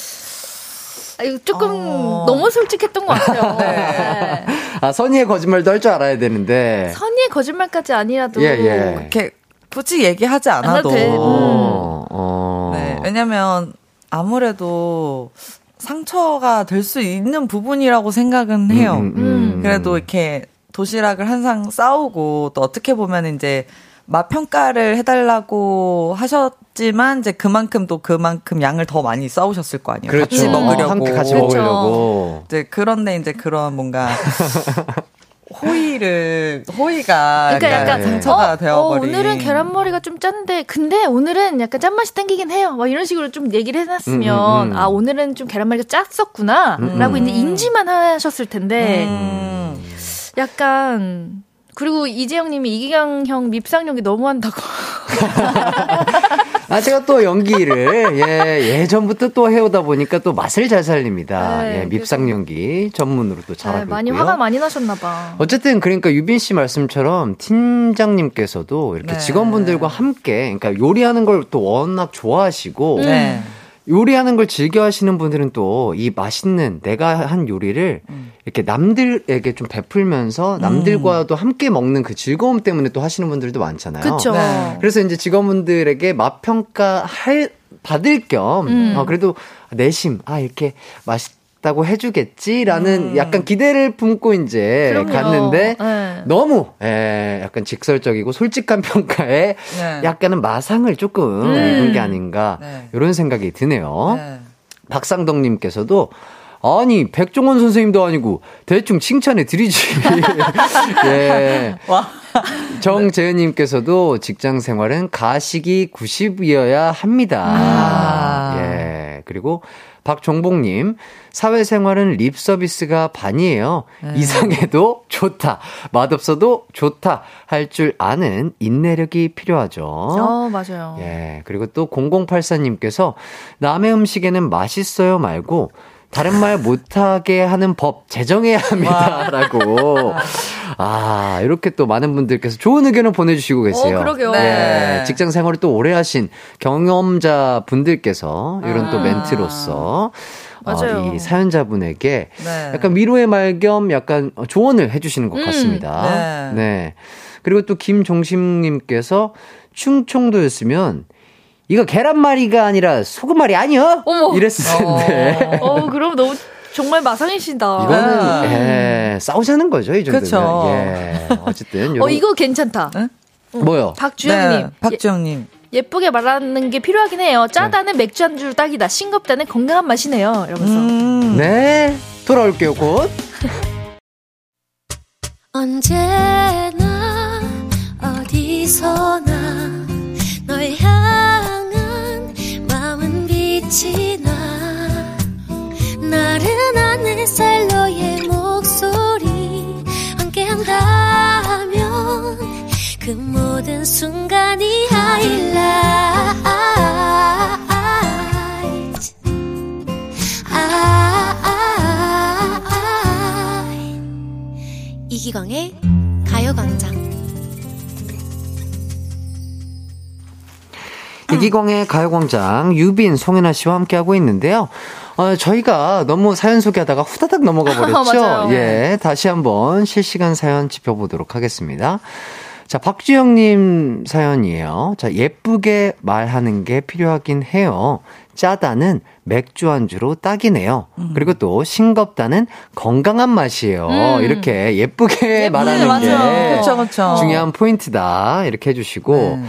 아, 1.20 1.24
이거 1.24 1.38
조금 1.43 1.70
어. 1.72 2.26
너무 2.28 2.49
솔직했던 2.49 3.05
것 3.05 3.13
같아요. 3.13 3.55
네. 3.59 3.65
네. 3.65 4.45
아, 4.82 4.91
선의의 4.91 5.26
거짓말도 5.26 5.72
할 5.72 5.80
줄 5.80 5.91
알아야 5.91 6.18
되는데. 6.18 6.91
선의의 6.95 7.30
거짓말까지 7.30 7.93
아니라도 7.93 8.41
예, 8.43 8.47
예. 8.59 8.97
이렇게 8.99 9.32
굳이 9.70 10.03
얘기하지 10.03 10.49
안 10.49 10.65
않아도. 10.65 10.89
돼. 10.89 11.07
음. 11.07 11.15
어, 11.18 12.05
어. 12.09 12.72
네, 12.76 12.99
왜냐면 13.03 13.74
아무래도 14.09 15.32
상처가 15.80 16.63
될 16.63 16.84
수 16.84 16.99
있는 17.01 17.47
부분이라고 17.47 18.11
생각은 18.11 18.72
해요. 18.72 18.93
음, 18.99 19.13
음, 19.15 19.53
음. 19.57 19.59
그래도 19.61 19.97
이렇게 19.97 20.45
도시락을 20.74 21.30
항상 21.30 21.70
싸우고 21.70 22.51
또 22.53 22.61
어떻게 22.61 22.93
보면 22.93 23.26
이제 23.36 23.65
맛 24.10 24.30
평가를 24.30 24.95
해달라고 24.97 26.16
하셨지만 26.18 27.20
이제 27.20 27.34
그만큼 27.34 27.88
또 27.88 27.97
그만큼 27.97 28.62
양을 28.62 28.86
더 28.86 29.01
많이 29.01 29.28
싸우셨을 29.28 29.80
거 29.80 29.91
아니에요. 29.91 30.10
그렇죠. 30.10 30.30
같이 30.30 30.47
먹으려고. 30.47 30.84
어, 30.84 30.88
함께 30.88 31.12
같이 31.12 31.34
그렇죠. 31.34 31.58
먹으려고. 31.58 32.43
이제 32.47 32.66
그런데 32.70 33.18
이제 33.18 33.34
그런 33.34 33.76
뭔가 33.76 34.08
호의를 35.62 36.64
호의가 36.78 37.58
그러니까 37.58 37.82
약간 37.82 38.01
상처가 38.01 38.53
어, 38.53 38.58
되어버린. 38.58 39.03
어, 39.03 39.08
오늘은 39.08 39.38
계란머리가 39.39 39.99
좀 39.99 40.20
짠데 40.20 40.64
근데 40.64 41.05
오늘은 41.05 41.60
약간 41.60 41.82
짠맛이 41.82 42.14
땡기긴 42.14 42.49
해요. 42.49 42.76
막 42.78 42.89
이런 42.89 43.03
식으로 43.03 43.32
좀 43.32 43.53
얘기를 43.53 43.82
해놨으면 43.82 44.22
음, 44.22 44.68
음, 44.68 44.72
음. 44.72 44.78
아 44.78 44.88
오늘은 44.88 45.36
좀 45.36 45.49
계란머리가 45.49 45.84
짰었구나 45.86 46.78
라고 46.97 47.18
이제 47.18 47.30
인지만 47.30 47.89
하셨을 47.89 48.45
텐데 48.45 49.05
음. 49.05 49.84
약간 50.38 51.43
그리고 51.78 52.07
이재영님이 52.07 52.75
이기강 52.75 53.28
형 53.28 53.51
밉상력이 53.51 54.01
너무한다고 54.01 54.55
아, 56.69 56.82
제가 56.82 57.05
또 57.05 57.23
연기를, 57.23 58.19
예, 58.19 58.80
예전부터 58.82 59.30
또 59.30 59.49
해오다 59.49 59.84
보니까 59.84 60.17
또 60.19 60.34
맛을 60.34 60.67
잘 60.67 60.84
살립니다. 60.84 61.61
네, 61.61 61.82
예, 61.82 61.86
밉상 61.86 62.30
연기 62.32 62.89
전문으로 62.93 63.41
또 63.47 63.53
잘하고 63.55 63.84
아, 63.84 63.86
많이 63.86 64.09
있고요. 64.09 64.21
화가 64.21 64.38
많이 64.38 64.57
나셨나봐. 64.57 65.36
어쨌든 65.38 65.80
그러니까 65.80 66.11
유빈 66.11 66.39
씨 66.39 66.55
말씀처럼 66.55 67.36
팀장님께서도 67.38 68.97
이렇게 68.97 69.13
네. 69.13 69.19
직원분들과 69.19 69.88
함께 69.88 70.57
그러니까 70.59 70.84
요리하는 70.84 71.25
걸 71.25 71.43
또 71.51 71.61
워낙 71.63 72.09
좋아하시고 72.11 73.01
네. 73.03 73.41
요리하는 73.89 74.35
걸 74.35 74.47
즐겨 74.47 74.83
하시는 74.83 75.17
분들은 75.17 75.51
또 75.51 75.93
이 75.95 76.11
맛있는 76.15 76.81
내가 76.81 77.25
한 77.25 77.47
요리를 77.47 78.01
음. 78.09 78.31
이렇게 78.45 78.61
남들에게 78.61 79.55
좀 79.55 79.67
베풀면서 79.67 80.57
남들과도 80.59 81.35
함께 81.35 81.69
먹는 81.69 82.03
그 82.03 82.13
즐거움 82.15 82.61
때문에 82.61 82.89
또 82.89 83.01
하시는 83.01 83.29
분들도 83.29 83.59
많잖아요. 83.59 84.03
그쵸. 84.03 84.31
네. 84.31 84.77
그래서 84.79 84.99
이제 85.01 85.15
직원분들에게 85.15 86.13
맛 86.13 86.41
평가 86.41 87.03
할 87.05 87.51
받을 87.83 88.27
겸 88.27 88.67
음. 88.67 88.93
어, 88.97 89.05
그래도 89.05 89.35
내심 89.71 90.19
아 90.25 90.39
이렇게 90.39 90.73
맛있 91.05 91.36
다고 91.62 91.86
해주겠지라는 91.86 93.12
음. 93.12 93.18
약간 93.18 93.43
기대를 93.43 93.97
품고 93.97 94.34
이제 94.36 94.89
그럼요. 94.93 95.12
갔는데 95.12 95.76
네. 95.80 96.24
너무 96.26 96.68
에, 96.82 97.41
약간 97.43 97.66
직설적이고 97.66 98.32
솔직한 98.32 98.82
평가에 98.82 99.55
네. 99.55 100.01
약간은 100.03 100.41
마상을 100.41 100.95
조금 100.95 101.41
음. 101.41 101.55
입은 101.55 101.93
게 101.93 101.99
아닌가 101.99 102.60
네. 102.62 102.89
이런 102.93 103.14
생각이 103.14 103.51
드네요. 103.51 104.14
네. 104.18 104.39
박상덕님께서도 104.89 106.10
아니 106.62 107.12
백종원 107.12 107.60
선생님도 107.60 108.03
아니고 108.03 108.41
대충 108.66 108.99
칭찬해 108.99 109.45
드리지. 109.45 109.88
예. 111.05 111.76
와. 111.88 112.08
정재은님께서도 112.80 114.20
직장 114.20 114.60
생활은 114.60 115.10
가식이 115.10 115.89
90이어야 115.93 116.91
합니다. 116.91 117.43
아. 117.45 118.58
예. 118.60 119.22
그리고 119.26 119.62
박종복님, 120.08 120.95
사회생활은 121.34 122.14
립 122.14 122.39
서비스가 122.39 123.10
반이에요. 123.10 123.84
네. 124.01 124.14
이상해도 124.16 125.03
좋다. 125.10 125.60
맛없어도 125.91 126.66
좋다. 126.72 127.24
할 127.45 127.68
줄 127.70 127.93
아는 127.97 128.53
인내력이 128.60 129.34
필요하죠. 129.36 129.86
어, 129.86 130.49
맞아요. 130.49 130.95
예. 130.99 131.41
그리고 131.43 131.66
또 131.68 131.88
0084님께서 131.88 133.14
남의 133.58 133.91
음식에는 133.93 134.49
맛있어요 134.49 135.20
말고 135.20 135.72
다른 136.10 136.39
말 136.39 136.58
못하게 136.58 137.41
하는 137.41 137.74
법 137.74 138.10
제정해야 138.10 138.60
합니다. 138.60 139.30
라고. 139.30 140.14
아, 140.78 141.39
이렇게 141.43 141.71
또 141.71 141.88
많은 141.88 142.13
분들께서 142.15 142.57
좋은 142.57 142.86
의견을 142.86 143.11
보내주시고 143.11 143.63
계세요. 143.63 143.97
어, 143.97 143.99
그러게요. 143.99 144.32
네. 144.32 144.99
예, 144.99 145.03
직장 145.05 145.32
생활을 145.32 145.59
또 145.59 145.73
오래 145.75 145.91
하신 145.93 146.30
경험자 146.59 147.63
분들께서 147.65 148.61
이런 148.63 148.91
또 148.91 148.99
아. 148.99 149.03
멘트로서 149.03 150.11
맞아요. 150.63 150.97
어, 151.09 151.13
이 151.15 151.19
사연자분에게 151.19 152.30
네. 152.43 152.71
약간 152.73 152.95
위로의 152.95 153.25
말 153.28 153.59
겸 153.59 153.89
약간 153.91 154.32
조언을 154.47 154.91
해주시는 154.91 155.30
것 155.30 155.39
음. 155.39 155.45
같습니다. 155.45 156.51
네. 156.53 156.61
네. 156.61 156.93
그리고 157.41 157.61
또 157.63 157.75
김종심님께서 157.75 159.34
충청도였으면 159.73 161.05
이거 161.69 161.86
계란말이가 161.86 162.65
아니라 162.65 163.03
소금말이 163.03 163.55
아니야? 163.55 164.03
어머. 164.05 164.36
이랬을 164.36 164.65
텐데. 164.78 165.59
어, 165.61 165.89
그럼 165.89 166.15
너무 166.15 166.36
정말 166.78 167.01
마상이시다. 167.01 167.84
이거는 167.86 168.19
아. 168.19 168.45
예, 168.45 169.17
싸우자는 169.19 169.71
거죠, 169.71 169.95
이 169.95 170.03
정도면. 170.05 170.21
그쵸. 170.23 170.63
예. 170.67 171.28
어쨌든 171.43 171.89
어, 171.89 172.05
요런- 172.05 172.11
이거 172.11 172.34
괜찮다. 172.34 172.91
응? 172.97 173.09
뭐요? 173.51 173.93
박주영님. 173.97 174.59
네, 174.61 174.67
박주영님. 174.80 175.47
예, 175.73 175.82
쁘게 175.82 176.11
말하는 176.11 176.69
게 176.69 176.78
필요하긴 176.80 177.19
해요. 177.19 177.47
짜다는 177.51 177.97
맥주 177.97 178.23
안주로 178.23 178.53
딱이다. 178.53 178.88
싱겁다는 178.88 179.47
건강한 179.47 179.88
맛이네요. 179.88 180.45
이러면서. 180.49 180.73
음. 180.75 181.36
네. 181.38 181.97
돌아올게요, 182.28 182.75
곧. 182.75 183.09
언제나 185.53 187.41
어디서나 187.99 189.88
널 190.45 190.71
향한 190.80 192.34
마음은 192.69 193.25
빛이 193.25 194.19
나 194.21 194.32
나른한 196.10 197.05
햇살 197.05 197.68
너의 197.68 198.22
목소리 198.28 199.84
함께한다면 200.18 201.78
그 202.99 203.12
모든 203.12 203.86
순간이 203.86 204.88
이기광의 215.28 215.74
가요광장. 216.26 216.95
이기광의 221.34 221.88
가요광장 221.88 222.76
유빈 222.76 223.18
송혜나 223.18 223.51
씨와 223.51 223.76
함께하고 223.76 224.16
있는데요. 224.16 224.70
어, 225.18 225.36
저희가 225.36 226.05
너무 226.07 226.36
사연 226.36 226.61
소개하다가 226.61 227.01
후다닥 227.01 227.43
넘어가 227.43 227.74
버렸죠. 227.76 228.49
예, 228.51 228.97
다시 229.01 229.28
한번 229.28 229.84
실시간 229.86 230.36
사연 230.36 230.70
짚어보도록 230.70 231.36
하겠습니다. 231.36 231.99
자, 232.68 232.78
박주영님 232.80 234.03
사연이에요. 234.05 234.95
자, 234.97 235.11
예쁘게 235.13 235.93
말하는 236.01 236.65
게 236.65 236.82
필요하긴 236.82 237.43
해요. 237.43 237.99
짜다는 238.36 238.99
맥주 239.24 239.70
안주로 239.72 240.15
딱이네요. 240.15 240.88
그리고 241.15 241.34
또 241.34 241.63
싱겁다는 241.63 242.45
건강한 242.76 243.30
맛이에요. 243.30 243.88
음. 243.88 244.22
이렇게 244.24 244.76
예쁘게 244.76 245.15
예쁘게, 245.45 245.49
말하는 245.49 245.80
게 245.80 245.86
맞아요. 245.86 246.57
그쵸, 246.59 246.78
그쵸. 246.78 247.15
중요한 247.20 247.51
포인트다. 247.53 248.43
이렇게 248.45 248.72
해주시고. 248.72 249.15
네. 249.15 249.43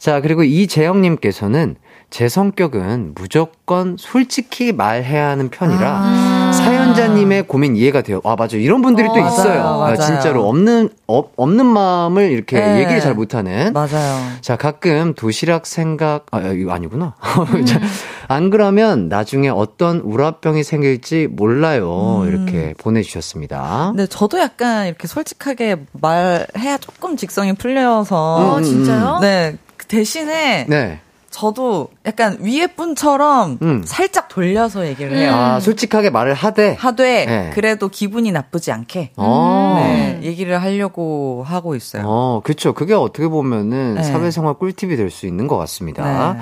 자, 0.00 0.20
그리고 0.20 0.42
이재영님께서는 0.42 1.76
제 2.08 2.28
성격은 2.28 3.12
무조건 3.14 3.96
솔직히 3.98 4.72
말해야 4.72 5.28
하는 5.28 5.50
편이라 5.50 6.00
아. 6.02 6.52
사연자님의 6.52 7.46
고민 7.46 7.76
이해가 7.76 8.02
돼요. 8.02 8.20
아, 8.24 8.36
맞아요. 8.36 8.58
이런 8.58 8.80
분들이 8.80 9.08
어, 9.08 9.12
또 9.12 9.20
맞아요, 9.20 9.32
있어요. 9.32 9.60
아, 9.62 9.76
맞아요. 9.78 9.96
진짜로 9.96 10.48
없는, 10.48 10.88
없, 11.06 11.32
없는 11.36 11.66
마음을 11.66 12.30
이렇게 12.30 12.58
네. 12.58 12.80
얘기를 12.80 13.00
잘 13.00 13.14
못하는. 13.14 13.72
맞아요. 13.72 14.20
자, 14.40 14.56
가끔 14.56 15.14
도시락 15.14 15.66
생각, 15.66 16.26
아, 16.30 16.40
이거 16.40 16.72
아니구나. 16.72 17.16
자, 17.66 17.80
안 18.28 18.50
그러면 18.50 19.08
나중에 19.08 19.48
어떤 19.48 19.98
우라병이 19.98 20.62
생길지 20.62 21.28
몰라요. 21.30 22.22
음. 22.22 22.28
이렇게 22.28 22.74
보내주셨습니다. 22.78 23.88
근데 23.90 24.06
저도 24.06 24.38
약간 24.38 24.86
이렇게 24.86 25.06
솔직하게 25.08 25.76
말해야 25.92 26.78
조금 26.80 27.16
직성이 27.16 27.52
풀려서. 27.52 28.16
어, 28.16 28.58
음, 28.58 28.62
진짜요? 28.62 29.18
네. 29.20 29.58
그 29.76 29.86
대신에 29.86 30.66
네. 30.68 31.00
저도 31.36 31.88
약간 32.06 32.38
위에 32.40 32.66
분처럼 32.66 33.58
음. 33.60 33.82
살짝 33.84 34.28
돌려서 34.28 34.86
얘기를 34.86 35.14
해요. 35.18 35.32
아, 35.34 35.60
솔직하게 35.60 36.08
말을 36.08 36.32
하되. 36.32 36.76
하되 36.78 37.26
네. 37.26 37.50
그래도 37.52 37.88
기분이 37.90 38.32
나쁘지 38.32 38.72
않게 38.72 39.10
어. 39.16 39.74
네, 39.78 40.20
얘기를 40.22 40.62
하려고 40.62 41.44
하고 41.46 41.74
있어요. 41.74 42.04
어, 42.06 42.40
그쵸. 42.42 42.72
그게 42.72 42.94
어떻게 42.94 43.28
보면은 43.28 43.96
네. 43.96 44.02
사회생활 44.02 44.54
꿀팁이 44.54 44.96
될 44.96 45.10
수 45.10 45.26
있는 45.26 45.46
것 45.46 45.56
같습니다. 45.58 46.32
네. 46.32 46.40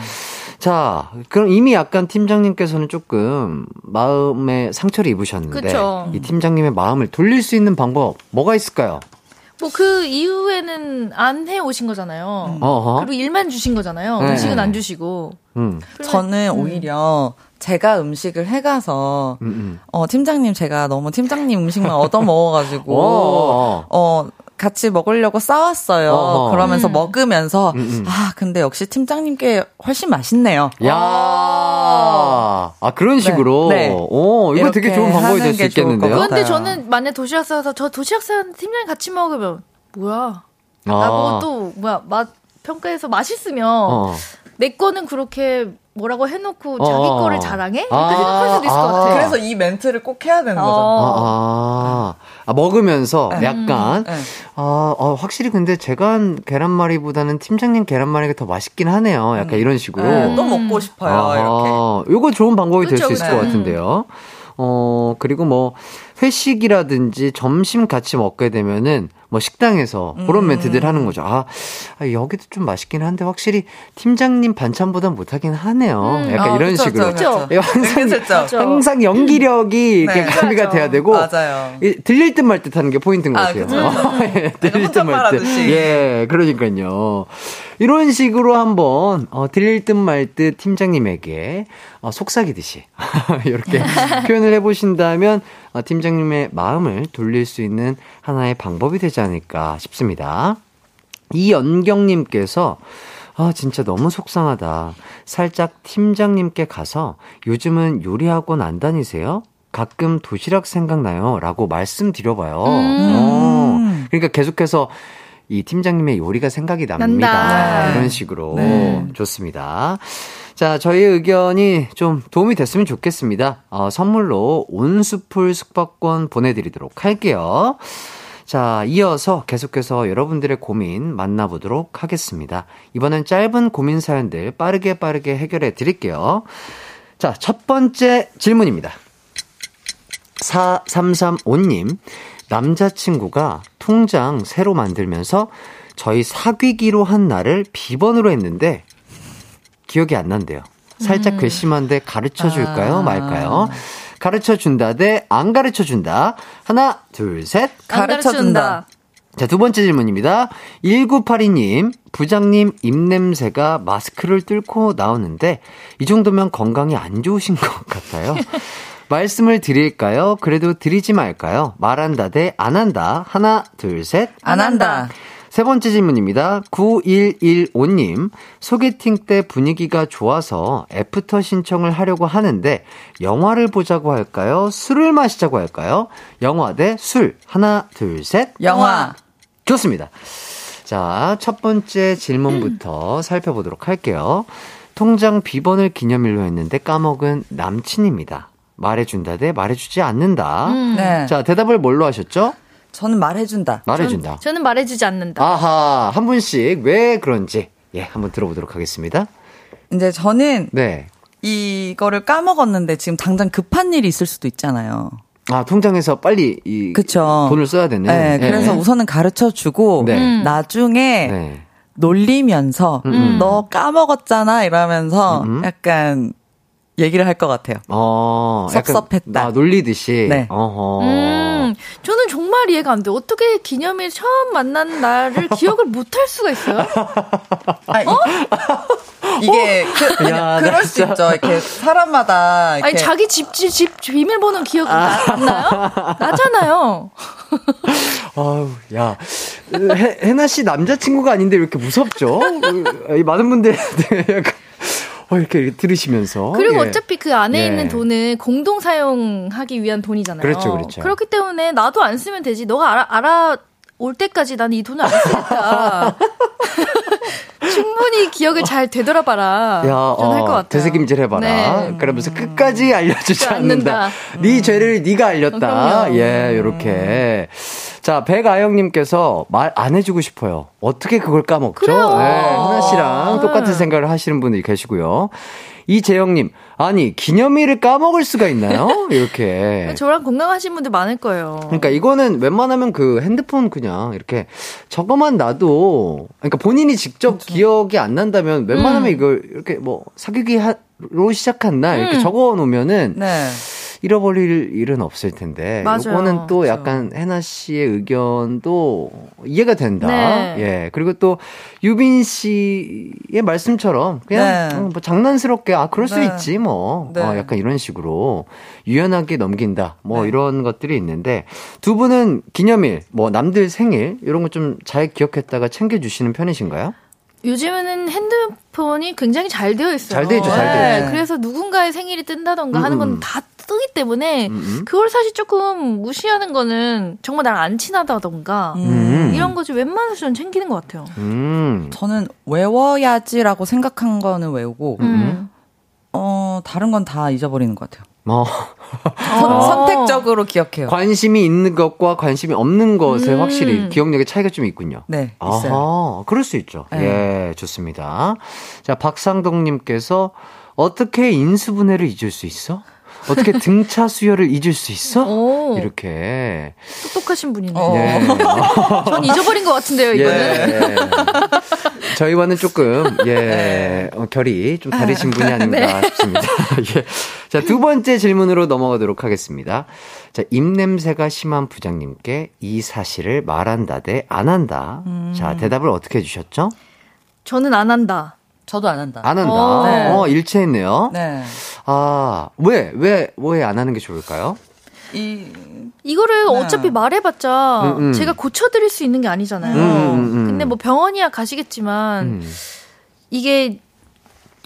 자, 0.60 1.10
그럼 1.28 1.48
이미 1.48 1.74
약간 1.74 2.06
팀장님께서는 2.06 2.88
조금 2.88 3.66
마음에 3.82 4.70
상처를 4.72 5.10
입으셨는데 5.10 5.60
그쵸. 5.60 6.08
이 6.14 6.20
팀장님의 6.20 6.70
마음을 6.72 7.08
돌릴 7.08 7.42
수 7.42 7.56
있는 7.56 7.74
방법 7.76 8.16
뭐가 8.30 8.54
있을까요? 8.54 9.00
뭐 9.60 9.70
그 9.72 10.04
이후에는 10.04 11.12
안 11.14 11.48
해 11.48 11.58
오신 11.58 11.86
거잖아요. 11.86 12.58
어허. 12.60 12.96
그리고 13.00 13.12
일만 13.12 13.50
주신 13.50 13.74
거잖아요. 13.74 14.20
네. 14.20 14.30
음식은 14.30 14.58
안 14.58 14.72
주시고. 14.72 15.32
음, 15.56 15.80
저는 16.02 16.50
오히려 16.50 17.34
제가 17.60 18.00
음식을 18.00 18.46
해가서 18.46 19.38
음, 19.42 19.46
음. 19.46 19.80
어 19.92 20.06
팀장님 20.08 20.52
제가 20.52 20.88
너무 20.88 21.10
팀장님 21.12 21.58
음식만 21.60 21.92
얻어 21.92 22.20
먹어가지고 22.22 23.86
어. 23.90 24.28
어 24.64 24.68
같이 24.68 24.90
먹으려고 24.90 25.38
싸웠어요. 25.38 26.10
어허. 26.12 26.50
그러면서 26.50 26.88
음. 26.88 26.92
먹으면서 26.92 27.72
음, 27.76 27.78
음. 27.78 28.04
아 28.08 28.32
근데 28.34 28.60
역시 28.60 28.86
팀장님께 28.86 29.64
훨씬 29.86 30.08
맛있네요. 30.10 30.70
야, 30.86 30.94
아 32.80 32.90
그런 32.94 33.20
식으로. 33.20 33.68
네. 33.68 33.94
오, 33.94 34.54
이거 34.56 34.70
되게 34.70 34.94
좋은 34.94 35.12
방법이 35.12 35.40
될 35.40 35.54
수 35.54 35.62
있겠는데요. 35.64 36.14
그런데 36.14 36.44
저는 36.44 36.88
만약 36.88 37.12
도시락 37.12 37.44
싸서 37.44 37.72
저 37.74 37.88
도시락 37.90 38.22
싸는 38.22 38.54
팀장님 38.54 38.86
같이 38.86 39.10
먹으면 39.10 39.62
뭐야? 39.96 40.42
아. 40.86 40.90
라고 40.90 41.38
또 41.40 41.72
뭐야 41.76 42.02
맛 42.08 42.28
평가해서 42.62 43.08
맛있으면 43.08 43.66
어. 43.68 44.14
내 44.56 44.70
거는 44.76 45.06
그렇게 45.06 45.68
뭐라고 45.94 46.28
해놓고 46.28 46.78
자기 46.84 47.06
어. 47.06 47.16
거를 47.20 47.38
자랑해? 47.40 47.80
이렇게 47.82 47.94
아, 47.94 48.08
생각할 48.08 48.48
수도 48.54 48.64
있을 48.66 48.76
것 48.76 48.88
아. 48.88 48.92
같아. 48.92 49.14
그래서 49.14 49.36
이 49.36 49.54
멘트를 49.54 50.02
꼭 50.02 50.24
해야 50.24 50.38
되는 50.42 50.56
거죠. 50.56 50.66
어. 50.68 51.14
아, 51.16 52.14
아, 52.20 52.23
먹으면서 52.52 53.30
네. 53.40 53.46
약간, 53.46 54.04
네. 54.04 54.12
아, 54.56 54.94
어, 54.98 55.14
확실히 55.14 55.50
근데 55.50 55.76
제가 55.76 56.12
한 56.12 56.38
계란말이보다는 56.44 57.38
팀장님 57.38 57.84
계란말이가 57.86 58.34
더 58.34 58.44
맛있긴 58.44 58.88
하네요. 58.88 59.36
약간 59.38 59.58
이런 59.58 59.78
식으로. 59.78 60.04
네, 60.06 60.36
또 60.36 60.44
먹고 60.44 60.78
싶어요. 60.80 61.12
이렇게. 61.34 61.68
아, 61.70 62.04
요거 62.10 62.32
좋은 62.32 62.56
방법이 62.56 62.86
될 62.86 62.98
수 62.98 63.12
있을. 63.12 63.30
것 63.30 63.36
같은데요. 63.40 64.04
어, 64.56 65.14
그리고 65.18 65.44
뭐, 65.44 65.72
회식이라든지 66.22 67.32
점심 67.32 67.86
같이 67.86 68.16
먹게 68.16 68.50
되면은, 68.50 69.08
뭐 69.34 69.40
식당에서 69.40 70.14
그런 70.28 70.46
멘트들 70.46 70.84
하는 70.86 71.04
거죠. 71.06 71.22
아, 71.22 71.44
아, 71.98 72.12
여기도 72.12 72.44
좀 72.50 72.64
맛있긴 72.64 73.02
한데 73.02 73.24
확실히 73.24 73.64
팀장님 73.96 74.54
반찬보다 74.54 75.10
못하긴 75.10 75.52
하네요. 75.54 76.24
약간 76.30 76.50
어, 76.52 76.56
이런 76.56 76.70
그쵸, 76.70 76.84
식으로. 76.84 77.06
그쵸, 77.06 77.16
그쵸. 77.16 77.48
예, 77.50 77.56
항상, 77.58 78.02
은근슬쩍. 78.02 78.52
항상 78.52 79.02
연기력이 79.02 80.02
이렇게 80.02 80.20
네. 80.20 80.26
가미가 80.26 80.68
돼야 80.68 80.88
되고 80.88 81.10
맞아요. 81.10 81.76
이, 81.82 81.96
들릴 82.04 82.34
듯 82.34 82.42
말 82.42 82.62
듯 82.62 82.76
하는 82.76 82.90
게 82.90 82.98
포인트인 83.00 83.32
것 83.34 83.40
아, 83.40 83.46
같아요. 83.46 83.66
그쵸. 83.66 83.82
예, 84.38 84.52
들릴 84.60 84.92
듯 84.92 85.00
말 85.00 85.30
듯. 85.36 85.44
예, 85.68 86.26
그러니까요. 86.30 87.26
이런 87.80 88.12
식으로 88.12 88.54
한번 88.54 89.26
어, 89.32 89.50
들릴 89.50 89.84
듯 89.84 89.96
말 89.96 90.28
듯 90.36 90.58
팀장님에게 90.58 91.66
어, 92.02 92.12
속삭이듯이 92.12 92.84
이렇게 93.46 93.82
표현을 94.28 94.52
해보신다면 94.54 95.40
어, 95.40 95.63
팀장님의 95.82 96.50
마음을 96.52 97.06
돌릴 97.12 97.46
수 97.46 97.62
있는 97.62 97.96
하나의 98.20 98.54
방법이 98.54 98.98
되지 98.98 99.20
않을까 99.20 99.78
싶습니다. 99.78 100.56
이연경님께서 101.32 102.78
아, 103.36 103.52
진짜 103.54 103.82
너무 103.82 104.10
속상하다. 104.10 104.94
살짝 105.24 105.82
팀장님께 105.82 106.66
가서 106.66 107.16
요즘은 107.46 108.04
요리학원 108.04 108.62
안 108.62 108.78
다니세요? 108.78 109.42
가끔 109.72 110.20
도시락 110.20 110.66
생각나요. 110.66 111.40
라고 111.40 111.66
말씀드려봐요. 111.66 112.54
어, 112.56 113.78
그러니까 114.08 114.28
계속해서 114.28 114.88
이 115.48 115.64
팀장님의 115.64 116.18
요리가 116.18 116.48
생각이 116.48 116.86
납니다. 116.86 117.32
난다. 117.32 117.90
이런 117.92 118.08
식으로. 118.08 118.54
네. 118.56 119.06
좋습니다. 119.14 119.98
자, 120.54 120.78
저희의 120.78 121.14
의견이 121.14 121.88
좀 121.94 122.22
도움이 122.30 122.54
됐으면 122.54 122.86
좋겠습니다. 122.86 123.64
어, 123.70 123.90
선물로 123.90 124.66
온수풀 124.68 125.52
숙박권 125.52 126.28
보내드리도록 126.28 127.04
할게요. 127.04 127.76
자, 128.44 128.84
이어서 128.86 129.42
계속해서 129.46 130.08
여러분들의 130.08 130.58
고민 130.60 131.16
만나보도록 131.16 132.04
하겠습니다. 132.04 132.66
이번엔 132.92 133.24
짧은 133.24 133.70
고민 133.70 133.98
사연들 133.98 134.52
빠르게 134.52 134.94
빠르게 134.94 135.36
해결해 135.36 135.74
드릴게요. 135.74 136.44
자, 137.18 137.32
첫 137.32 137.66
번째 137.66 138.30
질문입니다. 138.38 138.92
4335님, 140.36 141.98
남자친구가 142.48 143.62
통장 143.80 144.44
새로 144.44 144.74
만들면서 144.74 145.48
저희 145.96 146.22
사귀기로 146.22 147.02
한 147.02 147.26
날을 147.26 147.64
비번으로 147.72 148.30
했는데 148.30 148.84
기억이 149.86 150.16
안 150.16 150.28
난대요. 150.28 150.62
살짝 150.98 151.38
괘씸한데 151.38 152.00
가르쳐 152.00 152.48
줄까요? 152.48 152.96
아. 152.98 153.02
말까요? 153.02 153.68
가르쳐 154.20 154.56
준다 154.56 154.94
대 154.94 155.26
안 155.28 155.52
가르쳐 155.52 155.84
준다. 155.84 156.36
하나, 156.64 157.00
둘, 157.12 157.44
셋. 157.46 157.70
안 157.88 158.00
가르쳐 158.06 158.32
준다. 158.32 158.86
자, 159.36 159.46
두 159.48 159.58
번째 159.58 159.82
질문입니다. 159.82 160.48
1982님, 160.84 161.92
부장님 162.12 162.72
입냄새가 162.82 163.78
마스크를 163.84 164.42
뚫고 164.42 164.94
나오는데, 164.96 165.60
이 165.98 166.06
정도면 166.06 166.52
건강이 166.52 166.96
안 166.96 167.22
좋으신 167.24 167.56
것 167.56 167.84
같아요. 167.86 168.36
말씀을 169.08 169.60
드릴까요? 169.60 170.36
그래도 170.40 170.74
드리지 170.74 171.12
말까요? 171.12 171.74
말한다 171.78 172.28
대 172.30 172.54
안 172.56 172.76
한다. 172.76 173.24
하나, 173.28 173.64
둘, 173.76 174.04
셋. 174.04 174.30
안 174.42 174.60
한다. 174.60 175.08
세 175.54 175.62
번째 175.62 175.88
질문입니다. 175.88 176.62
9115님, 176.72 178.30
소개팅 178.58 179.18
때 179.18 179.42
분위기가 179.42 180.04
좋아서 180.04 180.84
애프터 180.92 181.42
신청을 181.42 181.92
하려고 181.92 182.26
하는데, 182.26 182.82
영화를 183.20 183.68
보자고 183.68 184.10
할까요? 184.10 184.68
술을 184.72 185.12
마시자고 185.12 185.58
할까요? 185.58 186.08
영화 186.42 186.74
대 186.74 186.96
술. 186.98 187.36
하나, 187.46 187.86
둘, 187.94 188.24
셋. 188.24 188.48
영화. 188.62 189.14
좋습니다. 189.64 190.10
자, 190.82 191.36
첫 191.38 191.62
번째 191.62 192.16
질문부터 192.16 193.22
살펴보도록 193.22 193.86
할게요. 193.86 194.46
통장 194.96 195.40
비번을 195.40 195.90
기념일로 195.90 196.40
했는데 196.42 196.78
까먹은 196.78 197.44
남친입니다. 197.48 198.48
말해준다 198.74 199.36
대 199.36 199.52
말해주지 199.52 200.02
않는다. 200.02 200.72
네. 200.96 201.26
자, 201.26 201.44
대답을 201.44 201.78
뭘로 201.78 202.06
하셨죠? 202.06 202.54
저는 202.94 203.18
말해준다. 203.18 203.82
말해준다. 203.86 204.38
저는 204.40 204.62
말해주지 204.62 205.04
않는다. 205.04 205.44
아하, 205.44 206.10
한 206.14 206.26
분씩 206.26 206.82
왜 206.84 207.18
그런지, 207.18 207.68
예, 207.94 208.02
한번 208.02 208.30
들어보도록 208.30 208.74
하겠습니다. 208.74 209.26
이제 209.92 210.10
저는 210.12 210.68
네. 210.72 211.08
이거를 211.42 212.24
까먹었는데 212.24 212.96
지금 212.96 213.16
당장 213.16 213.50
급한 213.50 213.92
일이 213.92 214.08
있을 214.08 214.26
수도 214.26 214.48
있잖아요. 214.48 215.10
아, 215.50 215.64
통장에서 215.64 216.20
빨리 216.20 216.58
이 216.64 216.92
그쵸. 216.94 217.46
돈을 217.50 217.66
써야 217.66 217.88
되는. 217.88 218.06
네, 218.06 218.34
예. 218.34 218.38
그래서 218.38 218.72
우선은 218.72 219.04
가르쳐 219.04 219.50
주고 219.50 220.04
네. 220.06 220.16
음. 220.16 220.42
나중에 220.42 221.26
네. 221.26 221.60
놀리면서 221.96 223.02
음. 223.06 223.36
너 223.38 223.68
까먹었잖아 223.68 224.64
이러면서 224.64 225.42
음. 225.42 225.62
약간 225.64 226.32
얘기를 226.98 227.26
할 227.26 227.34
것 227.34 227.48
같아요. 227.48 227.78
어, 227.88 228.68
섭섭했다. 228.70 229.40
아, 229.46 229.50
놀리듯이. 229.50 230.26
네. 230.30 230.46
어허. 230.48 231.00
음, 231.02 231.74
저는 232.04 232.28
정말 232.28 232.70
이해가 232.70 232.92
안 232.92 233.02
돼. 233.02 233.10
어떻게 233.10 233.58
기념일 233.58 234.10
처음 234.10 234.52
만난 234.52 235.00
날을 235.00 235.48
기억을 235.48 235.86
못 235.86 236.06
할 236.16 236.28
수가 236.28 236.50
있어요? 236.50 236.86
아니, 237.88 238.06
이게 239.42 239.84
그, 240.16 240.28
야, 240.30 240.58
그럴 240.60 240.72
나수 240.72 240.94
진짜. 240.94 241.10
있죠. 241.10 241.30
이렇게 241.32 241.58
사람마다 241.60 242.76
이렇게 242.78 242.88
아니, 242.92 242.96
자기 242.98 243.26
집, 243.26 243.52
집, 243.52 243.70
집 243.70 244.00
비밀번호 244.00 244.62
기억 244.62 244.86
나, 244.88 245.16
나요? 245.36 246.16
나잖아요. 246.20 247.10
아우, 248.36 248.68
야. 248.94 249.16
해, 249.74 250.18
해나 250.22 250.46
씨 250.46 250.62
남자친구가 250.62 251.32
아닌데 251.32 251.56
왜 251.56 251.62
이렇게 251.62 251.78
무섭죠? 251.78 252.40
이 253.16 253.22
많은 253.24 253.50
분들이 253.50 253.76
약간, 254.28 254.52
어, 255.30 255.36
이렇게 255.38 255.70
들으시면서. 255.72 256.52
그리고 256.52 256.76
예. 256.84 256.88
어차피 256.88 257.16
그 257.16 257.34
안에 257.34 257.60
예. 257.60 257.66
있는 257.66 257.88
돈은 257.88 258.38
공동 258.38 258.80
사용하기 258.80 259.82
위한 259.82 260.02
돈이잖아요. 260.02 260.42
그렇죠, 260.42 260.72
그렇죠. 260.72 261.00
그렇기 261.00 261.26
때문에 261.26 261.72
나도 261.72 262.02
안 262.02 262.18
쓰면 262.18 262.42
되지. 262.42 262.66
너가 262.66 262.92
알아, 262.92 263.06
알아, 263.08 263.56
올 263.98 264.14
때까지 264.14 264.56
난이 264.56 264.82
돈을 264.82 265.04
안 265.04 265.10
쓰겠다. 265.10 266.16
충분히 267.72 268.30
기억을 268.30 268.62
잘 268.64 268.88
되돌아봐라. 268.88 269.82
야, 269.86 270.16
저는 270.18 270.32
할것 270.34 270.50
어, 270.50 270.52
같아요. 270.52 270.68
되새김질 270.68 271.20
해봐라. 271.22 271.40
네. 271.40 271.96
그러면서 271.98 272.32
끝까지 272.34 272.92
알려주지 272.92 273.48
않는다. 273.48 273.94
않는다. 274.04 274.10
네 274.40 274.60
죄를 274.60 275.02
네가 275.02 275.28
알렸다. 275.28 276.02
어. 276.08 276.12
예, 276.14 276.56
요렇게. 276.56 277.48
자, 278.04 278.22
백아영님께서 278.22 279.46
말 279.48 279.72
안 279.76 279.96
해주고 279.96 280.20
싶어요. 280.20 280.66
어떻게 280.80 281.18
그걸 281.18 281.42
까먹죠? 281.42 281.80
그래요. 281.80 282.10
예, 282.20 282.24
하나 282.24 282.80
씨랑 282.82 283.36
네. 283.36 283.40
똑같은 283.40 283.72
생각을 283.72 284.10
하시는 284.10 284.40
분들이 284.40 284.62
계시고요. 284.62 285.30
이재영님, 285.86 286.50
아니, 286.76 287.16
기념일을 287.16 287.80
까먹을 287.80 288.24
수가 288.24 288.48
있나요? 288.48 288.88
이렇게. 289.10 289.94
저랑 289.96 290.22
건강하신 290.22 290.74
분들 290.74 290.90
많을 290.90 291.16
거예요. 291.16 291.60
그러니까 291.64 291.88
이거는 291.88 292.40
웬만하면 292.42 292.92
그 292.92 293.20
핸드폰 293.22 293.70
그냥 293.70 294.12
이렇게 294.14 294.46
저거만 294.90 295.38
놔도 295.38 296.28
그러니까 296.40 296.58
본인이 296.58 296.96
직접 296.96 297.38
기억이 297.38 297.98
안 297.98 298.14
난다면 298.14 298.66
웬만하면 298.68 299.08
음. 299.08 299.12
이걸 299.12 299.42
이렇게 299.50 299.74
뭐 299.76 300.04
사귀기로 300.16 301.32
시작한 301.32 301.80
날 301.80 302.00
이렇게 302.00 302.16
음. 302.18 302.22
적어 302.22 302.54
놓으면은 302.54 303.14
네. 303.16 303.48
잃어버릴 304.04 304.70
일은 304.74 305.00
없을 305.00 305.30
텐데 305.30 305.82
맞아요. 305.82 306.00
이거는 306.00 306.46
또 306.46 306.58
그렇죠. 306.58 306.66
약간 306.68 307.10
해나 307.14 307.40
씨의 307.40 307.86
의견도 307.86 309.10
이해가 309.46 309.74
된다. 309.74 310.06
네. 310.08 310.54
예. 310.58 310.90
그리고 310.92 311.14
또 311.14 311.38
유빈 311.82 312.22
씨의 312.22 313.42
말씀처럼 313.42 314.20
그냥 314.26 314.68
네. 314.68 314.76
어, 314.76 314.80
뭐 314.92 315.00
장난스럽게 315.00 315.74
아 315.74 315.86
그럴 315.86 316.06
수 316.08 316.18
네. 316.18 316.26
있지 316.26 316.58
뭐. 316.58 317.10
네. 317.14 317.20
어, 317.22 317.36
약간 317.38 317.56
이런 317.58 317.78
식으로 317.78 318.44
유연하게 318.86 319.38
넘긴다. 319.38 319.96
뭐 320.02 320.22
네. 320.22 320.28
이런 320.28 320.62
것들이 320.62 320.96
있는데 320.98 321.44
두 321.80 321.96
분은 321.96 322.42
기념일, 322.52 323.00
뭐 323.10 323.30
남들 323.30 323.70
생일 323.70 324.18
이런 324.22 324.42
거 324.42 324.48
좀 324.48 324.78
잘 324.84 325.08
기억했다가 325.08 325.68
챙겨 325.68 325.98
주시는 325.98 326.32
편이신가요? 326.34 326.92
요즘에는 327.44 328.08
핸드폰이 328.08 329.16
굉장히 329.16 329.48
잘 329.48 329.74
되어 329.76 329.92
있어요. 329.92 330.20
잘돼 330.20 330.36
있죠, 330.38 330.48
잘돼 330.48 330.98
있죠. 331.00 331.10
그래서 331.10 331.36
누군가의 331.36 331.92
생일이 331.92 332.22
뜬다던가 332.24 332.78
음, 332.78 332.84
하는 332.84 332.96
음. 332.96 332.98
건다 333.00 333.42
뜨기 333.66 333.92
때문에 333.94 334.48
음, 334.48 334.54
음. 334.54 334.84
그걸 334.84 335.08
사실 335.08 335.32
조금 335.32 336.02
무시하는 336.02 336.52
거는 336.52 337.18
정말 337.22 337.44
나랑 337.44 337.60
안 337.60 337.78
친하다던가 337.78 338.74
음. 338.76 339.32
이런 339.34 339.54
거지 339.54 339.72
웬만해서 339.72 340.20
저는 340.20 340.34
챙기는 340.34 340.68
것 340.68 340.80
같아요. 340.82 341.04
음. 341.18 341.90
저는 341.92 342.28
외워야지라고 342.46 343.64
생각한 343.64 344.20
거는 344.20 344.52
외우고 344.52 344.98
음. 345.00 345.48
어 346.12 346.60
다른 346.64 346.90
건 346.90 347.04
다 347.04 347.30
잊어버리는 347.30 347.74
것 347.74 347.90
같아요. 347.90 348.04
뭐 348.26 348.44
선, 349.16 349.52
어. 349.52 349.60
선택적으로 349.60 350.44
기억해요. 350.44 350.88
관심이 350.88 351.44
있는 351.44 351.74
것과 351.74 352.16
관심이 352.16 352.54
없는 352.54 352.96
것에 352.96 353.34
음. 353.34 353.40
확실히 353.40 353.88
기억력의 353.90 354.24
차이가 354.24 354.48
좀 354.48 354.64
있군요. 354.64 355.02
네, 355.08 355.34
있어요. 355.42 355.74
아하, 355.74 356.22
그럴 356.24 356.42
수 356.42 356.56
있죠. 356.56 356.86
네. 356.90 357.48
예, 357.50 357.54
좋습니다. 357.54 358.36
자, 358.82 358.94
박상동님께서 358.94 360.30
어떻게 360.74 361.30
인수분해를 361.32 362.06
잊을 362.06 362.30
수 362.30 362.46
있어? 362.46 362.82
어떻게 363.28 363.52
등차 363.52 364.08
수혈을 364.08 364.50
잊을 364.50 364.72
수 364.74 364.92
있어? 364.92 365.24
오. 365.26 365.78
이렇게. 365.78 366.74
똑똑하신 367.04 367.52
분이네. 367.52 367.72
네. 367.72 368.26
전 369.06 369.24
잊어버린 369.24 369.64
것 369.64 369.72
같은데요, 369.72 370.12
이거는. 370.14 370.70
예. 370.70 370.96
저희와는 372.16 372.56
조금, 372.56 373.16
예, 373.26 374.08
어, 374.14 374.26
결이 374.26 374.78
좀 374.78 374.92
다르신 374.92 375.30
분이 375.30 375.50
아닌가 375.52 376.02
싶습니다. 376.02 376.40
예. 376.96 377.04
자, 377.48 377.60
두 377.60 377.80
번째 377.80 378.18
질문으로 378.18 378.66
넘어가도록 378.66 379.24
하겠습니다. 379.24 379.86
자, 380.32 380.42
입냄새가 380.50 381.28
심한 381.28 381.68
부장님께 381.68 382.50
이 382.60 382.82
사실을 382.82 383.42
말한다 383.42 384.00
대 384.00 384.26
안 384.28 384.48
한다. 384.48 385.02
자, 385.36 385.56
대답을 385.56 385.88
어떻게 385.88 386.18
해주셨죠? 386.18 386.70
저는 387.44 387.74
안 387.74 387.90
한다. 387.90 388.36
저도 388.66 388.88
안 388.88 388.98
한다. 388.98 389.20
안 389.24 389.38
한다. 389.38 389.52
어. 389.52 389.86
네. 389.86 390.06
어, 390.10 390.26
일치했네요. 390.28 391.10
네. 391.12 391.42
아, 391.86 392.48
왜, 392.58 392.90
왜, 392.94 393.28
왜 393.36 393.62
안 393.62 393.78
하는 393.78 393.92
게 393.92 394.00
좋을까요? 394.00 394.56
이 395.12 395.46
이거를 396.02 396.44
네. 396.46 396.50
어차피 396.58 396.90
말해봤자 396.90 397.82
음, 397.98 398.08
음. 398.08 398.12
제가 398.12 398.32
고쳐드릴 398.32 398.90
수 398.90 399.04
있는 399.04 399.20
게 399.20 399.28
아니잖아요. 399.28 399.74
음, 399.74 399.80
음, 399.80 400.32
음. 400.32 400.46
근데 400.46 400.64
뭐 400.64 400.76
병원이야 400.76 401.28
가시겠지만 401.28 402.24
음. 402.26 402.52
이게 403.30 403.78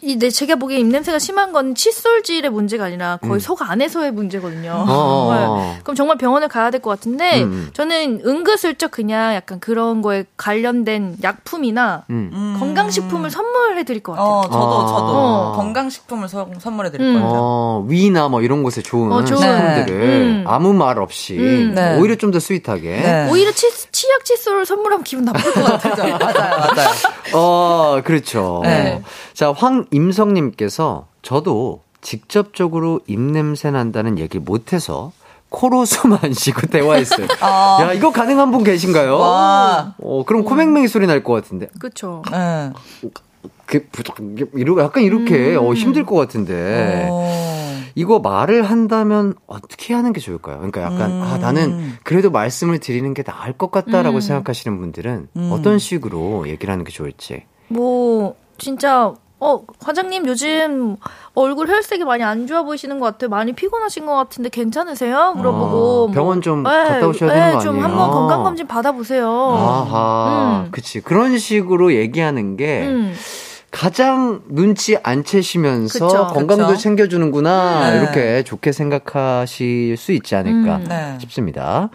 이, 0.00 0.16
네, 0.16 0.30
제가 0.30 0.54
보기에 0.56 0.78
입냄새가 0.78 1.18
심한 1.18 1.52
건 1.52 1.74
칫솔질의 1.74 2.50
문제가 2.52 2.84
아니라 2.84 3.16
거의 3.16 3.34
음. 3.34 3.38
속 3.40 3.62
안에서의 3.68 4.12
문제거든요. 4.12 4.70
어, 4.70 4.92
어, 4.92 5.28
어. 5.34 5.56
네. 5.74 5.78
그럼 5.82 5.96
정말 5.96 6.16
병원을 6.18 6.46
가야 6.48 6.70
될 6.70 6.80
것 6.80 6.90
같은데, 6.90 7.42
음. 7.42 7.70
저는 7.72 8.20
은근슬쩍 8.24 8.92
그냥 8.92 9.34
약간 9.34 9.58
그런 9.58 10.00
거에 10.00 10.24
관련된 10.36 11.16
약품이나 11.24 12.04
음. 12.10 12.56
건강식품을 12.60 13.30
선물해 13.30 13.82
드릴 13.82 14.00
것 14.02 14.12
같아요. 14.12 14.28
어, 14.28 14.42
저도 14.42 14.56
아. 14.82 14.86
저도 14.86 15.06
어. 15.16 15.52
건강식품을 15.56 16.28
서- 16.28 16.48
선물해 16.60 16.92
드릴 16.92 17.04
음. 17.06 17.14
것 17.14 17.20
같아요. 17.26 17.40
어, 17.42 17.84
위나 17.88 18.28
뭐 18.28 18.40
이런 18.42 18.62
곳에 18.62 18.80
좋은 18.82 19.10
어. 19.10 19.26
식품들을 19.26 20.00
음. 20.00 20.44
아무 20.46 20.72
말 20.74 20.98
없이 21.00 21.36
음. 21.36 21.72
네. 21.74 21.98
오히려 21.98 22.14
좀 22.14 22.30
더 22.30 22.38
스윗하게. 22.38 22.82
네. 23.00 23.28
오히려 23.30 23.50
치, 23.52 23.66
치약 24.08 24.24
칫솔을 24.24 24.64
선물하면 24.64 25.04
기분 25.04 25.26
나쁠 25.26 25.52
것 25.52 25.62
같아요. 25.64 26.16
맞아요, 26.18 26.58
맞아요. 26.60 26.90
어, 27.34 28.00
그렇죠. 28.02 28.62
네. 28.64 29.02
자, 29.34 29.52
황임성님께서 29.52 31.06
저도 31.20 31.82
직접적으로 32.00 33.00
입냄새 33.06 33.70
난다는 33.70 34.18
얘기 34.18 34.38
못해서 34.38 35.12
코로 35.50 35.84
숨 35.84 36.14
안 36.14 36.32
쉬고 36.32 36.68
대화했어요. 36.68 37.26
아. 37.40 37.78
야, 37.82 37.92
이거 37.92 38.10
가능한 38.10 38.50
분 38.50 38.64
계신가요? 38.64 39.18
와. 39.18 39.94
어, 40.02 40.24
그럼 40.24 40.44
코맹맹이 40.44 40.88
소리 40.88 41.06
날 41.06 41.22
것 41.22 41.34
같은데. 41.34 41.68
그쵸. 41.78 42.22
네. 42.30 42.70
그, 43.66 43.86
이러, 44.54 44.82
약간 44.82 45.02
이렇게, 45.02 45.54
음. 45.54 45.66
어, 45.66 45.74
힘들 45.74 46.06
것 46.06 46.16
같은데. 46.16 47.08
어. 47.10 47.57
이거 47.98 48.20
말을 48.20 48.62
한다면 48.62 49.34
어떻게 49.48 49.92
하는 49.92 50.12
게 50.12 50.20
좋을까요? 50.20 50.58
그러니까 50.58 50.82
약간, 50.82 51.10
음. 51.10 51.20
아, 51.20 51.36
나는 51.38 51.94
그래도 52.04 52.30
말씀을 52.30 52.78
드리는 52.78 53.12
게 53.12 53.24
나을 53.24 53.52
것 53.54 53.72
같다라고 53.72 54.18
음. 54.18 54.20
생각하시는 54.20 54.78
분들은 54.78 55.28
음. 55.36 55.50
어떤 55.52 55.80
식으로 55.80 56.46
얘기를 56.48 56.70
하는 56.70 56.84
게 56.84 56.92
좋을지. 56.92 57.42
뭐 57.66 58.36
진짜 58.56 59.12
어 59.40 59.62
과장님 59.80 60.26
요즘 60.28 60.96
얼굴 61.34 61.68
혈색이 61.68 62.04
많이 62.04 62.22
안 62.22 62.46
좋아 62.46 62.62
보이시는 62.62 63.00
것 63.00 63.06
같아요. 63.06 63.30
많이 63.30 63.52
피곤하신 63.52 64.06
것 64.06 64.14
같은데 64.14 64.48
괜찮으세요? 64.48 65.34
물어보고 65.36 66.04
어, 66.04 66.10
병원 66.12 66.40
좀 66.40 66.62
뭐, 66.62 66.70
갔다 66.70 67.00
예, 67.00 67.04
오셔야 67.04 67.30
예, 67.30 67.34
되는 67.34 67.52
거 67.54 67.60
좀 67.60 67.70
아니에요? 67.74 67.84
한번 67.84 68.10
건강 68.12 68.44
검진 68.44 68.68
받아보세요. 68.68 69.28
아하, 69.28 70.64
음. 70.66 70.70
그치. 70.70 71.00
그런 71.00 71.36
식으로 71.36 71.92
얘기하는 71.94 72.56
게 72.56 72.82
음. 72.86 73.12
가장 73.78 74.42
눈치 74.48 74.98
안 75.04 75.22
채시면서 75.22 76.08
그쵸. 76.08 76.26
건강도 76.34 76.66
그쵸. 76.66 76.78
챙겨주는구나. 76.78 77.92
네. 77.92 77.98
이렇게 77.98 78.42
좋게 78.42 78.72
생각하실 78.72 79.96
수 79.96 80.10
있지 80.10 80.34
않을까 80.34 80.78
음. 80.78 80.84
네. 80.88 81.16
싶습니다. 81.20 81.88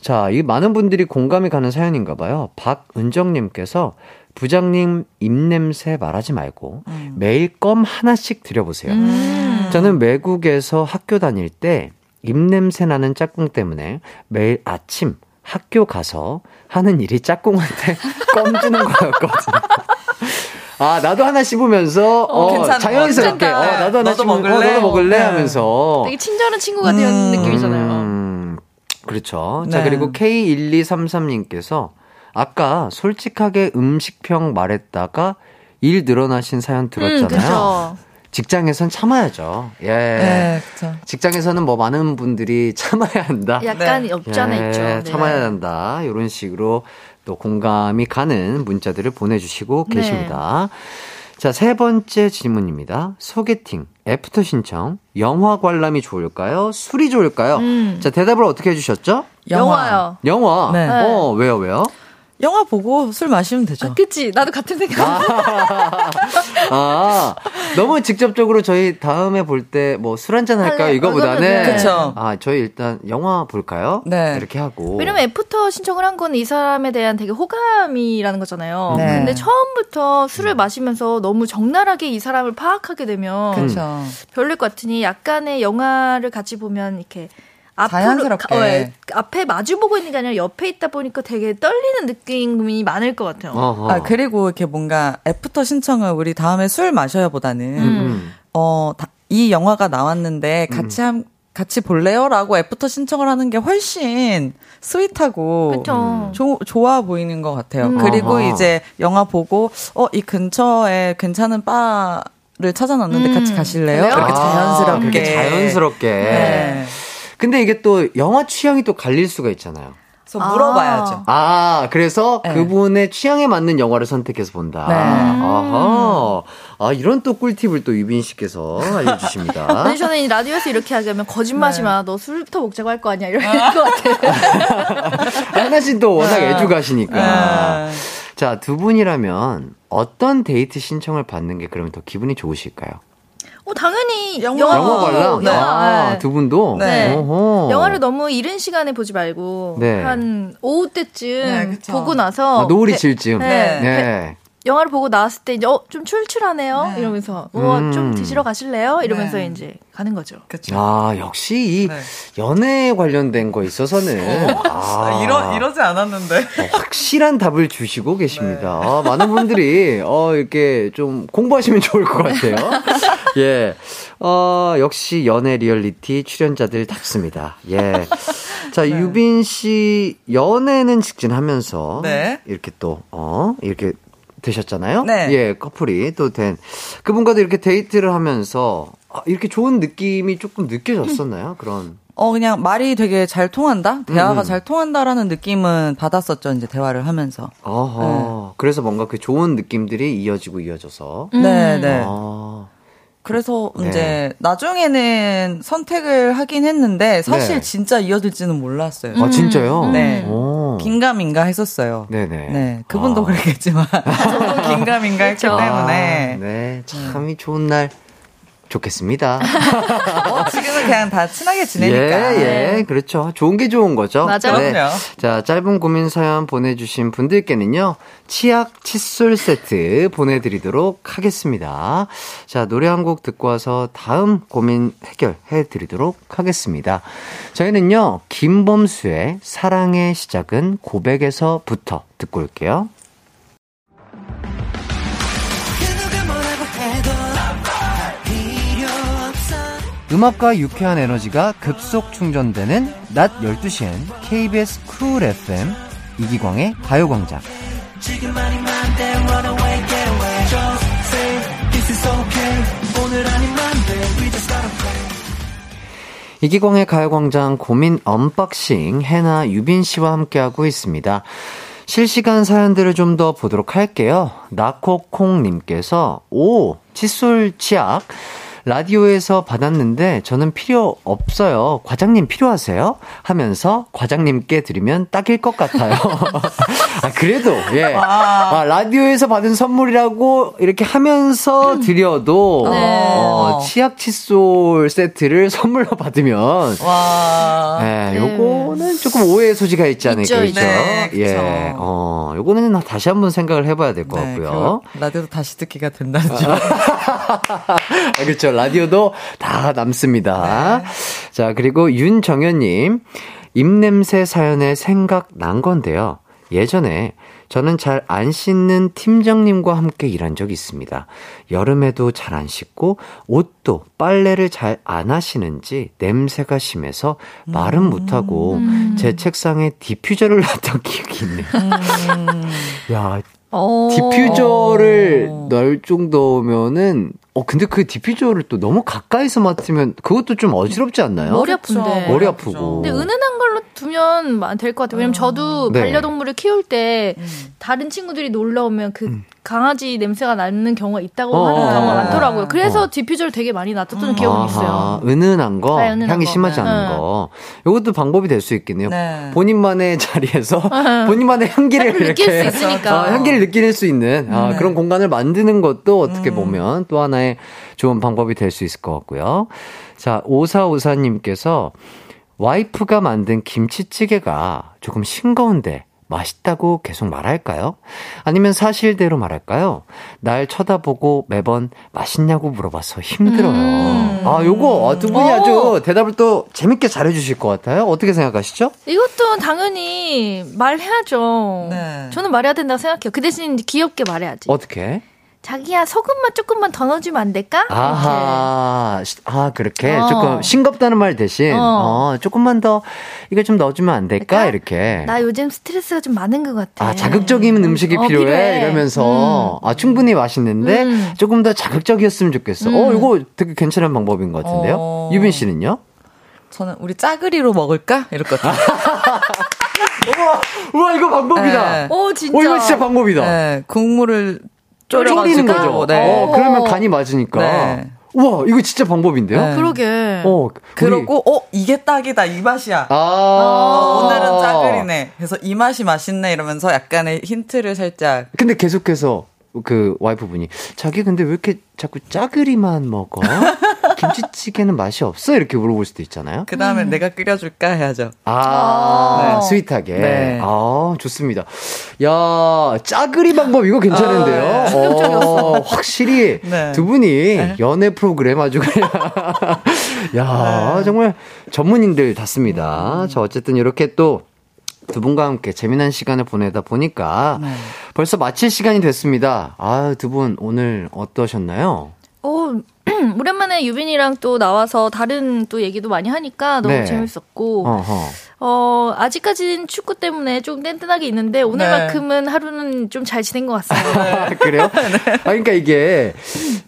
자, 0.00 0.30
이 0.30 0.44
많은 0.44 0.72
분들이 0.72 1.04
공감이 1.04 1.48
가는 1.48 1.68
사연인가 1.72 2.14
봐요. 2.14 2.50
박은정님께서 2.54 3.94
부장님 4.36 5.02
입냄새 5.18 5.96
말하지 5.96 6.32
말고 6.32 6.84
음. 6.86 7.14
매일 7.16 7.48
껌 7.58 7.82
하나씩 7.82 8.44
드려보세요. 8.44 8.92
음. 8.92 9.68
저는 9.72 10.00
외국에서 10.00 10.84
학교 10.84 11.18
다닐 11.18 11.48
때 11.48 11.90
입냄새 12.22 12.86
나는 12.86 13.16
짝꿍 13.16 13.48
때문에 13.48 14.00
매일 14.28 14.62
아침 14.64 15.16
학교 15.42 15.86
가서 15.86 16.42
하는 16.68 17.00
일이 17.00 17.18
짝꿍한테 17.18 17.96
껌 18.32 18.60
주는 18.60 18.78
거였거든요. 18.78 19.60
아, 20.78 21.00
나도 21.02 21.24
하나 21.24 21.42
씹으면서, 21.42 22.24
어, 22.24 22.52
괜찮아. 22.52 22.78
자연스럽게, 22.78 23.46
어. 23.46 23.50
나도 23.60 23.98
하나 23.98 24.10
너도 24.10 24.22
씹으면, 24.22 24.42
먹을래? 24.42 24.54
어, 24.54 24.70
너도 24.74 24.80
먹을래? 24.82 25.18
네. 25.18 25.24
하면서. 25.24 26.02
되게 26.04 26.16
친절한 26.16 26.60
친구가 26.60 26.92
된 26.92 27.06
음. 27.06 27.30
느낌이잖아요. 27.32 27.90
음, 27.92 28.58
그렇죠. 29.06 29.64
자, 29.70 29.78
네. 29.78 29.84
그리고 29.84 30.12
K1233님께서 30.12 31.90
아까 32.34 32.88
솔직하게 32.92 33.70
음식평 33.74 34.52
말했다가 34.52 35.36
일 35.80 36.04
늘어나신 36.04 36.60
사연 36.60 36.84
음, 36.84 36.90
들었잖아요. 36.90 37.28
그렇죠. 37.28 37.96
직장에선 38.30 38.90
참아야죠. 38.90 39.70
예. 39.82 39.86
네. 39.86 40.62
직장에서는 41.06 41.62
뭐 41.62 41.76
많은 41.76 42.16
분들이 42.16 42.74
참아야 42.76 43.22
한다. 43.24 43.62
약간 43.64 44.02
네. 44.02 44.12
없지 44.12 44.38
않아 44.38 44.62
예, 44.62 44.66
있죠. 44.68 44.82
네. 44.82 45.02
참아야 45.04 45.42
한다. 45.44 46.02
이런 46.02 46.28
식으로 46.28 46.82
또 47.26 47.34
공감이 47.34 48.06
가는 48.06 48.64
문자들을 48.64 49.10
보내주시고 49.10 49.88
네. 49.90 49.96
계십니다. 49.96 50.70
자, 51.36 51.52
세 51.52 51.76
번째 51.76 52.30
질문입니다. 52.30 53.14
소개팅, 53.18 53.86
애프터 54.06 54.42
신청, 54.42 54.98
영화 55.18 55.60
관람이 55.60 56.00
좋을까요? 56.00 56.72
술이 56.72 57.10
좋을까요? 57.10 57.56
음. 57.56 57.98
자, 58.00 58.08
대답을 58.08 58.44
어떻게 58.44 58.70
해주셨죠? 58.70 59.26
영화요. 59.50 60.16
영화. 60.24 60.70
네. 60.72 60.88
어, 60.88 61.32
왜요, 61.32 61.56
왜요? 61.56 61.82
영화 62.42 62.64
보고 62.64 63.12
술 63.12 63.28
마시면 63.28 63.64
되죠. 63.66 63.86
아, 63.88 63.94
그치. 63.94 64.30
나도 64.34 64.50
같은 64.52 64.76
생각. 64.76 64.98
아, 66.70 67.34
너무 67.76 68.02
직접적으로 68.02 68.62
저희 68.62 68.98
다음에 68.98 69.42
볼 69.42 69.66
때 69.70 69.96
뭐 69.98 70.16
술 70.16 70.36
한잔 70.36 70.60
할까요? 70.60 70.88
아, 70.88 70.90
이거보다는. 70.90 71.36
그거는, 71.40 71.76
그쵸. 71.76 72.12
아, 72.16 72.36
저희 72.38 72.58
일단 72.60 72.98
영화 73.08 73.44
볼까요? 73.44 74.02
네. 74.06 74.34
이렇게 74.36 74.58
하고. 74.58 74.96
왜냐면 74.96 75.22
애프터 75.22 75.70
신청을 75.70 76.04
한 76.04 76.16
건 76.16 76.34
이 76.34 76.44
사람에 76.44 76.92
대한 76.92 77.16
되게 77.16 77.30
호감이라는 77.30 78.38
거잖아요. 78.38 78.94
네. 78.96 79.06
근데 79.18 79.34
처음부터 79.34 80.28
술을 80.28 80.54
마시면서 80.54 81.20
너무 81.20 81.46
적나라하게 81.46 82.08
이 82.10 82.18
사람을 82.20 82.52
파악하게 82.54 83.06
되면 83.06 83.54
그렇죠. 83.54 84.02
별로일 84.34 84.56
것 84.56 84.70
같으니 84.70 85.02
약간의 85.02 85.62
영화를 85.62 86.30
같이 86.30 86.56
보면 86.58 86.96
이렇게 86.98 87.28
앞으로 87.76 87.88
자연스럽게. 88.00 88.46
가- 88.48 88.56
어, 88.56 88.64
예. 88.66 88.92
앞에 89.12 89.44
마주 89.44 89.78
보고 89.78 89.96
있는 89.98 90.10
게 90.12 90.18
아니라 90.18 90.34
옆에 90.36 90.68
있다 90.68 90.88
보니까 90.88 91.20
되게 91.22 91.54
떨리는 91.54 92.06
느낌이 92.06 92.82
많을 92.84 93.14
것 93.14 93.24
같아요. 93.24 93.52
어허. 93.52 93.90
아, 93.90 94.02
그리고 94.02 94.46
이렇게 94.48 94.64
뭔가 94.66 95.18
애프터 95.26 95.62
신청을 95.64 96.10
우리 96.12 96.32
다음에 96.34 96.68
술 96.68 96.90
마셔요보다는 96.92 97.66
음. 97.78 98.32
어, 98.54 98.92
다- 98.96 99.08
이 99.28 99.50
영화가 99.52 99.88
나왔는데 99.88 100.66
같이 100.70 101.00
함 101.02 101.24
같이 101.52 101.80
볼래요라고 101.80 102.58
애프터 102.58 102.86
신청을 102.86 103.28
하는 103.28 103.48
게 103.50 103.56
훨씬 103.56 104.52
sweet하고. 104.80 105.82
조- 106.32 106.58
좋아 106.66 107.00
보이는 107.02 107.40
것 107.42 107.54
같아요. 107.54 107.86
음. 107.86 107.98
그리고 107.98 108.34
아하. 108.36 108.42
이제 108.52 108.82
영화 109.00 109.24
보고 109.24 109.70
어 109.94 110.06
이 110.12 110.20
근처에 110.20 111.14
괜찮은 111.18 111.62
바를 111.64 112.72
찾아놨는데 112.74 113.28
음. 113.30 113.34
같이 113.34 113.54
가실래요? 113.54 114.02
그래요? 114.02 114.16
이렇게 114.16 114.32
아, 114.32 114.34
자연스럽게. 114.34 115.00
그렇게 115.10 115.24
자연스럽게. 115.24 116.10
네. 116.10 116.84
근데 117.36 117.60
이게 117.62 117.82
또 117.82 118.08
영화 118.16 118.46
취향이 118.46 118.82
또 118.82 118.94
갈릴 118.94 119.28
수가 119.28 119.50
있잖아요. 119.50 119.92
그래서 120.28 120.38
물어봐야죠. 120.50 121.22
아, 121.26 121.88
그래서 121.92 122.42
네. 122.44 122.52
그분의 122.54 123.10
취향에 123.12 123.46
맞는 123.46 123.78
영화를 123.78 124.06
선택해서 124.06 124.50
본다. 124.52 124.86
네. 124.88 124.94
아하. 124.94 126.42
아, 126.80 126.92
이런 126.92 127.20
또 127.22 127.34
꿀팁을 127.34 127.84
또 127.84 127.96
유빈 127.96 128.22
씨께서 128.22 128.80
알려주십니다. 128.82 129.66
근데 129.84 129.96
저는 129.96 130.18
이 130.18 130.26
라디오에서 130.26 130.70
이렇게 130.70 130.96
하면 130.96 131.26
거짓말하지 131.26 131.82
마. 131.82 132.02
너 132.02 132.18
술부터 132.18 132.60
먹자고 132.60 132.88
할 132.88 133.00
거 133.00 133.10
아니야. 133.10 133.28
이럴 133.28 133.40
것 133.40 133.84
같아요. 133.84 135.20
하나씩 135.52 136.00
또 136.00 136.16
워낙 136.16 136.38
애주가시니까. 136.38 137.14
네. 137.86 137.92
자, 138.34 138.58
두 138.58 138.76
분이라면 138.76 139.74
어떤 139.88 140.42
데이트 140.44 140.80
신청을 140.80 141.22
받는 141.22 141.58
게 141.58 141.68
그러면 141.70 141.92
더 141.92 142.00
기분이 142.04 142.34
좋으실까요? 142.34 142.90
어, 143.66 143.74
당연히 143.74 144.42
영화. 144.42 144.60
영화, 144.60 144.76
영화 144.76 144.96
관람? 145.00 145.44
영화, 145.44 145.60
아, 145.60 146.10
네. 146.12 146.18
두 146.20 146.30
분도? 146.30 146.76
네. 146.78 147.12
어허. 147.14 147.68
영화를 147.72 147.98
너무 147.98 148.30
이른 148.30 148.58
시간에 148.58 148.92
보지 148.92 149.12
말고 149.12 149.76
네. 149.80 150.02
한 150.02 150.54
오후 150.62 150.88
때쯤 150.88 151.28
네, 151.28 151.66
그쵸. 151.66 151.92
보고 151.92 152.14
나서 152.14 152.60
아, 152.64 152.66
노을이 152.68 152.92
배- 152.92 152.98
질 152.98 153.16
즈음. 153.16 153.40
네. 153.40 154.36
네. 154.66 154.70
영화를 154.70 154.90
보고 154.90 155.08
나왔을 155.08 155.42
때 155.44 155.54
이제 155.54 155.66
어 155.66 155.86
좀 155.88 156.04
출출하네요 156.04 156.92
네. 156.94 157.00
이러면서 157.00 157.48
어, 157.52 157.78
음. 157.78 157.92
좀 157.92 158.14
드시러 158.14 158.42
가실래요 158.42 159.00
이러면서 159.04 159.36
네. 159.38 159.46
이제 159.46 159.74
가는 159.92 160.14
거죠. 160.14 160.36
그쵸. 160.48 160.74
아, 160.78 161.14
역시 161.18 161.54
이 161.56 161.88
네. 161.88 161.98
연애에 162.36 162.92
관련된 162.94 163.50
거 163.50 163.62
있어서는 163.62 164.58
아, 164.64 165.20
이러, 165.24 165.56
이러지 165.56 165.80
않았는데. 165.80 166.36
어, 166.36 166.68
확실한 166.72 167.38
답을 167.38 167.68
주시고 167.68 168.18
계십니다. 168.18 168.80
아, 168.84 169.02
많은 169.06 169.28
분들이 169.28 170.02
어, 170.04 170.34
이렇게 170.34 170.90
좀 170.94 171.26
공부하시면 171.28 171.80
좋을 171.80 172.04
것 172.04 172.22
같아요. 172.24 172.56
예. 173.38 173.74
어, 174.20 174.74
역시 174.78 175.24
연애 175.24 175.56
리얼리티 175.56 176.24
출연자들답습니다. 176.24 177.56
예. 177.70 178.06
자, 178.72 178.82
네. 178.82 178.90
유빈 178.90 179.42
씨 179.44 180.18
연애는 180.30 181.00
직진하면서 181.00 182.00
네. 182.02 182.40
이렇게 182.44 182.70
또 182.78 183.00
어, 183.10 183.54
이렇게 183.62 183.92
되셨잖아요. 184.46 185.04
네. 185.04 185.28
예, 185.32 185.54
커플이 185.54 186.14
또 186.14 186.30
된 186.30 186.56
그분과도 187.02 187.40
이렇게 187.40 187.56
데이트를 187.58 188.12
하면서 188.14 188.88
아, 189.08 189.22
이렇게 189.26 189.48
좋은 189.48 189.80
느낌이 189.80 190.38
조금 190.38 190.66
느껴졌었나요? 190.66 191.56
그런 191.58 191.98
어, 192.18 192.32
그냥 192.32 192.62
말이 192.62 192.94
되게 192.94 193.26
잘 193.26 193.48
통한다? 193.48 194.02
대화가 194.06 194.40
음. 194.40 194.44
잘 194.44 194.64
통한다라는 194.64 195.28
느낌은 195.28 195.96
받았었죠, 195.98 196.52
이제 196.52 196.66
대화를 196.66 197.06
하면서. 197.06 197.50
어허. 197.62 198.54
그래서 198.56 198.80
뭔가 198.80 199.06
그 199.06 199.18
좋은 199.18 199.54
느낌들이 199.54 200.22
이어지고 200.22 200.60
이어져서 200.60 201.28
네, 201.34 201.78
네. 201.78 202.02
아. 202.06 202.55
그래서 203.26 203.72
네. 203.76 203.88
이제 203.88 204.32
나중에는 204.38 205.60
선택을 205.60 206.32
하긴 206.34 206.64
했는데 206.64 207.22
사실 207.22 207.56
네. 207.56 207.60
진짜 207.60 207.98
이어질지는 207.98 208.54
몰랐어요. 208.60 209.14
아, 209.20 209.28
진짜요? 209.28 209.90
네. 209.92 210.24
오. 210.28 210.78
긴가민가 210.80 211.42
했었어요. 211.42 212.06
네네. 212.08 212.36
네. 212.50 212.84
그분도 212.86 213.22
아. 213.22 213.24
그랬겠지만 213.24 213.84
저도 213.90 214.68
긴가민가 214.68 215.24
했기. 215.24 215.40
때문에 215.40 216.34
아, 216.34 216.36
네, 216.38 216.82
참이 216.86 217.36
좋은 217.36 217.66
날 217.66 217.90
좋겠습니다. 218.68 219.40
어, 220.30 220.44
지금은 220.50 220.82
그냥 220.84 221.08
다 221.10 221.26
친하게 221.26 221.64
지내니까. 221.64 222.36
예, 222.36 222.78
예, 222.78 222.82
그렇죠. 222.82 223.32
좋은 223.34 223.56
게 223.56 223.68
좋은 223.68 223.94
거죠. 223.94 224.26
네. 224.28 224.38
맞아요. 224.50 224.70
그럼요. 224.72 224.90
자, 225.16 225.42
짧은 225.42 225.80
고민 225.80 226.08
사연 226.08 226.46
보내주신 226.46 227.10
분들께는요, 227.12 227.96
치약 228.26 228.84
칫솔 228.84 229.36
세트 229.36 230.10
보내드리도록 230.12 231.00
하겠습니다. 231.16 232.06
자, 232.46 232.66
노래 232.66 232.88
한 232.88 233.06
곡 233.06 233.22
듣고 233.22 233.46
와서 233.46 233.88
다음 233.92 234.40
고민 234.48 234.92
해결해 235.04 235.68
드리도록 235.70 236.18
하겠습니다. 236.28 237.02
저희는요, 237.52 238.20
김범수의 238.28 239.38
사랑의 239.42 240.14
시작은 240.16 240.78
고백에서부터 240.82 242.02
듣고 242.18 242.40
올게요. 242.40 242.88
음악과 250.12 250.56
유쾌한 250.58 250.98
에너지가 250.98 251.54
급속 251.58 252.12
충전되는 252.12 252.92
낮 253.14 253.32
12시엔 253.40 253.90
KBS 254.22 254.84
쿨 254.86 255.22
FM 255.22 255.72
이기광의 256.18 256.74
가요광장. 256.84 257.40
이기광의 266.40 266.86
가요광장 266.86 267.56
고민 267.56 267.98
언박싱 268.04 269.02
해나 269.02 269.48
유빈 269.48 269.82
씨와 269.82 270.12
함께하고 270.12 270.66
있습니다. 270.66 271.22
실시간 271.86 272.44
사연들을 272.44 272.94
좀 272.94 273.16
더 273.16 273.32
보도록 273.32 273.74
할게요. 273.76 274.30
나코콩님께서 274.50 276.20
오 276.30 276.76
칫솔 276.94 277.52
치약 277.58 278.02
라디오에서 278.66 279.44
받았는데 279.44 280.22
저는 280.24 280.52
필요 280.52 280.96
없어요. 281.04 281.80
과장님 281.84 282.26
필요하세요? 282.26 282.96
하면서 283.22 283.86
과장님께 283.92 284.62
드리면 284.62 285.06
딱일 285.12 285.38
것 285.38 285.56
같아요. 285.56 285.94
아, 287.02 287.12
그래도, 287.14 287.52
예. 287.74 287.94
아, 287.94 288.64
라디오에서 288.64 289.28
받은 289.28 289.54
선물이라고 289.54 290.54
이렇게 290.58 290.84
하면서 290.84 291.78
드려도, 291.78 292.66
네. 292.68 292.76
어, 292.76 293.60
치약 293.62 293.96
칫솔 293.98 294.90
세트를 294.90 295.48
선물로 295.50 295.90
받으면, 295.90 296.76
와. 296.82 297.78
예, 297.82 298.16
요거는 298.16 298.98
조금 298.98 299.22
오해의 299.30 299.54
소지가 299.54 299.86
있지 299.86 300.08
않을까, 300.08 300.22
있죠, 300.22 300.40
그죠? 300.40 300.60
네. 300.60 301.10
예, 301.14 301.72
어, 301.76 302.32
요거는 302.34 302.80
다시 302.80 303.10
한번 303.10 303.30
생각을 303.30 303.64
해봐야 303.66 303.94
될것 303.94 304.18
네, 304.18 304.26
같고요. 304.26 304.50
그리고 304.50 304.82
라디오도 304.98 305.28
다시 305.28 305.56
듣기가 305.56 305.90
된다는 305.90 306.26
점. 306.36 306.50
아, 307.36 308.24
그렇죠. 308.24 308.55
라디오도 308.56 309.12
다 309.38 309.72
남습니다. 309.72 310.82
자, 311.30 311.52
그리고 311.54 311.92
윤정현님, 311.92 313.00
입냄새 313.54 314.24
사연에 314.24 314.74
생각난 314.74 315.62
건데요. 315.62 316.18
예전에 316.52 317.14
저는 317.48 317.76
잘 317.78 318.04
안 318.08 318.30
씻는 318.32 318.90
팀장님과 318.94 319.74
함께 319.76 320.06
일한 320.08 320.36
적이 320.36 320.52
있습니다. 320.52 321.06
여름에도 321.50 322.10
잘 322.12 322.34
안 322.34 322.46
씻고 322.46 322.98
옷도 323.26 323.84
빨래를 323.98 324.48
잘 324.50 324.78
안 324.84 325.10
하시는지 325.10 325.90
냄새가 325.98 326.58
심해서 326.58 327.16
말은 327.46 327.82
못하고 327.84 328.60
제 328.96 329.16
책상에 329.16 329.70
디퓨저를 329.78 330.38
놨던 330.42 330.82
기억이 330.82 331.24
있네요. 331.24 331.46
야, 332.92 333.20
어. 333.50 333.88
디퓨저를 333.94 335.28
어. 335.30 335.46
넣을 335.50 335.80
정도면은 335.82 337.12
어 337.36 337.44
근데 337.44 337.66
그 337.66 337.86
디퓨저를 337.86 338.44
또 338.44 338.58
너무 338.58 338.82
가까이서 338.82 339.40
맡으면 339.40 339.94
그것도 340.02 340.36
좀 340.36 340.54
어지럽지 340.54 341.02
않나요? 341.02 341.32
머리 341.32 341.52
아픈데. 341.52 342.08
머리 342.08 342.26
아프고. 342.26 342.80
근데 342.80 342.88
은은한 342.88 343.38
걸로 343.38 343.55
두면 343.76 344.40
될 344.58 344.72
것 344.74 344.84
같아요. 344.84 344.98
왜냐면 344.98 345.12
저도 345.12 345.70
네. 345.70 345.80
반려동물을 345.80 346.32
키울 346.32 346.64
때 346.64 347.14
다른 347.60 347.88
친구들이 347.90 348.30
놀러 348.30 348.64
오면 348.64 348.92
그 348.92 349.20
강아지 349.44 349.96
냄새가 349.98 350.34
나는 350.34 350.74
경우가 350.74 351.00
있다고 351.00 351.32
어. 351.36 351.46
하는 351.46 351.60
경우가 351.60 351.94
많더라고요. 351.94 352.48
그래서 352.48 352.82
어. 352.82 352.88
디퓨저를 352.90 353.30
되게 353.30 353.52
많이 353.52 353.74
놔뒀던 353.74 354.16
기억이 354.16 354.46
있어요. 354.50 354.66
아하, 354.68 355.00
은은한 355.06 355.60
거, 355.60 355.78
네, 355.80 355.90
은은한 355.92 356.10
향이 356.10 356.24
거. 356.24 356.30
심하지 356.32 356.60
네. 356.60 356.68
않은 356.68 356.96
거. 356.96 357.28
이것도 357.66 357.92
방법이 357.92 358.26
될 358.26 358.40
수 358.40 358.54
있겠네요. 358.54 358.88
네. 358.88 359.30
본인만의 359.34 359.98
자리에서 360.00 360.60
본인만의 361.06 361.50
향기를 361.50 361.92
느낄 361.92 362.06
이렇게 362.06 362.50
수 362.50 362.58
있으니까. 362.58 362.92
아, 363.04 363.12
향기를 363.12 363.38
느낄 363.40 363.72
수 363.72 363.86
있는 363.86 364.28
아, 364.32 364.48
네. 364.50 364.56
그런 364.56 364.74
공간을 364.74 365.08
만드는 365.08 365.60
것도 365.60 366.00
어떻게 366.00 366.30
보면 366.32 366.86
또 366.88 367.00
하나의 367.00 367.36
좋은 367.76 368.00
방법이 368.00 368.34
될 368.34 368.50
수 368.50 368.64
있을 368.64 368.80
것 368.80 368.92
같고요. 368.94 369.46
자, 369.96 370.22
오사오사님께서 370.24 371.72
와이프가 372.38 373.00
만든 373.00 373.42
김치찌개가 373.42 374.74
조금 374.80 375.04
싱거운데 375.04 375.84
맛있다고 376.08 376.82
계속 376.82 377.08
말할까요? 377.08 377.76
아니면 378.22 378.52
사실대로 378.52 379.16
말할까요? 379.18 379.82
날 380.20 380.46
쳐다보고 380.46 381.26
매번 381.28 381.70
맛있냐고 381.90 382.50
물어봐서 382.50 383.00
힘들어요. 383.00 384.20
아, 384.24 384.40
요거 384.44 384.84
어, 384.84 384.98
두 384.98 385.08
분이 385.08 385.30
아주 385.30 385.82
대답을 385.84 386.12
또 386.12 386.46
재밌게 386.52 386.86
잘해주실 386.88 387.38
것 387.38 387.48
같아요. 387.48 387.84
어떻게 387.86 388.12
생각하시죠? 388.12 388.70
이것도 388.86 389.36
당연히 389.40 390.44
말해야죠. 390.54 391.68
네. 391.70 392.10
저는 392.12 392.30
말해야 392.30 392.52
된다고 392.52 392.78
생각해요. 392.78 393.10
그 393.12 393.20
대신 393.20 393.56
귀엽게 393.56 394.04
말해야지. 394.06 394.48
어떻게? 394.48 395.02
자기야 395.46 395.84
소금만 395.84 396.32
조금만 396.34 396.72
더 396.72 396.86
넣어주면 396.86 397.22
안 397.22 397.32
될까? 397.32 397.66
아하, 397.68 399.00
시- 399.04 399.18
아, 399.26 399.52
그렇게 399.54 399.94
어. 399.94 400.08
조금 400.08 400.42
싱겁다는 400.42 400.98
말 400.98 401.14
대신, 401.14 401.54
어. 401.54 401.58
어, 402.14 402.18
조금만 402.18 402.60
더, 402.60 402.82
이거 403.30 403.44
좀 403.44 403.56
넣어주면 403.56 403.94
안 403.94 404.08
될까? 404.08 404.38
될까? 404.38 404.46
이렇게. 404.46 405.04
나 405.06 405.22
요즘 405.22 405.48
스트레스가 405.48 406.00
좀 406.00 406.14
많은 406.14 406.42
것 406.42 406.52
같아. 406.52 406.84
아, 406.84 406.94
자극적인 406.96 407.62
음식이 407.64 407.96
어, 407.96 408.00
필요해. 408.08 408.24
필요해. 408.24 408.58
이러면서, 408.64 409.60
아, 409.62 409.74
충분히 409.74 410.14
맛있는데, 410.14 410.82
음. 410.82 411.14
조금 411.16 411.44
더 411.44 411.52
자극적이었으면 411.52 412.32
좋겠어. 412.32 412.68
어, 412.70 412.92
이거 412.92 413.20
되게 413.36 413.54
괜찮은 413.54 413.92
방법인 413.92 414.32
것 414.32 414.42
같은데요? 414.42 414.76
어. 414.80 415.10
유빈 415.12 415.30
씨는요? 415.30 415.78
저는 416.50 416.74
우리 416.80 416.96
짜그리로 416.96 417.52
먹을까? 417.52 418.06
이럴 418.10 418.24
것 418.24 418.40
같아요. 418.40 418.56
우와, 420.74 420.96
이거 420.96 421.08
방법이다. 421.08 421.72
네. 421.72 421.86
오 421.88 422.12
진짜. 422.14 422.36
어, 422.36 422.42
이거 422.42 422.58
진짜 422.58 422.78
방법이다. 422.78 423.20
네, 423.24 423.62
국물을 423.68 424.40
졸이는. 424.88 425.46
거죠. 425.46 425.86
네. 425.86 426.22
어, 426.22 426.32
그러면 426.32 426.64
간이 426.64 426.88
맞으니까. 426.88 427.40
네. 427.40 427.90
우와, 428.14 428.44
이거 428.48 428.62
진짜 428.62 428.84
방법인데요? 428.84 429.40
네. 429.50 429.56
그러게. 429.56 430.22
어, 430.24 430.48
그러고 430.74 431.22
어 431.30 431.42
이게 431.52 431.76
딱이다 431.76 432.24
이 432.24 432.40
맛이야. 432.40 432.86
아, 432.88 432.94
어, 432.94 434.04
오늘은 434.06 434.40
짜글이네. 434.40 435.12
그래서 435.18 435.36
이 435.42 435.54
맛이 435.54 435.84
맛있네 435.84 436.32
이러면서 436.32 436.72
약간의 436.72 437.20
힌트를 437.24 437.74
살짝. 437.74 438.28
근데 438.38 438.54
계속해서 438.54 439.26
그 439.64 439.96
와이프분이 440.00 440.48
자기 440.76 441.02
근데 441.02 441.24
왜 441.24 441.30
이렇게 441.30 441.58
자꾸 441.76 442.00
짜그리만 442.00 442.88
먹어? 442.88 443.20
김치찌개는 443.96 444.76
맛이 444.76 445.04
없어? 445.04 445.34
이렇게 445.34 445.56
물어볼 445.56 445.84
수도 445.84 446.02
있잖아요. 446.02 446.44
그 446.46 446.56
다음에 446.56 446.84
내가 446.84 447.10
끓여줄까 447.10 447.68
해야죠. 447.68 448.10
아, 448.24 449.38
네. 449.40 449.48
스윗하게. 449.48 449.94
네. 449.94 450.40
아, 450.42 450.94
좋습니다. 450.98 451.44
야, 452.02 452.78
짜그리 452.82 453.34
방법 453.34 453.64
이거 453.66 453.80
괜찮은데요? 453.80 454.44
아, 454.44 454.64
네. 454.68 455.14
어, 455.14 455.60
확실히 455.64 456.40
네. 456.42 456.72
두 456.72 456.84
분이 456.84 457.54
연애 457.60 457.90
프로그램 457.90 458.40
아주 458.40 458.60
그냥. 458.60 458.90
야, 460.16 460.74
네. 460.78 460.84
정말 460.84 461.14
전문인들 461.50 462.14
같습니다. 462.14 463.06
자, 463.08 463.20
어쨌든 463.20 463.56
이렇게 463.56 463.94
또두 463.94 465.00
분과 465.00 465.24
함께 465.24 465.52
재미난 465.52 465.90
시간을 465.90 466.24
보내다 466.24 466.60
보니까 466.60 467.38
네. 467.40 467.52
벌써 467.94 468.16
마칠 468.16 468.50
시간이 468.50 468.80
됐습니다. 468.80 469.54
아, 469.58 469.94
두 469.98 470.10
분 470.10 470.36
오늘 470.38 470.88
어떠셨나요? 470.92 471.92
어, 472.22 472.52
오랜만에 473.18 473.64
유빈이랑 473.64 474.16
또 474.20 474.38
나와서 474.38 474.90
다른 474.90 475.46
또 475.46 475.62
얘기도 475.62 475.88
많이 475.88 476.08
하니까 476.08 476.60
너무 476.60 476.74
네. 476.74 476.84
재밌었고 476.84 477.66
어허. 477.66 478.08
어 478.38 478.94
아직까지는 478.98 479.66
축구 479.66 479.94
때문에 479.94 480.42
좀 480.42 480.62
뗀뗀하게 480.62 481.06
있는데 481.06 481.40
오늘만큼은 481.42 482.28
하루는 482.28 482.90
좀 482.90 483.04
잘 483.06 483.22
지낸 483.22 483.46
것 483.46 483.54
같습니다. 483.66 484.26
아, 484.26 484.28
그래요? 484.30 484.64
아, 484.74 485.18
그러니까 485.22 485.52
이게, 485.52 486.12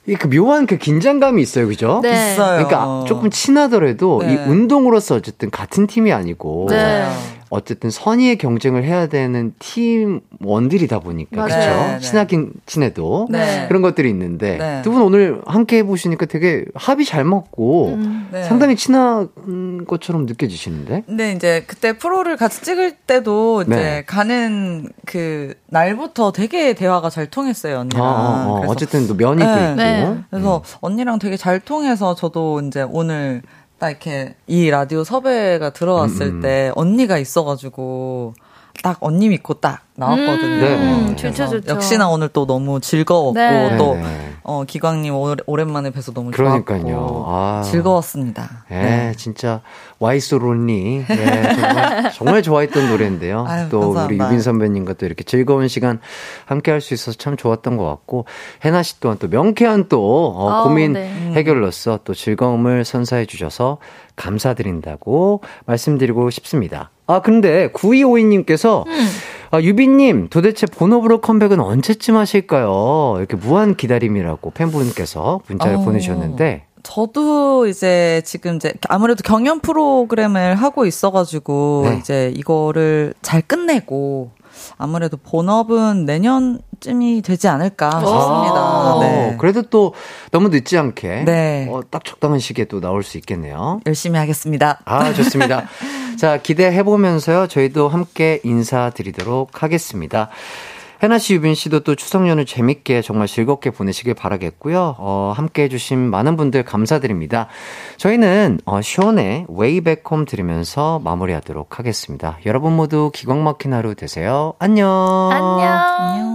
이그 0.06 0.28
묘한 0.30 0.66
그 0.66 0.78
긴장감이 0.78 1.42
있어요, 1.42 1.66
그죠? 1.66 2.00
네. 2.02 2.32
있어요. 2.32 2.64
그러니까 2.64 3.04
조금 3.06 3.28
친하더라도 3.28 4.22
네. 4.24 4.32
이 4.32 4.36
운동으로서 4.36 5.16
어쨌든 5.16 5.50
같은 5.50 5.86
팀이 5.88 6.12
아니고 6.12 6.68
네. 6.70 7.04
어쨌든 7.50 7.90
선의의 7.90 8.36
경쟁을 8.36 8.84
해야 8.84 9.06
되는 9.06 9.54
팀원들이다 9.58 11.00
보니까. 11.00 11.44
그렇죠. 11.44 12.00
친하긴 12.00 12.52
친해도 12.66 13.28
네. 13.30 13.66
그런 13.68 13.82
것들이 13.82 14.08
있는데 14.10 14.58
네. 14.58 14.82
두분 14.82 15.02
오늘 15.02 15.40
함께 15.46 15.78
해보시니까 15.78 16.26
되게 16.26 16.64
합이 16.74 17.04
잘 17.04 17.24
맞고 17.24 17.94
음. 17.94 18.28
네. 18.32 18.44
상당히 18.44 18.76
친한 18.76 19.28
것처럼 19.86 20.26
느껴지시는데. 20.26 21.04
근데 21.06 21.32
이제 21.32 21.64
그때 21.66 21.96
프로를 21.96 22.36
같이 22.36 22.62
찍을 22.62 22.96
때도 23.06 23.62
이제 23.62 23.74
네. 23.74 24.04
가는 24.06 24.88
그 25.06 25.54
날부터 25.68 26.32
되게 26.32 26.74
대화가 26.74 27.10
잘 27.10 27.26
통했어요 27.26 27.78
언니랑. 27.78 28.04
아, 28.04 28.08
아, 28.08 28.62
아. 28.64 28.66
어쨌든 28.68 29.06
또 29.06 29.14
면이 29.14 29.42
또 29.42 29.54
네. 29.54 29.64
있고. 29.64 29.74
네. 29.76 30.18
그래서 30.30 30.62
언니랑 30.80 31.18
되게 31.18 31.36
잘 31.36 31.60
통해서 31.60 32.14
저도 32.14 32.60
이제 32.60 32.82
오늘 32.82 33.42
딱 33.78 33.90
이렇게 33.90 34.34
이 34.46 34.70
라디오 34.70 35.04
섭외가 35.04 35.70
들어왔을 35.70 36.26
음, 36.26 36.36
음. 36.36 36.40
때 36.40 36.72
언니가 36.74 37.18
있어가지고 37.18 38.34
딱 38.82 38.98
언니 39.00 39.28
믿고 39.28 39.54
딱 39.54 39.82
나왔거든요. 39.96 40.60
네. 40.60 40.74
음, 40.76 41.16
그래서 41.18 41.46
좋죠, 41.46 41.60
좋죠. 41.60 41.74
역시나 41.74 42.08
오늘 42.08 42.28
또 42.28 42.46
너무 42.46 42.80
즐거웠고 42.80 43.32
네. 43.34 43.76
또 43.76 43.94
네. 43.96 44.32
어, 44.44 44.64
기광님 44.64 45.12
오, 45.14 45.34
오랜만에 45.46 45.90
뵈서 45.90 46.12
너무 46.12 46.30
그러니까요. 46.30 46.82
좋았고 46.86 47.24
아. 47.26 47.62
즐거웠습니다. 47.64 48.64
예, 48.70 49.12
진짜 49.16 49.60
와이소론니 49.98 51.04
예, 51.10 51.54
정말 51.54 52.12
정말 52.12 52.42
좋아했던 52.42 52.88
노래인데요. 52.88 53.44
아유, 53.48 53.68
또 53.68 53.78
우리 53.80 53.86
감사합니다. 53.86 54.24
유빈 54.26 54.40
선배님과 54.42 54.92
또 54.94 55.06
이렇게 55.06 55.24
즐거운 55.24 55.66
시간 55.68 56.00
함께 56.46 56.70
할 56.70 56.80
수 56.80 56.94
있어서 56.94 57.18
참 57.18 57.36
좋았던 57.36 57.76
것 57.76 57.84
같고 57.84 58.24
해나 58.64 58.84
씨 58.84 59.00
또한 59.00 59.18
또 59.18 59.26
명쾌한 59.28 59.88
또 59.88 60.32
어, 60.36 60.48
아우, 60.50 60.64
고민 60.68 60.92
네. 60.92 61.10
해결로서 61.32 61.98
또 62.04 62.14
즐거움을 62.14 62.84
선사해 62.84 63.26
주셔서 63.26 63.78
감사드린다고 64.14 65.42
말씀드리고 65.66 66.30
싶습니다. 66.30 66.90
아 67.08 67.20
근데 67.20 67.68
9252님께서 67.72 68.84
아, 69.50 69.62
유빈님, 69.62 70.28
도대체 70.28 70.66
본업으로 70.66 71.22
컴백은 71.22 71.58
언제쯤 71.58 72.16
하실까요? 72.16 73.14
이렇게 73.16 73.34
무한 73.34 73.76
기다림이라고 73.76 74.50
팬분께서 74.50 75.40
문자를 75.48 75.76
어. 75.76 75.80
보내주셨는데, 75.80 76.64
저도 76.82 77.66
이제 77.66 78.22
지금 78.24 78.56
이제 78.56 78.74
아무래도 78.88 79.22
경연 79.24 79.60
프로그램을 79.60 80.54
하고 80.54 80.86
있어가지고 80.86 81.86
네. 81.88 81.96
이제 81.98 82.32
이거를 82.36 83.14
잘 83.22 83.42
끝내고 83.42 84.30
아무래도 84.76 85.16
본업은 85.16 86.04
내년쯤이 86.04 87.22
되지 87.22 87.48
않을까 87.48 87.90
싶습니다. 87.90 88.54
아, 88.56 88.98
네. 89.00 89.36
그래도 89.38 89.62
또 89.62 89.94
너무 90.30 90.48
늦지 90.48 90.78
않게 90.78 91.24
네. 91.24 91.68
어, 91.70 91.80
딱 91.90 92.04
적당한 92.04 92.38
시기에 92.38 92.66
또 92.66 92.80
나올 92.80 93.02
수 93.02 93.18
있겠네요. 93.18 93.80
열심히 93.86 94.18
하겠습니다. 94.18 94.80
아, 94.84 95.12
좋습니다. 95.12 95.68
자, 96.18 96.38
기대해 96.38 96.82
보면서요. 96.82 97.46
저희도 97.46 97.88
함께 97.88 98.40
인사드리도록 98.44 99.62
하겠습니다. 99.62 100.30
해나 101.02 101.18
씨, 101.18 101.34
유빈 101.34 101.54
씨도 101.54 101.80
또 101.80 101.94
추석 101.94 102.26
연휴 102.28 102.44
재밌게 102.44 103.02
정말 103.02 103.28
즐겁게 103.28 103.70
보내시길 103.70 104.14
바라겠고요. 104.14 104.96
어, 104.98 105.32
함께 105.36 105.64
해주신 105.64 105.98
많은 105.98 106.36
분들 106.36 106.64
감사드립니다. 106.64 107.48
저희는 107.98 108.60
어, 108.64 108.80
시원의 108.80 109.46
Way 109.48 109.80
Back 109.82 110.02
Home 110.10 110.26
들으면서 110.26 111.00
마무리하도록 111.04 111.78
하겠습니다. 111.78 112.38
여러분 112.46 112.74
모두 112.74 113.10
기광 113.14 113.44
막힌 113.44 113.72
하루 113.72 113.94
되세요. 113.94 114.54
안녕. 114.58 114.88
안녕. 115.32 116.27